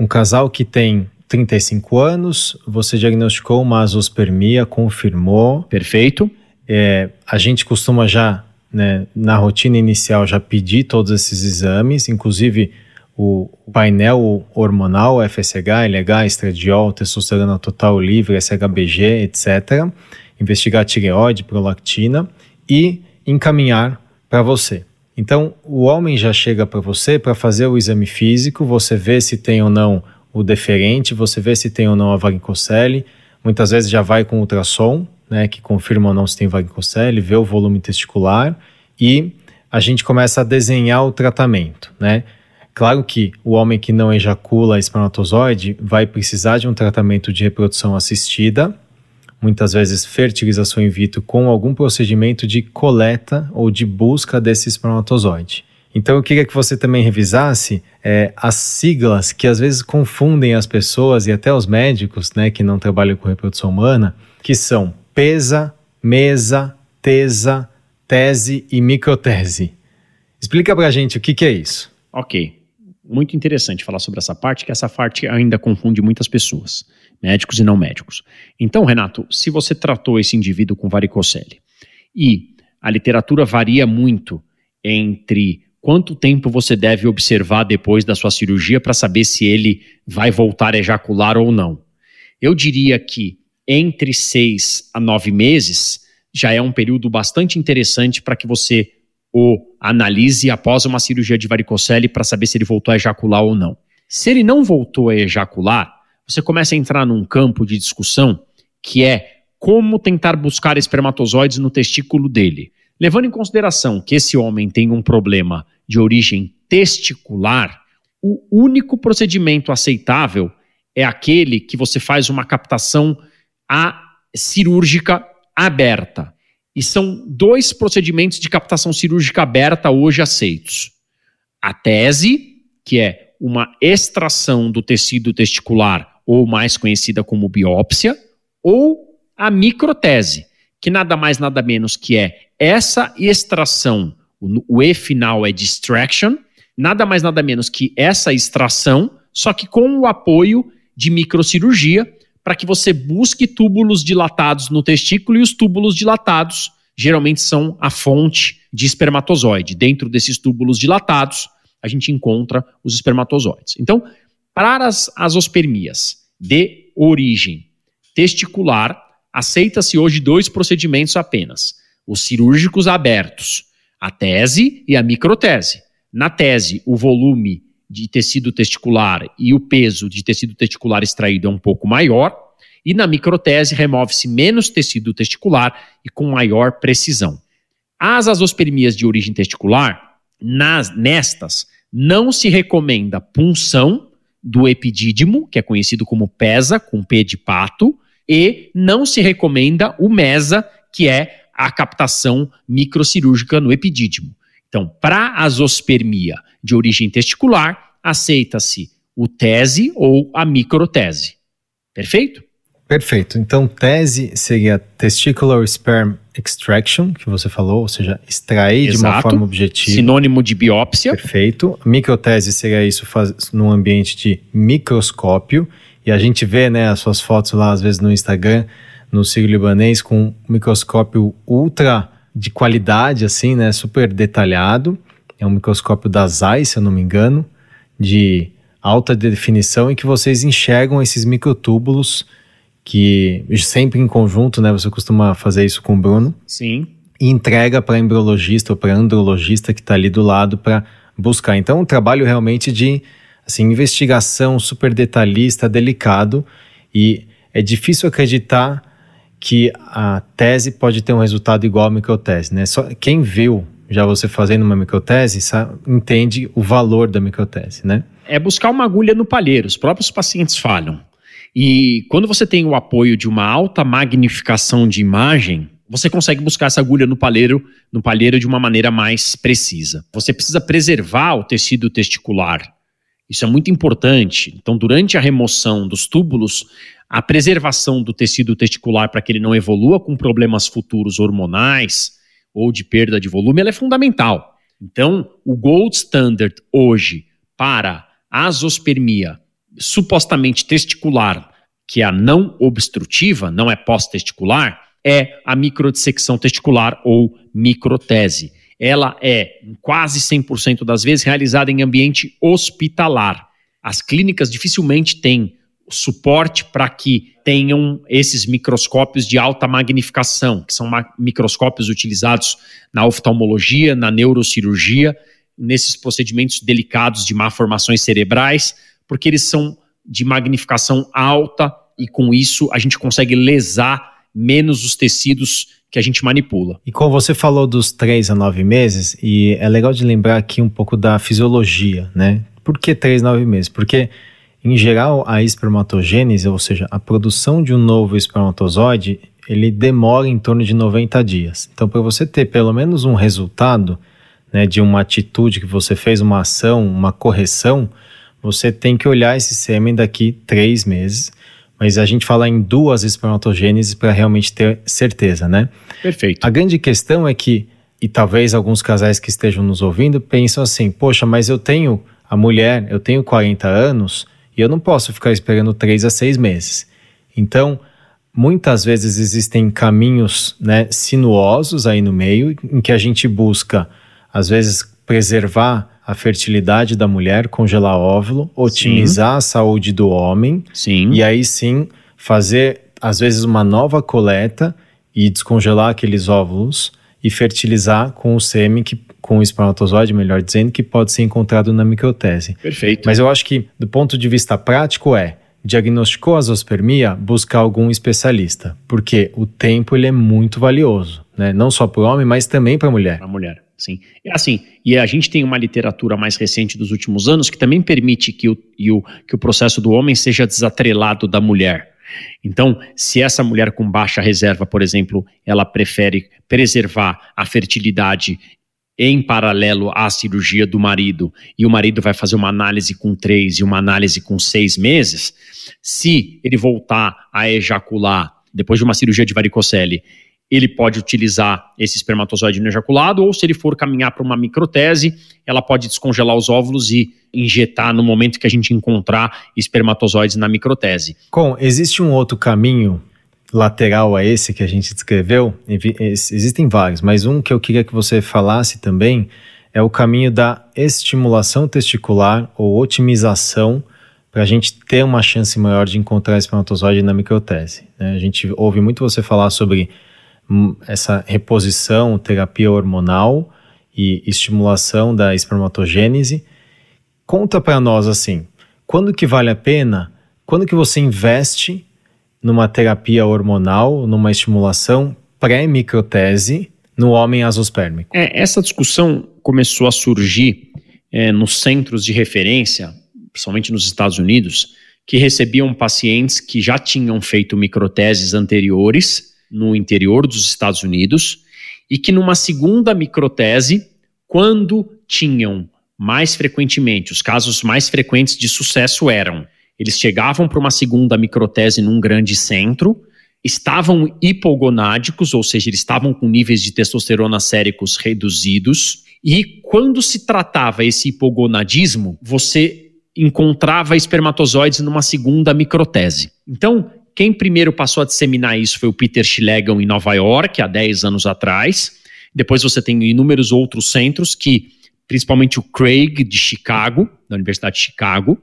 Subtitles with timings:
[0.01, 5.65] Um casal que tem 35 anos, você diagnosticou uma azospermia, confirmou.
[5.65, 6.31] Perfeito.
[6.67, 12.73] É, a gente costuma já, né, na rotina inicial, já pedir todos esses exames, inclusive
[13.15, 19.93] o painel hormonal, FSH, LH, estradiol, testosterona total livre, SHBG, etc.
[20.41, 22.29] Investigar tireoide, prolactina
[22.69, 24.85] e encaminhar para você.
[25.17, 29.37] Então, o homem já chega para você para fazer o exame físico, você vê se
[29.37, 33.05] tem ou não o deferente, você vê se tem ou não a varicocele.
[33.45, 37.37] Muitas vezes já vai com ultrassom, né, que confirma ou não se tem varicocele, vê
[37.37, 38.59] o volume testicular
[38.99, 39.33] e
[39.71, 42.25] a gente começa a desenhar o tratamento, né?
[42.75, 47.95] Claro que o homem que não ejacula espermatozoide vai precisar de um tratamento de reprodução
[47.95, 48.75] assistida,
[49.41, 55.65] muitas vezes fertilização in vitro com algum procedimento de coleta ou de busca desse espermatozoide.
[55.95, 60.67] Então eu queria que você também revisasse é, as siglas que às vezes confundem as
[60.67, 65.75] pessoas e até os médicos, né, que não trabalham com reprodução humana, que são PESA,
[66.03, 67.69] MESA, TESA,
[68.07, 69.75] tese e microtese.
[70.41, 71.93] Explica pra gente o que, que é isso.
[72.13, 72.59] Ok.
[73.05, 76.85] Muito interessante falar sobre essa parte, que essa parte ainda confunde muitas pessoas,
[77.23, 78.23] médicos e não médicos.
[78.59, 81.61] Então, Renato, se você tratou esse indivíduo com varicocele
[82.15, 84.43] e a literatura varia muito
[84.83, 90.31] entre quanto tempo você deve observar depois da sua cirurgia para saber se ele vai
[90.31, 91.83] voltar a ejacular ou não.
[92.41, 96.01] Eu diria que entre seis a nove meses
[96.33, 98.91] já é um período bastante interessante para que você
[99.33, 103.55] o analise após uma cirurgia de varicocele para saber se ele voltou a ejacular ou
[103.55, 103.77] não.
[104.09, 106.00] Se ele não voltou a ejacular,
[106.31, 108.45] você começa a entrar num campo de discussão
[108.81, 112.73] que é como tentar buscar espermatozoides no testículo dele.
[113.01, 117.83] Levando em consideração que esse homem tem um problema de origem testicular,
[118.23, 120.51] o único procedimento aceitável
[120.95, 123.19] é aquele que você faz uma captação
[124.35, 125.27] cirúrgica
[125.57, 126.33] aberta.
[126.77, 130.93] E são dois procedimentos de captação cirúrgica aberta hoje aceitos.
[131.61, 138.17] A tese, que é uma extração do tecido testicular, ou mais conhecida como biópsia,
[138.63, 140.47] ou a microtese,
[140.81, 146.37] que nada mais nada menos que é essa extração, o E final é distraction,
[146.77, 152.11] nada mais nada menos que essa extração, só que com o apoio de microcirurgia,
[152.43, 157.91] para que você busque túbulos dilatados no testículo e os túbulos dilatados geralmente são a
[157.91, 159.75] fonte de espermatozoide.
[159.75, 161.49] Dentro desses túbulos dilatados,
[161.83, 163.75] a gente encontra os espermatozoides.
[163.79, 164.03] Então,
[164.61, 167.65] para as azospermias de origem
[168.15, 168.95] testicular,
[169.33, 173.65] aceita-se hoje dois procedimentos apenas: os cirúrgicos abertos,
[173.99, 175.81] a tese e a microtese.
[176.13, 181.51] Na tese, o volume de tecido testicular e o peso de tecido testicular extraído é
[181.51, 182.37] um pouco maior,
[182.85, 187.41] e na microtese remove-se menos tecido testicular e com maior precisão.
[187.99, 194.10] As azospermias de origem testicular, Nas, nestas, não se recomenda punção
[194.43, 199.95] do epidídimo, que é conhecido como PESA, com P de pato, e não se recomenda
[199.99, 204.35] o MESA, que é a captação microcirúrgica no epidídimo.
[204.69, 211.37] Então, para azospermia de origem testicular, aceita-se o tese ou a microtese.
[211.93, 212.43] Perfeito?
[212.91, 213.39] Perfeito.
[213.39, 218.99] Então, tese seria testicular sperm extraction, que você falou, ou seja, extrair Exato.
[218.99, 219.95] de uma forma objetiva.
[219.95, 221.13] Sinônimo de biópsia.
[221.13, 221.79] Perfeito.
[221.85, 225.69] Microtese seria isso faz, num ambiente de microscópio.
[226.05, 228.65] E a gente vê, né, as suas fotos lá, às vezes no Instagram,
[229.13, 234.99] no Sírio Libanês, com um microscópio ultra de qualidade, assim, né, super detalhado.
[235.39, 237.47] É um microscópio da Zeiss, se eu não me engano,
[237.97, 238.51] de
[238.83, 242.27] alta definição, em que vocês enxergam esses microtúbulos
[242.85, 244.73] que sempre em conjunto, né?
[244.73, 246.35] Você costuma fazer isso com o Bruno.
[246.47, 246.87] Sim.
[247.21, 250.85] E entrega para embriologista ou para andrologista que está ali do lado para
[251.17, 251.57] buscar.
[251.57, 253.03] Então, um trabalho realmente de
[253.47, 256.45] assim, investigação super detalhista, delicado
[256.95, 258.83] e é difícil acreditar
[259.39, 262.67] que a tese pode ter um resultado igual à microtese, né?
[262.67, 268.05] Só quem viu já você fazendo uma microtese sabe, entende o valor da microtese, né?
[268.29, 269.67] É buscar uma agulha no palheiro.
[269.67, 271.01] Os próprios pacientes falham.
[271.55, 276.67] E quando você tem o apoio de uma alta magnificação de imagem, você consegue buscar
[276.67, 280.05] essa agulha no palheiro, no palheiro de uma maneira mais precisa.
[280.13, 282.63] Você precisa preservar o tecido testicular.
[283.29, 284.55] Isso é muito importante.
[284.57, 286.67] Então, durante a remoção dos túbulos,
[287.09, 292.13] a preservação do tecido testicular para que ele não evolua com problemas futuros hormonais
[292.55, 294.55] ou de perda de volume, ela é fundamental.
[294.81, 297.25] Então, o gold standard hoje
[297.57, 299.41] para azospermia
[299.79, 301.51] supostamente testicular,
[301.87, 308.53] que é a não obstrutiva, não é pós-testicular, é a microdissecção testicular ou microtese.
[308.79, 313.49] Ela é, quase 100% das vezes, realizada em ambiente hospitalar.
[313.83, 315.57] As clínicas dificilmente têm
[315.91, 322.57] suporte para que tenham esses microscópios de alta magnificação, que são microscópios utilizados
[322.93, 325.17] na oftalmologia, na neurocirurgia,
[325.59, 328.75] nesses procedimentos delicados de malformações cerebrais,
[329.11, 334.95] porque eles são de magnificação alta e com isso a gente consegue lesar menos os
[334.95, 336.81] tecidos que a gente manipula.
[336.87, 340.63] E como você falou dos 3 a 9 meses, e é legal de lembrar aqui
[340.63, 342.45] um pouco da fisiologia, né?
[342.63, 343.69] Por que 3 a 9 meses?
[343.69, 344.09] Porque,
[344.63, 350.39] em geral, a espermatogênese, ou seja, a produção de um novo espermatozoide, ele demora em
[350.39, 351.69] torno de 90 dias.
[351.75, 353.99] Então, para você ter pelo menos um resultado
[354.53, 357.91] né, de uma atitude que você fez, uma ação, uma correção,
[358.43, 361.33] você tem que olhar esse sêmen daqui três meses.
[361.79, 365.69] Mas a gente fala em duas espermatogêneses para realmente ter certeza, né?
[366.03, 366.45] Perfeito.
[366.45, 367.69] A grande questão é que,
[368.03, 372.37] e talvez alguns casais que estejam nos ouvindo pensam assim: poxa, mas eu tenho a
[372.37, 374.27] mulher, eu tenho 40 anos
[374.57, 376.87] e eu não posso ficar esperando três a seis meses.
[377.35, 377.81] Então,
[378.35, 383.89] muitas vezes existem caminhos né, sinuosos aí no meio em que a gente busca,
[384.33, 389.39] às vezes, preservar a fertilidade da mulher, congelar óvulo, otimizar sim.
[389.39, 390.65] a saúde do homem.
[390.73, 391.13] Sim.
[391.13, 391.87] E aí sim
[392.17, 394.75] fazer, às vezes, uma nova coleta
[395.15, 396.91] e descongelar aqueles óvulos
[397.23, 401.73] e fertilizar com o sêmen, que, com o espermatozoide, melhor dizendo, que pode ser encontrado
[401.73, 402.57] na microtese.
[402.61, 403.07] Perfeito.
[403.07, 407.89] Mas eu acho que, do ponto de vista prático, é diagnosticou a zoospermia, buscar algum
[407.89, 411.53] especialista, porque o tempo ele é muito valioso, né?
[411.53, 413.19] Não só para o homem, mas também para a mulher.
[413.19, 413.63] Para a mulher.
[413.81, 413.99] Sim.
[414.23, 417.81] É assim, e a gente tem uma literatura mais recente dos últimos anos que também
[417.81, 421.95] permite que o, o, que o processo do homem seja desatrelado da mulher.
[422.45, 428.39] Então, se essa mulher com baixa reserva, por exemplo, ela prefere preservar a fertilidade
[428.99, 433.61] em paralelo à cirurgia do marido, e o marido vai fazer uma análise com três
[433.61, 435.33] e uma análise com seis meses,
[435.81, 440.03] se ele voltar a ejacular depois de uma cirurgia de varicocele
[440.51, 445.15] ele pode utilizar esse espermatozoide no ejaculado, ou se ele for caminhar para uma microtese,
[445.47, 450.49] ela pode descongelar os óvulos e injetar no momento que a gente encontrar espermatozoides na
[450.49, 451.17] microtese.
[451.31, 453.01] Com, existe um outro caminho
[453.53, 455.55] lateral a esse que a gente descreveu?
[455.69, 459.29] Existem vários, mas um que eu queria que você falasse também
[459.73, 463.83] é o caminho da estimulação testicular ou otimização
[464.33, 467.85] para a gente ter uma chance maior de encontrar espermatozoide na microtese.
[467.99, 468.15] Né?
[468.15, 469.91] A gente ouve muito você falar sobre
[470.87, 473.53] essa reposição, terapia hormonal
[473.97, 476.45] e estimulação da espermatogênese.
[477.27, 478.47] Conta para nós assim,
[478.87, 480.13] quando que vale a pena?
[480.45, 481.87] Quando que você investe
[482.43, 488.11] numa terapia hormonal, numa estimulação pré-microtese, no homem azospérmico?
[488.13, 490.73] É, essa discussão começou a surgir
[491.13, 492.93] é, nos centros de referência,
[493.33, 494.75] principalmente nos Estados Unidos,
[495.07, 501.45] que recebiam pacientes que já tinham feito microteses anteriores no interior dos Estados Unidos
[501.91, 503.89] e que numa segunda microtese,
[504.27, 509.47] quando tinham mais frequentemente, os casos mais frequentes de sucesso eram,
[509.79, 513.03] eles chegavam para uma segunda microtese num grande centro,
[513.43, 520.27] estavam hipogonádicos, ou seja, eles estavam com níveis de testosterona séricos reduzidos, e quando se
[520.27, 526.31] tratava esse hipogonadismo, você encontrava espermatozoides numa segunda microtese.
[526.47, 526.91] Então,
[527.21, 531.05] quem primeiro passou a disseminar isso foi o Peter Schlegel em Nova York, há 10
[531.05, 532.01] anos atrás.
[532.35, 534.71] Depois você tem inúmeros outros centros que,
[535.07, 538.41] principalmente o Craig de Chicago, da Universidade de Chicago,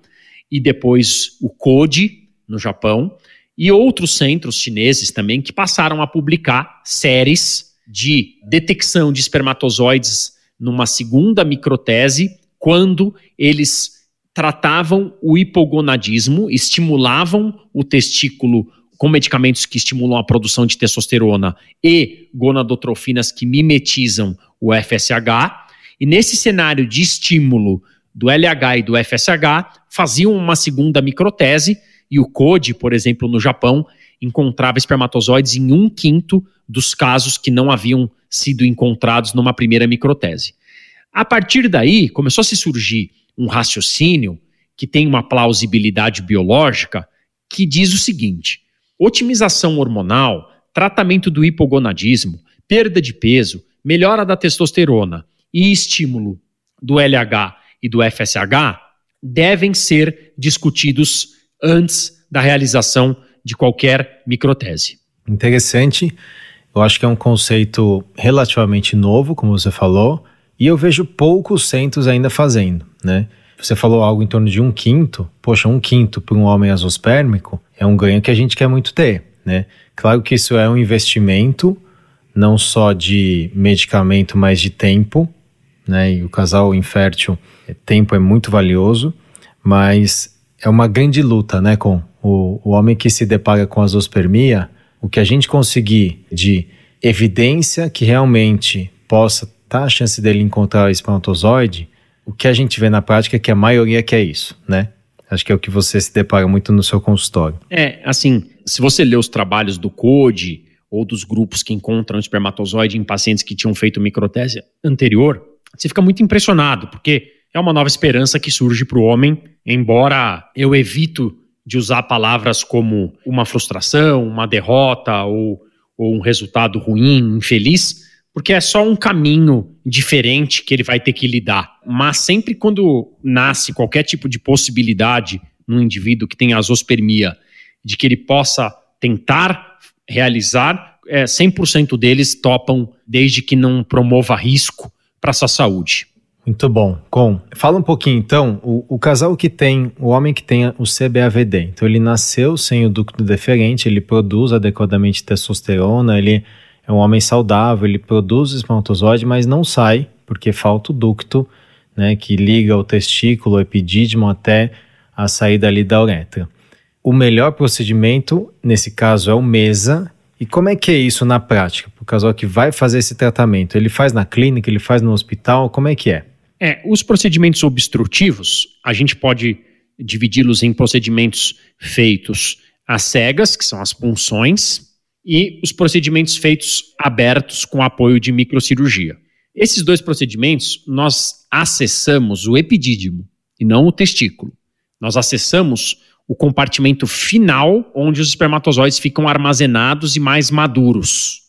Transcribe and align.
e 0.51 0.59
depois 0.59 1.39
o 1.41 1.49
Code 1.49 2.19
no 2.47 2.59
Japão, 2.59 3.17
e 3.57 3.71
outros 3.71 4.15
centros 4.15 4.57
chineses 4.57 5.09
também 5.09 5.41
que 5.41 5.51
passaram 5.51 5.99
a 5.99 6.05
publicar 6.05 6.83
séries 6.85 7.71
de 7.87 8.35
detecção 8.47 9.11
de 9.11 9.21
espermatozoides 9.21 10.33
numa 10.59 10.85
segunda 10.85 11.43
microtese 11.43 12.29
quando 12.59 13.15
eles 13.39 13.96
tratavam 14.37 15.15
o 15.19 15.35
hipogonadismo, 15.35 16.47
estimulavam 16.51 17.59
o 17.73 17.83
testículo 17.83 18.71
com 18.95 19.09
medicamentos 19.09 19.65
que 19.65 19.79
estimulam 19.79 20.19
a 20.19 20.23
produção 20.23 20.67
de 20.67 20.77
testosterona 20.77 21.55
e 21.83 22.29
gonadotrofinas 22.35 23.31
que 23.31 23.47
mimetizam 23.47 24.37
o 24.61 24.71
FSH. 24.71 25.65
E 25.99 26.05
nesse 26.05 26.35
cenário 26.35 26.87
de 26.87 27.01
estímulo 27.01 27.81
do 28.13 28.29
LH 28.29 28.77
e 28.77 28.83
do 28.83 28.93
FSH, 28.95 29.79
faziam 29.89 30.33
uma 30.33 30.55
segunda 30.55 31.01
microtese 31.01 31.75
e 32.09 32.19
o 32.19 32.29
CODE, 32.29 32.75
por 32.75 32.93
exemplo, 32.93 33.27
no 33.27 33.39
Japão, 33.39 33.87
encontrava 34.21 34.77
espermatozoides 34.77 35.55
em 35.55 35.71
um 35.71 35.89
quinto 35.89 36.45
dos 36.69 36.93
casos 36.93 37.39
que 37.39 37.49
não 37.49 37.71
haviam 37.71 38.07
sido 38.29 38.63
encontrados 38.63 39.33
numa 39.33 39.51
primeira 39.51 39.87
microtese. 39.87 40.53
A 41.11 41.25
partir 41.25 41.67
daí, 41.67 42.07
começou 42.07 42.43
a 42.43 42.45
se 42.45 42.55
surgir 42.55 43.16
um 43.37 43.47
raciocínio 43.47 44.39
que 44.75 44.87
tem 44.87 45.07
uma 45.07 45.27
plausibilidade 45.27 46.21
biológica 46.21 47.07
que 47.49 47.65
diz 47.65 47.93
o 47.93 47.97
seguinte: 47.97 48.61
otimização 48.97 49.77
hormonal, 49.77 50.51
tratamento 50.73 51.29
do 51.29 51.43
hipogonadismo, 51.45 52.39
perda 52.67 53.01
de 53.01 53.13
peso, 53.13 53.63
melhora 53.83 54.25
da 54.25 54.35
testosterona 54.35 55.25
e 55.53 55.71
estímulo 55.71 56.39
do 56.81 56.99
LH 56.99 57.57
e 57.81 57.89
do 57.89 57.99
FSH 58.03 58.79
devem 59.21 59.73
ser 59.73 60.33
discutidos 60.37 61.29
antes 61.63 62.25
da 62.29 62.41
realização 62.41 63.15
de 63.43 63.55
qualquer 63.55 64.21
microtese. 64.27 64.99
Interessante. 65.27 66.13
Eu 66.75 66.81
acho 66.81 66.99
que 66.99 67.05
é 67.05 67.07
um 67.07 67.15
conceito 67.15 68.03
relativamente 68.15 68.95
novo, 68.95 69.33
como 69.33 69.57
você 69.57 69.71
falou, 69.71 70.23
e 70.59 70.65
eu 70.67 70.77
vejo 70.77 71.05
poucos 71.05 71.67
centros 71.67 72.07
ainda 72.07 72.29
fazendo, 72.29 72.85
né? 73.03 73.27
Você 73.59 73.75
falou 73.75 74.03
algo 74.03 74.21
em 74.21 74.27
torno 74.27 74.49
de 74.49 74.61
um 74.61 74.71
quinto. 74.71 75.27
Poxa, 75.41 75.67
um 75.67 75.79
quinto 75.79 76.21
para 76.21 76.37
um 76.37 76.43
homem 76.43 76.69
azospérmico 76.69 77.59
é 77.77 77.85
um 77.85 77.97
ganho 77.97 78.21
que 78.21 78.29
a 78.29 78.33
gente 78.33 78.55
quer 78.55 78.67
muito 78.67 78.93
ter, 78.93 79.23
né? 79.43 79.65
Claro 79.95 80.21
que 80.21 80.35
isso 80.35 80.55
é 80.55 80.69
um 80.69 80.77
investimento, 80.77 81.75
não 82.35 82.57
só 82.57 82.93
de 82.93 83.49
medicamento, 83.55 84.37
mas 84.37 84.59
de 84.59 84.69
tempo, 84.69 85.27
né? 85.87 86.13
E 86.13 86.23
o 86.23 86.29
casal 86.29 86.75
infértil, 86.75 87.37
tempo 87.85 88.15
é 88.15 88.19
muito 88.19 88.51
valioso, 88.51 89.13
mas 89.63 90.37
é 90.61 90.69
uma 90.69 90.87
grande 90.87 91.21
luta, 91.21 91.61
né, 91.61 91.75
com 91.75 92.01
o, 92.21 92.59
o 92.63 92.71
homem 92.71 92.95
que 92.95 93.09
se 93.09 93.25
depara 93.25 93.67
com 93.67 93.81
a 93.81 93.87
zoospermia, 93.87 94.69
o 95.01 95.07
que 95.07 95.19
a 95.19 95.23
gente 95.23 95.47
conseguir 95.47 96.25
de 96.31 96.67
evidência 97.01 97.89
que 97.89 98.05
realmente 98.05 98.91
possa 99.07 99.49
estar 99.67 99.79
tá 99.79 99.85
a 99.85 99.89
chance 99.89 100.21
dele 100.21 100.39
encontrar 100.39 100.87
o 100.87 100.89
espermatozoide, 100.89 101.89
o 102.25 102.33
que 102.33 102.47
a 102.47 102.53
gente 102.53 102.79
vê 102.79 102.89
na 102.89 103.01
prática 103.01 103.35
é 103.35 103.39
que 103.39 103.51
a 103.51 103.55
maioria 103.55 104.01
quer 104.01 104.23
isso, 104.23 104.57
né? 104.67 104.89
Acho 105.29 105.45
que 105.45 105.51
é 105.51 105.55
o 105.55 105.59
que 105.59 105.69
você 105.69 105.99
se 105.99 106.13
depara 106.13 106.47
muito 106.47 106.71
no 106.71 106.81
seu 106.81 107.01
consultório. 107.01 107.59
É, 107.69 107.99
assim, 108.05 108.49
se 108.65 108.81
você 108.81 109.03
lê 109.03 109.17
os 109.17 109.27
trabalhos 109.27 109.77
do 109.77 109.89
CODE 109.89 110.65
ou 110.89 111.03
dos 111.03 111.25
grupos 111.25 111.61
que 111.61 111.73
encontram 111.73 112.17
espermatozoide 112.17 112.97
em 112.97 113.03
pacientes 113.03 113.43
que 113.43 113.55
tinham 113.55 113.75
feito 113.75 113.99
microtese 113.99 114.63
anterior, 114.83 115.43
você 115.75 115.89
fica 115.89 116.01
muito 116.01 116.23
impressionado, 116.23 116.87
porque 116.87 117.33
é 117.53 117.59
uma 117.59 117.73
nova 117.73 117.87
esperança 117.87 118.39
que 118.39 118.49
surge 118.49 118.85
para 118.85 118.97
o 118.97 119.03
homem, 119.03 119.41
embora 119.65 120.49
eu 120.55 120.73
evito 120.73 121.37
de 121.65 121.77
usar 121.77 122.03
palavras 122.03 122.63
como 122.63 123.13
uma 123.25 123.43
frustração, 123.43 124.25
uma 124.25 124.45
derrota 124.45 125.23
ou, 125.23 125.59
ou 125.97 126.15
um 126.15 126.21
resultado 126.21 126.79
ruim, 126.79 127.37
infeliz, 127.37 128.06
porque 128.37 128.53
é 128.53 128.61
só 128.61 128.87
um 128.87 128.95
caminho 128.95 129.67
diferente 129.83 130.61
que 130.61 130.71
ele 130.71 130.83
vai 130.83 130.99
ter 130.99 131.11
que 131.11 131.25
lidar. 131.25 131.79
Mas 131.83 132.19
sempre 132.19 132.53
quando 132.53 133.11
nasce 133.23 133.73
qualquer 133.73 134.03
tipo 134.03 134.29
de 134.29 134.37
possibilidade 134.37 135.41
no 135.67 135.81
indivíduo 135.81 136.27
que 136.27 136.37
tem 136.37 136.53
azospermia, 136.53 137.35
de 137.83 137.97
que 137.97 138.05
ele 138.05 138.15
possa 138.15 138.71
tentar 138.99 139.79
realizar, 140.07 140.99
é, 141.07 141.23
100% 141.23 141.97
deles 141.97 142.39
topam 142.39 142.87
desde 143.07 143.41
que 143.41 143.55
não 143.55 143.83
promova 143.83 144.35
risco 144.35 144.93
para 145.19 145.33
sua 145.33 145.47
saúde. 145.47 146.05
Muito 146.45 146.69
bom. 146.69 146.95
Com, 147.09 147.41
fala 147.55 147.79
um 147.79 147.83
pouquinho 147.83 148.19
então, 148.19 148.61
o, 148.61 148.85
o, 148.87 148.99
casal 148.99 149.35
que 149.35 149.49
tem, 149.49 149.91
o 149.99 150.09
homem 150.09 150.31
que 150.31 150.43
tem 150.43 150.67
o 150.77 150.83
CBAVD, 150.83 151.71
então 151.73 151.87
ele 151.87 151.99
nasceu 151.99 152.55
sem 152.55 152.85
o 152.85 152.89
ducto 152.89 153.23
deferente, 153.23 153.89
ele 153.89 153.99
produz 153.99 154.53
adequadamente 154.53 155.23
testosterona, 155.23 156.19
ele 156.19 156.43
é 156.87 156.91
um 156.91 156.95
homem 156.95 157.19
saudável, 157.19 157.85
ele 157.85 157.99
produz 157.99 158.53
espermatozoide, 158.53 159.25
mas 159.25 159.45
não 159.45 159.63
sai, 159.63 160.07
porque 160.25 160.53
falta 160.53 160.91
o 160.91 160.95
ducto, 160.95 161.47
né, 161.95 162.15
que 162.15 162.37
liga 162.37 162.77
o 162.77 162.83
testículo, 162.83 163.57
o 163.57 163.59
epidídimo 163.59 164.29
até 164.29 164.71
a 165.15 165.27
saída 165.27 165.67
ali 165.67 165.83
da 165.83 166.01
uretra. 166.01 166.47
O 167.03 167.11
melhor 167.11 167.51
procedimento, 167.51 168.53
nesse 168.63 168.91
caso, 168.91 169.29
é 169.29 169.33
o 169.33 169.41
MESA. 169.41 170.11
E 170.39 170.45
como 170.45 170.69
é 170.69 170.75
que 170.75 170.91
é 170.91 170.97
isso 170.97 171.25
na 171.25 171.39
prática? 171.39 171.89
Para 171.89 172.03
o 172.03 172.05
casal 172.05 172.33
que 172.33 172.45
vai 172.45 172.71
fazer 172.71 172.99
esse 172.99 173.15
tratamento, 173.15 173.75
ele 173.75 173.89
faz 173.89 174.13
na 174.13 174.23
clínica, 174.23 174.69
ele 174.69 174.79
faz 174.79 175.01
no 175.01 175.11
hospital, 175.11 175.69
como 175.69 175.87
é 175.87 175.95
que 175.95 176.11
é? 176.11 176.25
É, 176.59 176.81
os 176.85 177.03
procedimentos 177.03 177.63
obstrutivos, 177.63 178.67
a 178.83 178.93
gente 178.93 179.15
pode 179.15 179.59
dividi-los 179.99 180.63
em 180.63 180.71
procedimentos 180.71 181.59
feitos 181.79 182.59
às 182.87 183.03
cegas, 183.03 183.55
que 183.55 183.65
são 183.65 183.81
as 183.81 183.93
punções, 183.93 184.86
e 185.27 185.59
os 185.61 185.73
procedimentos 185.73 186.37
feitos 186.37 186.95
abertos 186.97 187.65
com 187.65 187.83
apoio 187.83 188.17
de 188.17 188.31
microcirurgia. 188.31 189.17
Esses 189.53 189.83
dois 189.83 189.99
procedimentos, 189.99 190.85
nós 190.87 191.45
acessamos 191.51 192.47
o 192.47 192.55
epidídimo 192.55 193.27
e 193.59 193.65
não 193.65 193.85
o 193.85 193.91
testículo. 193.91 194.53
Nós 195.01 195.17
acessamos 195.17 195.97
o 196.25 196.33
compartimento 196.33 197.05
final 197.05 197.91
onde 197.93 198.21
os 198.21 198.29
espermatozoides 198.29 198.99
ficam 198.99 199.27
armazenados 199.27 200.15
e 200.15 200.19
mais 200.19 200.49
maduros. 200.49 201.41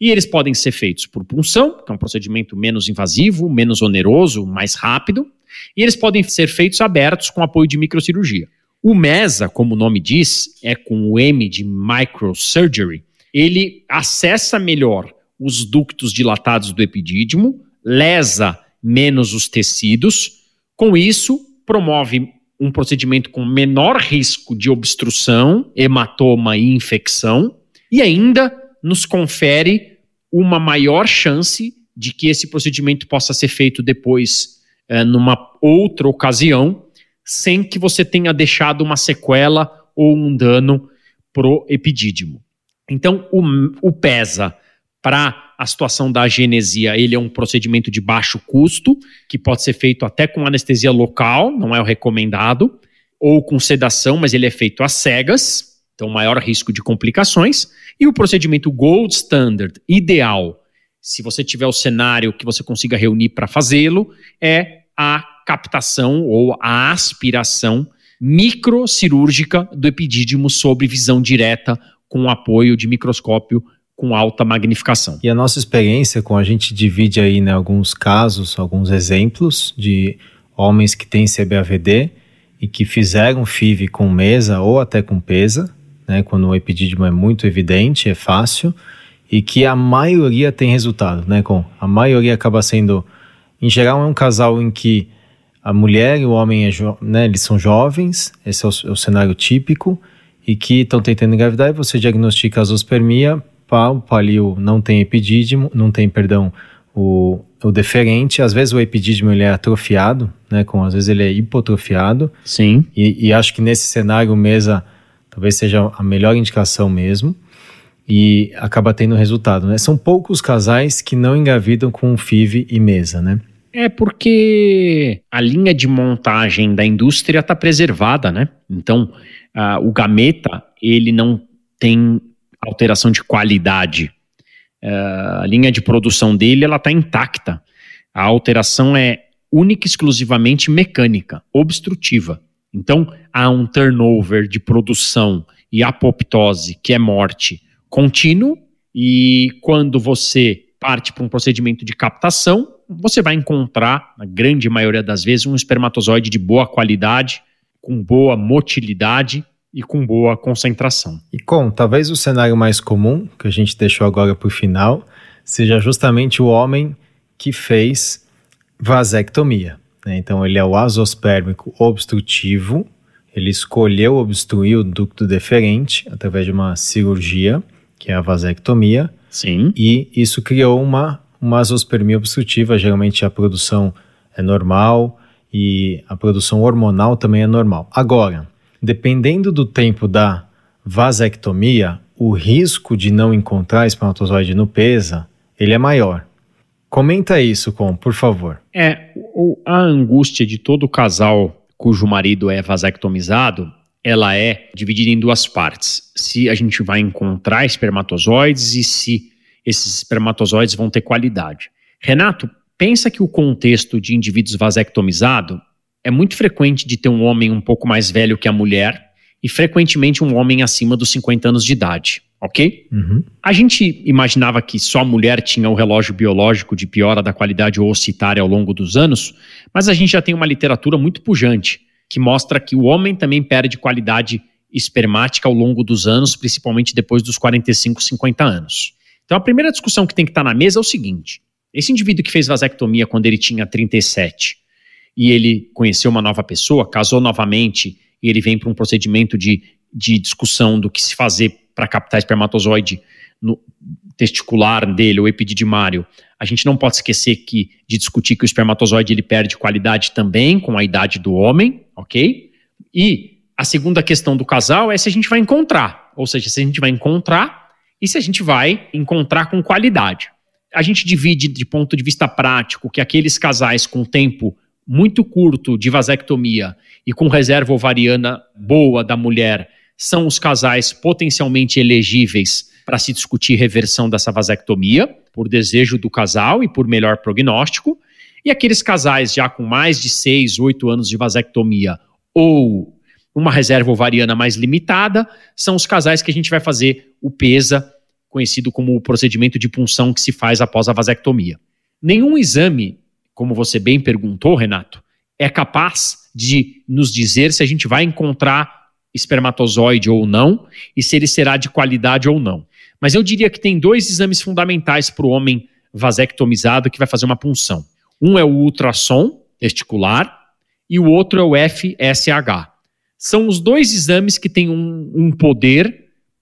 E 0.00 0.10
eles 0.10 0.26
podem 0.26 0.52
ser 0.54 0.72
feitos 0.72 1.06
por 1.06 1.24
punção, 1.24 1.84
que 1.84 1.92
é 1.92 1.94
um 1.94 1.98
procedimento 1.98 2.56
menos 2.56 2.88
invasivo, 2.88 3.48
menos 3.48 3.80
oneroso, 3.80 4.44
mais 4.44 4.74
rápido, 4.74 5.26
e 5.76 5.82
eles 5.82 5.94
podem 5.94 6.22
ser 6.24 6.48
feitos 6.48 6.80
abertos 6.80 7.30
com 7.30 7.42
apoio 7.42 7.68
de 7.68 7.78
microcirurgia. 7.78 8.48
O 8.82 8.94
MESA, 8.94 9.48
como 9.48 9.74
o 9.74 9.78
nome 9.78 10.00
diz, 10.00 10.58
é 10.64 10.74
com 10.74 11.10
o 11.10 11.20
M 11.20 11.48
de 11.48 11.62
microsurgery, 11.62 13.04
ele 13.32 13.84
acessa 13.88 14.58
melhor 14.58 15.12
os 15.38 15.64
ductos 15.64 16.12
dilatados 16.12 16.72
do 16.72 16.82
epidídimo, 16.82 17.64
lesa 17.84 18.58
menos 18.82 19.32
os 19.32 19.48
tecidos, 19.48 20.40
com 20.76 20.96
isso 20.96 21.38
promove 21.64 22.28
um 22.58 22.70
procedimento 22.70 23.30
com 23.30 23.44
menor 23.44 23.96
risco 23.98 24.54
de 24.54 24.68
obstrução, 24.68 25.72
hematoma 25.74 26.58
e 26.58 26.64
infecção, 26.74 27.56
e 27.90 28.02
ainda 28.02 28.54
nos 28.82 29.06
confere 29.06 29.98
uma 30.30 30.60
maior 30.60 31.06
chance 31.06 31.74
de 31.96 32.12
que 32.12 32.28
esse 32.28 32.48
procedimento 32.48 33.06
possa 33.06 33.32
ser 33.32 33.48
feito 33.48 33.82
depois 33.82 34.60
é, 34.88 35.04
numa 35.04 35.36
outra 35.60 36.06
ocasião, 36.06 36.84
sem 37.24 37.62
que 37.62 37.78
você 37.78 38.04
tenha 38.04 38.32
deixado 38.32 38.82
uma 38.82 38.96
sequela 38.96 39.70
ou 39.94 40.16
um 40.16 40.36
dano 40.36 40.88
pro 41.32 41.64
epidídimo. 41.68 42.42
Então, 42.90 43.26
o, 43.30 43.42
o 43.88 43.92
PESA 43.92 44.54
Para 45.00 45.54
a 45.56 45.66
situação 45.66 46.10
da 46.10 46.26
genesia, 46.26 46.98
ele 46.98 47.14
é 47.14 47.18
um 47.18 47.28
procedimento 47.28 47.90
de 47.90 48.00
baixo 48.00 48.38
custo, 48.46 48.98
que 49.28 49.38
pode 49.38 49.62
ser 49.62 49.72
feito 49.72 50.04
até 50.04 50.26
com 50.26 50.46
anestesia 50.46 50.90
local, 50.90 51.50
não 51.50 51.74
é 51.74 51.80
o 51.80 51.84
recomendado, 51.84 52.78
ou 53.18 53.42
com 53.42 53.58
sedação, 53.58 54.16
mas 54.16 54.34
ele 54.34 54.46
é 54.46 54.50
feito 54.50 54.82
às 54.82 54.92
cegas, 54.92 55.82
então 55.94 56.08
maior 56.08 56.38
risco 56.38 56.72
de 56.72 56.82
complicações. 56.82 57.68
E 57.98 58.06
o 58.06 58.12
procedimento 58.12 58.72
gold 58.72 59.14
standard, 59.14 59.74
ideal, 59.86 60.60
se 61.00 61.22
você 61.22 61.44
tiver 61.44 61.66
o 61.66 61.72
cenário 61.72 62.32
que 62.32 62.44
você 62.44 62.62
consiga 62.62 62.96
reunir 62.96 63.30
para 63.30 63.46
fazê-lo, 63.46 64.10
é 64.40 64.80
a 64.96 65.22
captação 65.46 66.22
ou 66.24 66.56
a 66.60 66.90
aspiração 66.90 67.86
microcirúrgica 68.20 69.68
do 69.74 69.88
epidídimo 69.88 70.50
sob 70.50 70.86
visão 70.86 71.22
direta 71.22 71.78
com 72.10 72.28
apoio 72.28 72.76
de 72.76 72.88
microscópio 72.88 73.64
com 73.96 74.14
alta 74.14 74.44
magnificação. 74.44 75.18
E 75.22 75.28
a 75.28 75.34
nossa 75.34 75.58
experiência 75.58 76.20
com 76.22 76.36
a 76.36 76.42
gente 76.42 76.74
divide 76.74 77.20
aí 77.20 77.40
né, 77.40 77.52
alguns 77.52 77.94
casos, 77.94 78.58
alguns 78.58 78.90
exemplos 78.90 79.72
de 79.78 80.18
homens 80.56 80.94
que 80.94 81.06
têm 81.06 81.24
CBAVD 81.24 82.10
e 82.60 82.66
que 82.66 82.84
fizeram 82.84 83.46
FIV 83.46 83.88
com 83.88 84.10
mesa 84.10 84.60
ou 84.60 84.80
até 84.80 85.00
com 85.00 85.20
pesa, 85.20 85.72
né, 86.08 86.22
quando 86.22 86.48
o 86.48 86.54
epidídimo 86.54 87.04
é 87.04 87.10
muito 87.10 87.46
evidente, 87.46 88.08
é 88.08 88.14
fácil, 88.14 88.74
e 89.30 89.40
que 89.40 89.64
a 89.64 89.76
maioria 89.76 90.50
tem 90.50 90.70
resultado, 90.70 91.24
né, 91.28 91.42
com 91.42 91.64
a 91.80 91.86
maioria 91.86 92.34
acaba 92.34 92.60
sendo, 92.60 93.04
em 93.62 93.70
geral 93.70 94.02
é 94.02 94.06
um 94.06 94.14
casal 94.14 94.60
em 94.60 94.70
que 94.70 95.08
a 95.62 95.72
mulher 95.72 96.18
e 96.18 96.24
o 96.24 96.30
homem 96.30 96.66
é 96.66 96.70
né, 97.00 97.26
eles 97.26 97.42
são 97.42 97.58
jovens, 97.58 98.32
esse 98.44 98.64
é 98.64 98.68
o, 98.68 98.72
é 98.88 98.90
o 98.90 98.96
cenário 98.96 99.34
típico, 99.34 100.00
e 100.46 100.56
que 100.56 100.80
estão 100.80 101.00
tentando 101.00 101.34
engravidar 101.34 101.68
e 101.68 101.72
você 101.72 101.98
diagnostica 101.98 102.60
a 102.60 102.64
zoospermia, 102.64 103.42
pá, 103.66 103.88
o 103.88 104.00
palio 104.00 104.56
não 104.58 104.80
tem 104.80 105.00
epidídimo, 105.00 105.70
não 105.74 105.90
tem, 105.90 106.08
perdão, 106.08 106.52
o, 106.94 107.40
o 107.62 107.70
deferente, 107.70 108.42
às 108.42 108.52
vezes 108.52 108.72
o 108.72 108.80
epidídimo 108.80 109.30
ele 109.30 109.42
é 109.42 109.50
atrofiado, 109.50 110.32
né, 110.50 110.64
com, 110.64 110.82
às 110.82 110.94
vezes 110.94 111.08
ele 111.08 111.22
é 111.22 111.30
hipotrofiado. 111.30 112.30
Sim. 112.44 112.84
E, 112.96 113.28
e 113.28 113.32
acho 113.32 113.54
que 113.54 113.62
nesse 113.62 113.86
cenário 113.86 114.34
mesa 114.34 114.84
talvez 115.30 115.54
seja 115.54 115.90
a 115.96 116.02
melhor 116.02 116.34
indicação 116.34 116.88
mesmo 116.88 117.34
e 118.08 118.52
acaba 118.56 118.92
tendo 118.92 119.14
resultado, 119.14 119.68
né? 119.68 119.78
São 119.78 119.96
poucos 119.96 120.40
casais 120.40 121.00
que 121.00 121.14
não 121.14 121.36
engravidam 121.36 121.92
com 121.92 122.16
FIV 122.16 122.66
e 122.68 122.80
mesa, 122.80 123.22
né? 123.22 123.40
É 123.72 123.88
porque 123.88 125.20
a 125.30 125.40
linha 125.40 125.72
de 125.72 125.86
montagem 125.86 126.74
da 126.74 126.84
indústria 126.84 127.38
está 127.38 127.54
preservada, 127.54 128.32
né? 128.32 128.48
Então, 128.68 129.12
uh, 129.56 129.86
o 129.86 129.92
gameta 129.92 130.64
ele 130.80 131.12
não 131.12 131.40
tem 131.78 132.20
alteração 132.60 133.10
de 133.10 133.22
qualidade. 133.22 134.12
Uh, 134.82 135.42
a 135.42 135.46
linha 135.46 135.70
de 135.70 135.80
produção 135.80 136.36
dele 136.36 136.64
ela 136.64 136.76
está 136.76 136.90
intacta. 136.90 137.62
A 138.12 138.22
alteração 138.22 138.96
é 138.96 139.24
única 139.52 139.86
e 139.86 139.88
exclusivamente 139.88 140.70
mecânica, 140.70 141.42
obstrutiva. 141.52 142.42
Então, 142.72 143.12
há 143.32 143.50
um 143.50 143.66
turnover 143.66 144.46
de 144.46 144.60
produção 144.60 145.44
e 145.72 145.82
apoptose, 145.82 146.78
que 146.82 146.92
é 146.92 146.98
morte, 146.98 147.62
contínuo, 147.88 148.56
e 148.94 149.50
quando 149.60 149.98
você 149.98 150.64
parte 150.78 151.12
para 151.12 151.24
um 151.24 151.28
procedimento 151.28 151.84
de 151.84 151.94
captação, 151.94 152.68
você 152.88 153.22
vai 153.22 153.34
encontrar, 153.34 154.14
na 154.18 154.24
grande 154.24 154.68
maioria 154.68 155.02
das 155.02 155.22
vezes, 155.22 155.46
um 155.46 155.54
espermatozoide 155.54 156.30
de 156.30 156.38
boa 156.38 156.66
qualidade, 156.66 157.42
com 157.90 158.00
boa 158.00 158.36
motilidade 158.36 159.44
e 159.74 159.82
com 159.82 160.06
boa 160.06 160.36
concentração. 160.36 161.20
E 161.32 161.40
com, 161.40 161.72
talvez 161.72 162.08
o 162.08 162.14
cenário 162.14 162.56
mais 162.56 162.80
comum, 162.80 163.26
que 163.36 163.48
a 163.48 163.50
gente 163.50 163.76
deixou 163.76 164.06
agora 164.06 164.32
para 164.32 164.46
o 164.46 164.50
final, 164.50 165.04
seja 165.44 165.80
justamente 165.80 166.40
o 166.40 166.46
homem 166.46 166.94
que 167.36 167.50
fez 167.50 168.24
vasectomia. 168.78 169.76
Né? 170.06 170.18
Então, 170.18 170.46
ele 170.46 170.56
é 170.56 170.64
o 170.64 170.76
azospérmico 170.76 171.74
obstrutivo, 171.80 172.86
ele 173.34 173.50
escolheu 173.50 174.18
obstruir 174.18 174.78
o 174.78 174.84
ducto 174.84 175.26
deferente 175.26 176.08
através 176.12 176.44
de 176.46 176.52
uma 176.52 176.76
cirurgia, 176.76 177.60
que 177.98 178.12
é 178.12 178.14
a 178.14 178.20
vasectomia. 178.20 179.10
Sim. 179.28 179.72
E 179.76 180.08
isso 180.14 180.40
criou 180.42 180.80
uma 180.80 181.20
uma 181.40 181.58
azospermia 181.58 182.18
obstrutiva, 182.18 182.78
geralmente 182.78 183.24
a 183.24 183.30
produção 183.30 183.94
é 184.36 184.42
normal 184.42 185.19
e 185.52 186.04
a 186.08 186.16
produção 186.16 186.62
hormonal 186.62 187.16
também 187.16 187.42
é 187.42 187.46
normal. 187.46 187.88
Agora, 187.92 188.48
dependendo 188.82 189.50
do 189.50 189.64
tempo 189.64 190.06
da 190.06 190.46
vasectomia, 190.84 192.00
o 192.16 192.32
risco 192.32 192.96
de 192.96 193.10
não 193.10 193.32
encontrar 193.32 193.86
espermatozoide 193.86 194.54
no 194.54 194.66
pesa, 194.66 195.28
ele 195.58 195.72
é 195.72 195.78
maior. 195.78 196.26
Comenta 196.88 197.40
isso, 197.40 197.72
com, 197.72 197.94
por 197.94 198.12
favor. 198.12 198.60
É, 198.74 199.12
a 199.64 199.78
angústia 199.78 200.44
de 200.44 200.58
todo 200.58 200.88
casal 200.88 201.56
cujo 201.78 202.06
marido 202.06 202.50
é 202.50 202.60
vasectomizado, 202.60 203.72
ela 204.04 204.36
é 204.36 204.68
dividida 204.74 205.10
em 205.10 205.18
duas 205.18 205.46
partes. 205.46 206.12
Se 206.14 206.48
a 206.48 206.54
gente 206.54 206.82
vai 206.82 207.00
encontrar 207.00 207.64
espermatozoides 207.64 208.74
e 208.74 208.84
se 208.84 209.30
esses 209.64 209.98
espermatozoides 209.98 210.74
vão 210.74 210.90
ter 210.90 211.00
qualidade. 211.00 211.70
Renato, 211.98 212.50
pensa 212.80 213.10
que 213.10 213.22
o 213.22 213.28
contexto 213.28 214.00
de 214.00 214.16
indivíduos 214.16 214.56
vasectomizados 214.56 215.60
é 216.02 216.10
muito 216.10 216.34
frequente 216.34 216.88
de 216.88 216.96
ter 216.96 217.10
um 217.10 217.22
homem 217.22 217.50
um 217.50 217.60
pouco 217.60 217.86
mais 217.86 218.10
velho 218.10 218.38
que 218.38 218.48
a 218.48 218.52
mulher 218.52 219.10
e 219.42 219.50
frequentemente 219.50 220.24
um 220.24 220.34
homem 220.34 220.62
acima 220.62 220.96
dos 220.96 221.10
50 221.10 221.46
anos 221.46 221.62
de 221.62 221.74
idade, 221.74 222.22
ok? 222.40 222.86
Uhum. 222.90 223.22
A 223.42 223.52
gente 223.52 224.02
imaginava 224.06 224.62
que 224.62 224.78
só 224.78 225.00
a 225.00 225.04
mulher 225.04 225.42
tinha 225.42 225.68
o 225.68 225.74
relógio 225.74 226.14
biológico 226.14 226.74
de 226.74 226.86
piora 226.86 227.22
da 227.22 227.34
qualidade 227.34 227.78
oocitária 227.78 228.40
ao 228.40 228.48
longo 228.48 228.72
dos 228.72 228.96
anos, 228.96 229.34
mas 229.74 229.86
a 229.86 229.92
gente 229.92 230.12
já 230.12 230.22
tem 230.22 230.34
uma 230.34 230.46
literatura 230.46 230.96
muito 230.96 231.20
pujante 231.20 231.82
que 232.08 232.18
mostra 232.18 232.58
que 232.58 232.74
o 232.74 232.84
homem 232.84 233.14
também 233.14 233.42
perde 233.42 233.76
qualidade 233.76 234.42
espermática 234.72 235.46
ao 235.46 235.54
longo 235.54 235.84
dos 235.84 236.06
anos, 236.06 236.34
principalmente 236.34 236.94
depois 236.94 237.22
dos 237.22 237.36
45, 237.36 238.02
50 238.02 238.42
anos. 238.42 238.94
Então 239.26 239.36
a 239.36 239.40
primeira 239.40 239.70
discussão 239.70 240.06
que 240.06 240.14
tem 240.14 240.24
que 240.24 240.30
estar 240.30 240.42
na 240.42 240.54
mesa 240.54 240.78
é 240.78 240.80
o 240.80 240.84
seguinte: 240.84 241.42
esse 241.72 241.92
indivíduo 241.92 242.24
que 242.24 242.30
fez 242.30 242.46
vasectomia 242.46 243.06
quando 243.06 243.26
ele 243.26 243.38
tinha 243.38 243.66
37 243.66 244.56
e 245.16 245.30
ele 245.30 245.70
conheceu 245.74 246.10
uma 246.10 246.22
nova 246.22 246.42
pessoa, 246.42 246.88
casou 246.88 247.20
novamente 247.20 247.98
e 248.22 248.28
ele 248.28 248.40
vem 248.40 248.58
para 248.58 248.68
um 248.68 248.74
procedimento 248.74 249.36
de, 249.38 249.62
de 249.92 250.18
discussão 250.18 250.78
do 250.78 250.90
que 250.90 251.02
se 251.02 251.14
fazer 251.14 251.56
para 251.74 251.88
captar 251.88 252.18
espermatozoide 252.18 253.00
no 253.40 253.58
testicular 254.16 254.84
dele, 254.94 255.18
ou 255.18 255.26
epididimário, 255.26 256.06
a 256.38 256.44
gente 256.44 256.66
não 256.66 256.76
pode 256.76 256.96
esquecer 256.96 257.36
que 257.36 257.70
de 257.88 257.96
discutir 257.96 258.36
que 258.36 258.44
o 258.44 258.46
espermatozoide 258.46 259.14
ele 259.14 259.22
perde 259.22 259.56
qualidade 259.56 260.12
também 260.12 260.60
com 260.60 260.76
a 260.76 260.84
idade 260.84 261.18
do 261.18 261.32
homem, 261.32 261.86
ok? 261.96 262.50
E 262.94 263.38
a 263.56 263.64
segunda 263.64 264.02
questão 264.02 264.36
do 264.36 264.44
casal 264.44 264.92
é 264.92 264.98
se 264.98 265.08
a 265.08 265.12
gente 265.12 265.28
vai 265.28 265.38
encontrar, 265.38 266.12
ou 266.16 266.26
seja, 266.26 266.50
se 266.50 266.60
a 266.60 266.64
gente 266.64 266.80
vai 266.80 266.90
encontrar 266.90 267.70
e 268.00 268.06
se 268.06 268.18
a 268.18 268.20
gente 268.20 268.42
vai 268.42 268.88
encontrar 268.92 269.46
com 269.46 269.62
qualidade. 269.62 270.30
A 270.74 270.82
gente 270.82 271.04
divide 271.04 271.48
de 271.48 271.64
ponto 271.64 271.96
de 271.96 272.02
vista 272.02 272.28
prático 272.28 272.90
que 272.90 273.00
aqueles 273.00 273.36
casais 273.38 273.86
com 273.86 274.04
tempo 274.04 274.56
muito 274.86 275.24
curto 275.24 275.78
de 275.78 275.90
vasectomia 275.90 276.76
e 277.06 277.12
com 277.12 277.28
reserva 277.28 277.72
ovariana 277.72 278.40
boa 278.56 279.04
da 279.04 279.16
mulher 279.16 279.70
são 279.96 280.26
os 280.26 280.38
casais 280.38 280.92
potencialmente 280.92 281.78
elegíveis 281.78 282.70
para 282.86 282.98
se 282.98 283.12
discutir 283.12 283.56
reversão 283.56 284.08
dessa 284.08 284.32
vasectomia, 284.32 285.06
por 285.32 285.48
desejo 285.48 285.98
do 285.98 286.10
casal 286.10 286.62
e 286.64 286.68
por 286.68 286.88
melhor 286.88 287.18
prognóstico. 287.18 287.98
E 288.44 288.50
aqueles 288.50 288.82
casais 288.82 289.34
já 289.34 289.48
com 289.48 289.62
mais 289.62 290.00
de 290.00 290.08
6, 290.08 290.58
8 290.58 290.88
anos 290.88 291.08
de 291.08 291.16
vasectomia 291.16 291.98
ou 292.34 292.96
uma 293.34 293.52
reserva 293.52 293.90
ovariana 293.90 294.34
mais 294.34 294.56
limitada 294.56 295.28
são 295.54 295.76
os 295.76 295.86
casais 295.86 296.22
que 296.22 296.30
a 296.30 296.34
gente 296.34 296.50
vai 296.50 296.60
fazer 296.60 297.14
o 297.20 297.30
PESA, 297.30 297.92
conhecido 298.30 298.72
como 298.72 298.96
o 298.96 299.00
procedimento 299.00 299.58
de 299.58 299.68
punção 299.68 300.14
que 300.14 300.20
se 300.20 300.32
faz 300.32 300.62
após 300.62 300.88
a 300.88 300.94
vasectomia. 300.94 301.60
Nenhum 302.00 302.38
exame, 302.38 302.98
como 303.34 303.54
você 303.54 303.78
bem 303.78 304.00
perguntou, 304.00 304.54
Renato, 304.54 305.02
é 305.38 305.50
capaz 305.50 306.30
de 306.34 306.82
nos 306.88 307.12
dizer 307.12 307.52
se 307.52 307.62
a 307.62 307.66
gente 307.66 307.86
vai 307.86 308.04
encontrar 308.04 308.88
espermatozoide 309.12 310.08
ou 310.08 310.24
não 310.24 310.66
e 310.96 311.02
se 311.02 311.16
ele 311.16 311.26
será 311.26 311.58
de 311.58 311.68
qualidade 311.68 312.28
ou 312.28 312.40
não. 312.40 312.66
Mas 312.98 313.14
eu 313.14 313.22
diria 313.22 313.50
que 313.50 313.60
tem 313.60 313.78
dois 313.78 314.08
exames 314.08 314.40
fundamentais 314.40 315.10
para 315.10 315.26
o 315.26 315.30
homem 315.30 315.68
vasectomizado 315.92 316.90
que 316.90 316.98
vai 316.98 317.08
fazer 317.08 317.26
uma 317.26 317.36
punção. 317.36 317.84
Um 318.22 318.38
é 318.38 318.44
o 318.44 318.48
ultrassom 318.48 319.42
testicular 319.58 320.38
e 320.88 320.98
o 320.98 321.04
outro 321.04 321.40
é 321.40 321.42
o 321.42 321.68
FSH, 321.68 322.70
são 323.22 323.46
os 323.46 323.60
dois 323.60 323.92
exames 323.92 324.38
que 324.38 324.48
têm 324.48 324.70
um, 324.70 325.12
um 325.14 325.30
poder 325.30 325.99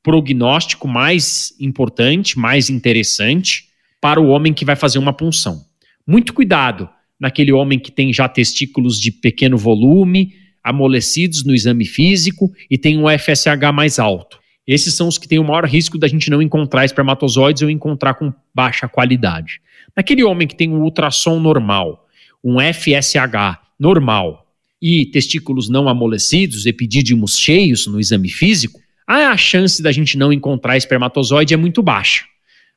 prognóstico 0.09 0.89
mais 0.89 1.53
importante, 1.61 2.39
mais 2.39 2.71
interessante 2.71 3.67
para 4.01 4.19
o 4.19 4.29
homem 4.29 4.55
que 4.55 4.65
vai 4.65 4.75
fazer 4.75 4.99
uma 4.99 5.13
punção. 5.13 5.67
Muito 6.07 6.33
cuidado 6.33 6.89
naquele 7.21 7.53
homem 7.53 7.79
que 7.79 7.93
tem 7.93 8.11
já 8.11 8.27
testículos 8.27 8.99
de 8.99 9.13
pequeno 9.13 9.59
volume, 9.59 10.33
amolecidos 10.65 11.45
no 11.45 11.55
exame 11.55 11.85
físico 11.85 12.51
e 12.71 12.79
tem 12.79 12.97
um 12.97 13.05
FSH 13.07 13.71
mais 13.75 13.99
alto. 13.99 14.39
Esses 14.67 14.95
são 14.95 15.09
os 15.09 15.19
que 15.19 15.29
têm 15.29 15.39
o 15.39 15.45
maior 15.45 15.67
risco 15.67 15.99
da 15.99 16.09
gente 16.09 16.31
não 16.31 16.41
encontrar 16.41 16.87
espermatozoides 16.87 17.61
ou 17.61 17.69
encontrar 17.69 18.15
com 18.15 18.33
baixa 18.55 18.89
qualidade. 18.89 19.61
Naquele 19.95 20.25
homem 20.25 20.49
que 20.49 20.57
tem 20.57 20.71
um 20.71 20.81
ultrassom 20.81 21.39
normal, 21.39 22.09
um 22.43 22.57
FSH 22.59 23.61
normal 23.79 24.47
e 24.81 25.05
testículos 25.05 25.69
não 25.69 25.87
amolecidos, 25.87 26.65
epidídimos 26.65 27.39
cheios 27.39 27.87
no 27.87 28.01
exame 28.01 28.31
físico, 28.31 28.81
a 29.17 29.37
chance 29.37 29.83
da 29.83 29.91
gente 29.91 30.19
não 30.19 30.33
encontrar 30.33 30.77
espermatozoide 30.77 31.55
é 31.55 31.57
muito 31.57 31.83
baixa. 31.83 32.25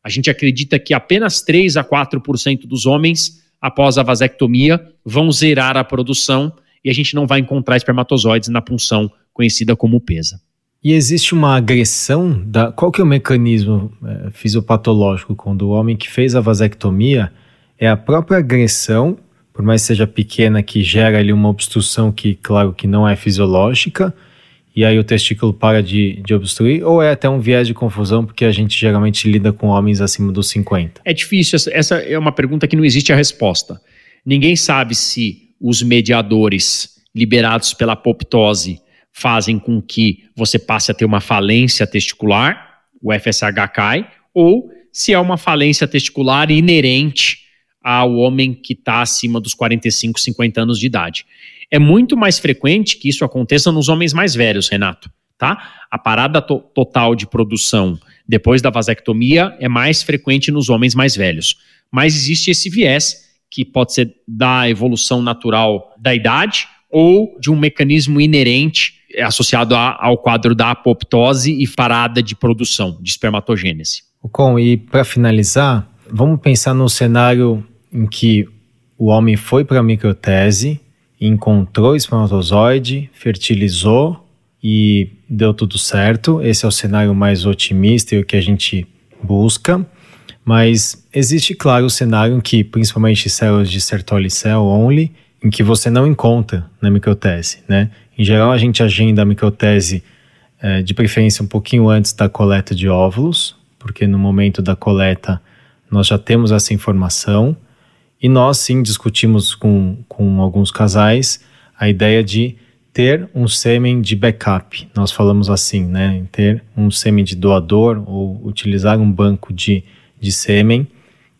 A 0.04 0.10
gente 0.10 0.30
acredita 0.30 0.80
que 0.80 0.94
apenas 0.94 1.42
3 1.42 1.78
a 1.78 1.84
4% 1.84 2.66
dos 2.66 2.86
homens, 2.86 3.42
após 3.60 3.98
a 3.98 4.04
vasectomia, 4.04 4.84
vão 5.06 5.32
zerar 5.32 5.78
a 5.78 5.84
produção 5.84 6.54
e 6.84 6.90
a 6.90 6.94
gente 6.94 7.14
não 7.14 7.28
vai 7.28 7.40
encontrar 7.40 7.78
espermatozoides 7.78 8.50
na 8.50 8.62
punção 8.62 9.12
conhecida 9.34 9.76
como 9.76 10.00
pesa. 10.00 10.42
E 10.84 10.94
existe 10.94 11.34
uma 11.34 11.56
agressão 11.56 12.42
da. 12.44 12.72
Qual 12.72 12.92
que 12.92 13.00
é 13.00 13.04
o 13.04 13.08
mecanismo 13.08 13.92
é, 14.04 14.32
fisiopatológico 14.32 15.36
quando 15.36 15.64
o 15.64 15.70
homem 15.70 15.96
que 15.96 16.10
fez 16.10 16.36
a 16.36 16.42
vasectomia 16.42 17.32
é 17.78 17.88
a 17.88 17.96
própria 17.96 18.40
agressão, 18.40 19.18
por 19.54 19.64
mais 19.64 19.82
que 19.82 19.88
seja 19.88 20.08
pequena, 20.08 20.64
que 20.64 20.82
gera 20.82 21.20
ali 21.20 21.32
uma 21.32 21.50
obstrução 21.50 22.12
que, 22.12 22.34
claro, 22.34 22.74
que 22.74 22.88
não 22.88 23.08
é 23.08 23.16
fisiológica, 23.16 24.14
e 24.76 24.86
aí 24.86 24.97
o 24.97 25.03
testículo 25.03 25.53
para 25.53 25.84
de, 25.84 26.22
de 26.26 26.34
obstruir, 26.34 26.84
ou 26.84 27.01
é 27.01 27.11
até 27.11 27.30
um 27.30 27.39
viés 27.39 27.67
de 27.67 27.74
confusão, 27.74 28.26
porque 28.26 28.45
a 28.45 28.51
gente 28.51 28.80
geralmente 28.80 29.30
lida 29.30 29.51
com 29.51 29.67
homens 29.67 29.99
acima 29.99 30.32
dos 30.32 30.49
50? 30.49 31.01
É 31.03 31.13
difícil, 31.13 31.57
essa, 31.57 31.72
essa 31.74 31.95
é 31.95 32.17
uma 32.17 32.32
pergunta 32.32 32.67
que 32.67 32.76
não 32.76 32.86
existe 32.86 33.11
a 33.11 33.15
resposta. 33.15 33.82
Ninguém 34.26 34.55
sabe 34.55 34.95
se 34.95 35.49
os 35.59 35.84
mediadores 35.84 37.01
liberados 37.13 37.74
pela 37.74 37.93
apoptose 37.93 38.80
fazem 39.11 39.59
com 39.59 39.82
que 39.82 40.24
você 40.36 40.57
passe 40.57 40.89
a 40.91 40.93
ter 40.93 41.05
uma 41.05 41.19
falência 41.19 41.86
testicular, 41.86 42.80
o 43.01 43.11
FSH 43.13 43.67
cai, 43.74 44.07
ou 44.34 44.69
se 44.91 45.13
é 45.13 45.19
uma 45.19 45.38
falência 45.38 45.88
testicular 45.88 46.49
inerente 46.49 47.39
ao 47.84 48.15
homem 48.15 48.53
que 48.53 48.74
está 48.74 49.01
acima 49.01 49.39
dos 49.39 49.53
45, 49.53 50.19
50 50.19 50.61
anos 50.61 50.80
de 50.80 50.86
idade. 50.86 51.26
É 51.72 51.80
muito 51.80 52.17
mais 52.17 52.38
frequente 52.38 52.97
que 52.97 53.07
isso 53.07 53.24
aconteça 53.24 53.72
nos 53.72 53.88
homens 53.88 54.13
mais 54.13 54.36
velhos, 54.36 54.69
Renato. 54.69 55.09
Tá? 55.38 55.86
A 55.89 55.97
parada 55.97 56.41
to 56.41 56.59
total 56.59 57.15
de 57.15 57.26
produção 57.26 57.97
depois 58.28 58.61
da 58.61 58.69
vasectomia 58.69 59.55
é 59.59 59.67
mais 59.67 60.03
frequente 60.03 60.51
nos 60.51 60.69
homens 60.69 60.93
mais 60.93 61.15
velhos. 61.15 61.57
Mas 61.89 62.15
existe 62.15 62.51
esse 62.51 62.69
viés 62.69 63.32
que 63.49 63.65
pode 63.65 63.93
ser 63.93 64.13
da 64.28 64.69
evolução 64.69 65.22
natural 65.22 65.93
da 65.99 66.13
idade 66.13 66.67
ou 66.89 67.38
de 67.39 67.49
um 67.49 67.57
mecanismo 67.57 68.22
inerente 68.22 68.93
associado 69.19 69.76
a, 69.76 69.97
ao 69.99 70.17
quadro 70.17 70.53
da 70.53 70.72
apoptose 70.72 71.51
e 71.51 71.67
parada 71.67 72.22
de 72.22 72.36
produção 72.36 72.97
de 73.01 73.09
espermatogênese. 73.09 74.03
Com 74.32 74.59
e 74.59 74.78
para 74.78 75.03
finalizar, 75.03 75.89
vamos 76.09 76.39
pensar 76.39 76.74
no 76.74 76.88
cenário 76.88 77.65
em 77.91 78.05
que 78.05 78.47
o 78.97 79.07
homem 79.07 79.36
foi 79.36 79.65
para 79.65 79.80
a 79.80 79.84
microtese, 79.84 80.80
encontrou 81.28 81.95
espermatozoide, 81.95 83.09
fertilizou 83.13 84.28
e 84.63 85.09
deu 85.30 85.53
tudo 85.53 85.78
certo. 85.78 86.41
Esse 86.41 86.65
é 86.65 86.67
o 86.67 86.72
cenário 86.72 87.13
mais 87.13 87.45
otimista 87.45 88.15
e 88.15 88.19
o 88.19 88.26
que 88.26 88.36
a 88.36 88.41
gente 88.41 88.88
busca. 89.22 89.86
Mas 90.43 91.07
existe, 91.13 91.53
claro, 91.53 91.86
o 91.86 91.89
cenário 91.89 92.36
em 92.36 92.41
que, 92.41 92.63
principalmente 92.63 93.30
células 93.30 93.69
de 93.69 93.80
Sertoli 93.80 94.30
cell 94.30 94.63
only, 94.63 95.11
em 95.43 95.49
que 95.49 95.63
você 95.63 95.89
não 95.89 96.07
encontra 96.07 96.69
na 96.82 96.89
microtese, 96.89 97.59
né? 97.67 97.91
Em 98.17 98.24
geral, 98.24 98.51
a 98.51 98.57
gente 98.57 98.84
agenda 98.84 99.22
a 99.22 99.26
microtese 99.26 100.03
é, 100.61 100.82
de 100.82 100.93
preferência 100.93 101.43
um 101.43 101.47
pouquinho 101.47 101.89
antes 101.89 102.13
da 102.13 102.30
coleta 102.30 102.76
de 102.76 102.88
óvulos, 102.88 103.55
porque 103.80 104.05
no 104.05 104.19
momento 104.19 104.61
da 104.61 104.76
coleta 104.76 105.41
nós 105.89 106.07
já 106.07 106.17
temos 106.17 106.51
essa 106.51 106.74
informação. 106.74 107.55
E 108.22 108.30
nós 108.30 108.59
sim 108.59 108.84
discutimos 108.84 109.55
com, 109.55 109.97
com 110.07 110.41
alguns 110.41 110.69
casais 110.69 111.43
a 111.78 111.89
ideia 111.89 112.24
de 112.24 112.55
ter 112.93 113.30
um 113.34 113.47
sêmen 113.47 114.01
de 114.01 114.15
backup. 114.15 114.88
Nós 114.95 115.11
falamos 115.11 115.49
assim, 115.49 115.86
né? 115.86 116.24
Ter 116.32 116.63
um 116.76 116.91
sêmen 116.91 117.24
de 117.24 117.36
doador 117.36 118.03
ou 118.05 118.39
utilizar 118.45 118.99
um 118.99 119.11
banco 119.11 119.53
de, 119.53 119.84
de 120.19 120.32
sêmen 120.32 120.88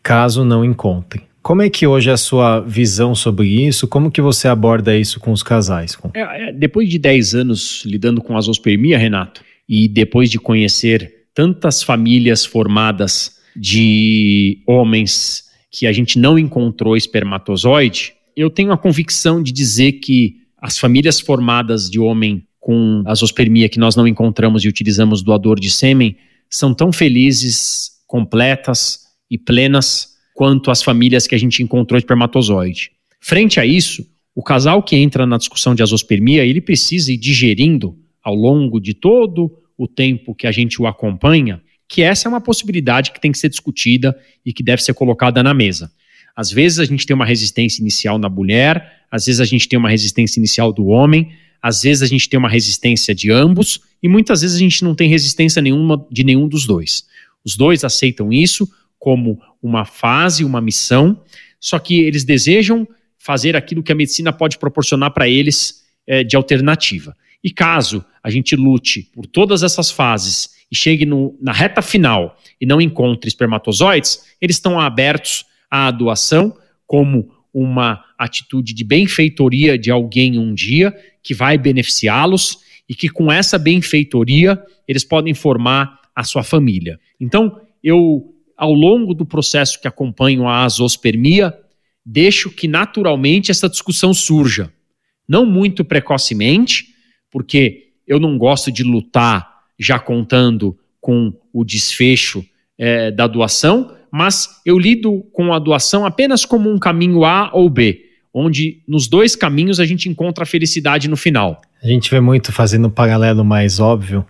caso 0.02 0.44
não 0.44 0.66
encontrem. 0.66 1.24
Como 1.42 1.62
é 1.62 1.70
que 1.70 1.88
hoje 1.88 2.10
é 2.10 2.14
a 2.14 2.18
sua 2.18 2.60
visão 2.60 3.16
sobre 3.16 3.48
isso? 3.48 3.88
Como 3.88 4.12
que 4.12 4.22
você 4.22 4.48
aborda 4.48 4.96
isso 4.96 5.20
com 5.20 5.32
os 5.32 5.42
casais? 5.42 5.98
É, 6.14 6.50
é, 6.50 6.54
depois 6.54 6.88
de 6.88 7.00
10 7.00 7.36
anos 7.36 7.84
lidando 7.86 8.22
com 8.22 8.38
a 8.38 8.42
zoospermia, 8.42 8.98
Renato, 8.98 9.44
e 9.68 9.88
depois 9.88 10.30
de 10.30 10.38
conhecer 10.38 11.26
tantas 11.34 11.82
famílias 11.82 12.46
formadas 12.46 13.38
de 13.56 14.62
homens 14.68 15.51
que 15.72 15.88
a 15.88 15.94
gente 15.94 16.20
não 16.20 16.38
encontrou 16.38 16.98
espermatozoide, 16.98 18.14
eu 18.36 18.50
tenho 18.50 18.72
a 18.72 18.78
convicção 18.78 19.42
de 19.42 19.52
dizer 19.52 19.94
que 19.94 20.42
as 20.58 20.78
famílias 20.78 21.20
formadas 21.20 21.90
de 21.90 22.00
homem 22.00 22.46
com 22.60 23.02
a 23.08 23.16
zoospermia 23.16 23.70
que 23.70 23.80
nós 23.80 23.96
não 23.96 24.08
encontramos 24.08 24.64
e 24.64 24.68
utilizamos 24.68 25.24
doador 25.24 25.60
de 25.60 25.72
sêmen 25.72 26.16
são 26.50 26.74
tão 26.74 26.92
felizes, 26.92 27.90
completas 28.06 29.00
e 29.30 29.38
plenas 29.38 30.12
quanto 30.36 30.70
as 30.70 30.84
famílias 30.84 31.26
que 31.26 31.34
a 31.34 31.38
gente 31.38 31.64
encontrou 31.64 31.98
espermatozoide. 31.98 32.92
Frente 33.20 33.60
a 33.60 33.66
isso, 33.66 34.06
o 34.36 34.44
casal 34.44 34.84
que 34.84 34.96
entra 34.96 35.26
na 35.26 35.38
discussão 35.38 35.74
de 35.74 35.82
azospermia, 35.82 36.46
ele 36.46 36.62
precisa 36.62 37.12
ir 37.12 37.18
digerindo 37.18 37.98
ao 38.24 38.36
longo 38.36 38.80
de 38.80 38.94
todo 38.94 39.52
o 39.78 39.88
tempo 39.88 40.36
que 40.36 40.46
a 40.46 40.52
gente 40.52 40.82
o 40.82 40.86
acompanha, 40.86 41.62
que 41.92 42.02
essa 42.02 42.26
é 42.26 42.30
uma 42.30 42.40
possibilidade 42.40 43.12
que 43.12 43.20
tem 43.20 43.34
que 43.34 43.38
ser 43.38 43.50
discutida 43.50 44.18
e 44.46 44.54
que 44.54 44.64
deve 44.64 44.82
ser 44.82 44.94
colocada 44.94 45.44
na 45.44 45.54
mesa. 45.54 45.92
Às 46.34 46.50
vezes 46.50 46.80
a 46.80 46.86
gente 46.86 47.06
tem 47.06 47.14
uma 47.14 47.26
resistência 47.26 47.82
inicial 47.82 48.18
na 48.18 48.30
mulher, 48.30 49.04
às 49.12 49.26
vezes 49.26 49.42
a 49.42 49.46
gente 49.46 49.68
tem 49.68 49.78
uma 49.78 49.90
resistência 49.90 50.40
inicial 50.40 50.72
do 50.72 50.86
homem, 50.86 51.34
às 51.62 51.82
vezes 51.82 52.02
a 52.02 52.06
gente 52.06 52.30
tem 52.30 52.40
uma 52.40 52.48
resistência 52.48 53.14
de 53.14 53.30
ambos 53.30 53.82
e 54.02 54.08
muitas 54.08 54.40
vezes 54.40 54.56
a 54.56 54.60
gente 54.60 54.86
não 54.86 54.96
tem 54.96 55.10
resistência 55.10 55.62
nenhuma 55.62 56.08
de 56.10 56.24
nenhum 56.24 56.48
dos 56.48 56.66
dois. 56.66 57.04
Os 57.44 57.58
dois 57.58 57.84
aceitam 57.84 58.32
isso, 58.32 58.72
como 58.98 59.42
uma 59.62 59.84
fase, 59.84 60.46
uma 60.46 60.62
missão, 60.62 61.22
só 61.60 61.78
que 61.78 62.00
eles 62.00 62.24
desejam 62.24 62.88
fazer 63.20 63.54
aquilo 63.54 63.84
que 63.84 63.92
a 63.92 63.96
medicina 63.96 64.32
pode 64.32 64.58
proporcionar 64.58 65.12
para 65.12 65.28
eles 65.28 65.84
é, 66.08 66.24
de 66.24 66.38
alternativa. 66.38 67.14
E 67.44 67.52
caso 67.52 68.06
a 68.24 68.30
gente 68.30 68.56
lute 68.56 69.10
por 69.14 69.26
todas 69.26 69.62
essas 69.62 69.92
fases 69.92 70.61
e 70.72 70.76
chegue 70.76 71.06
no, 71.06 71.38
na 71.42 71.52
reta 71.52 71.82
final 71.82 72.38
e 72.60 72.66
não 72.66 72.80
encontre 72.80 73.28
espermatozoides, 73.28 74.24
eles 74.40 74.56
estão 74.56 74.80
abertos 74.80 75.46
à 75.70 75.92
doação 75.92 76.56
como 76.88 77.30
uma 77.54 78.04
atitude 78.18 78.74
de 78.74 78.84
benfeitoria 78.84 79.78
de 79.78 79.92
alguém 79.92 80.40
um 80.40 80.54
dia 80.54 80.96
que 81.22 81.34
vai 81.34 81.58
beneficiá-los 81.58 82.60
e 82.88 82.96
que 82.96 83.10
com 83.10 83.32
essa 83.32 83.58
benfeitoria 83.58 84.62
eles 84.88 85.04
podem 85.04 85.34
formar 85.34 86.00
a 86.16 86.24
sua 86.24 86.44
família. 86.44 87.00
Então, 87.20 87.60
eu 87.84 88.34
ao 88.62 88.74
longo 88.74 89.16
do 89.16 89.26
processo 89.26 89.82
que 89.82 89.88
acompanha 89.88 90.44
a 90.44 90.64
azospermia, 90.66 91.52
deixo 92.06 92.52
que 92.52 92.68
naturalmente 92.68 93.50
essa 93.50 93.68
discussão 93.68 94.14
surja. 94.14 94.72
Não 95.28 95.48
muito 95.48 95.84
precocemente, 95.84 96.90
porque 97.32 97.94
eu 98.06 98.20
não 98.20 98.38
gosto 98.38 98.72
de 98.72 98.84
lutar 98.84 99.51
já 99.82 99.98
contando 99.98 100.78
com 101.02 101.34
o 101.52 101.66
desfecho 101.66 102.46
é, 102.78 103.10
da 103.10 103.26
doação, 103.26 103.92
mas 104.12 104.62
eu 104.66 104.78
lido 104.78 105.26
com 105.34 105.54
a 105.54 105.60
doação 105.60 106.06
apenas 106.06 106.46
como 106.46 106.72
um 106.72 106.78
caminho 106.78 107.26
A 107.26 107.50
ou 107.54 107.70
B, 107.70 108.06
onde 108.34 108.82
nos 108.88 109.08
dois 109.08 109.36
caminhos 109.36 109.80
a 109.80 109.86
gente 109.86 110.08
encontra 110.08 110.44
a 110.44 110.48
felicidade 110.48 111.08
no 111.08 111.18
final. 111.18 111.62
A 111.84 111.88
gente 111.88 112.10
vê 112.12 112.20
muito 112.20 112.52
fazendo 112.52 112.88
um 112.88 112.92
paralelo 112.92 113.44
mais 113.44 113.80
óbvio 113.80 114.26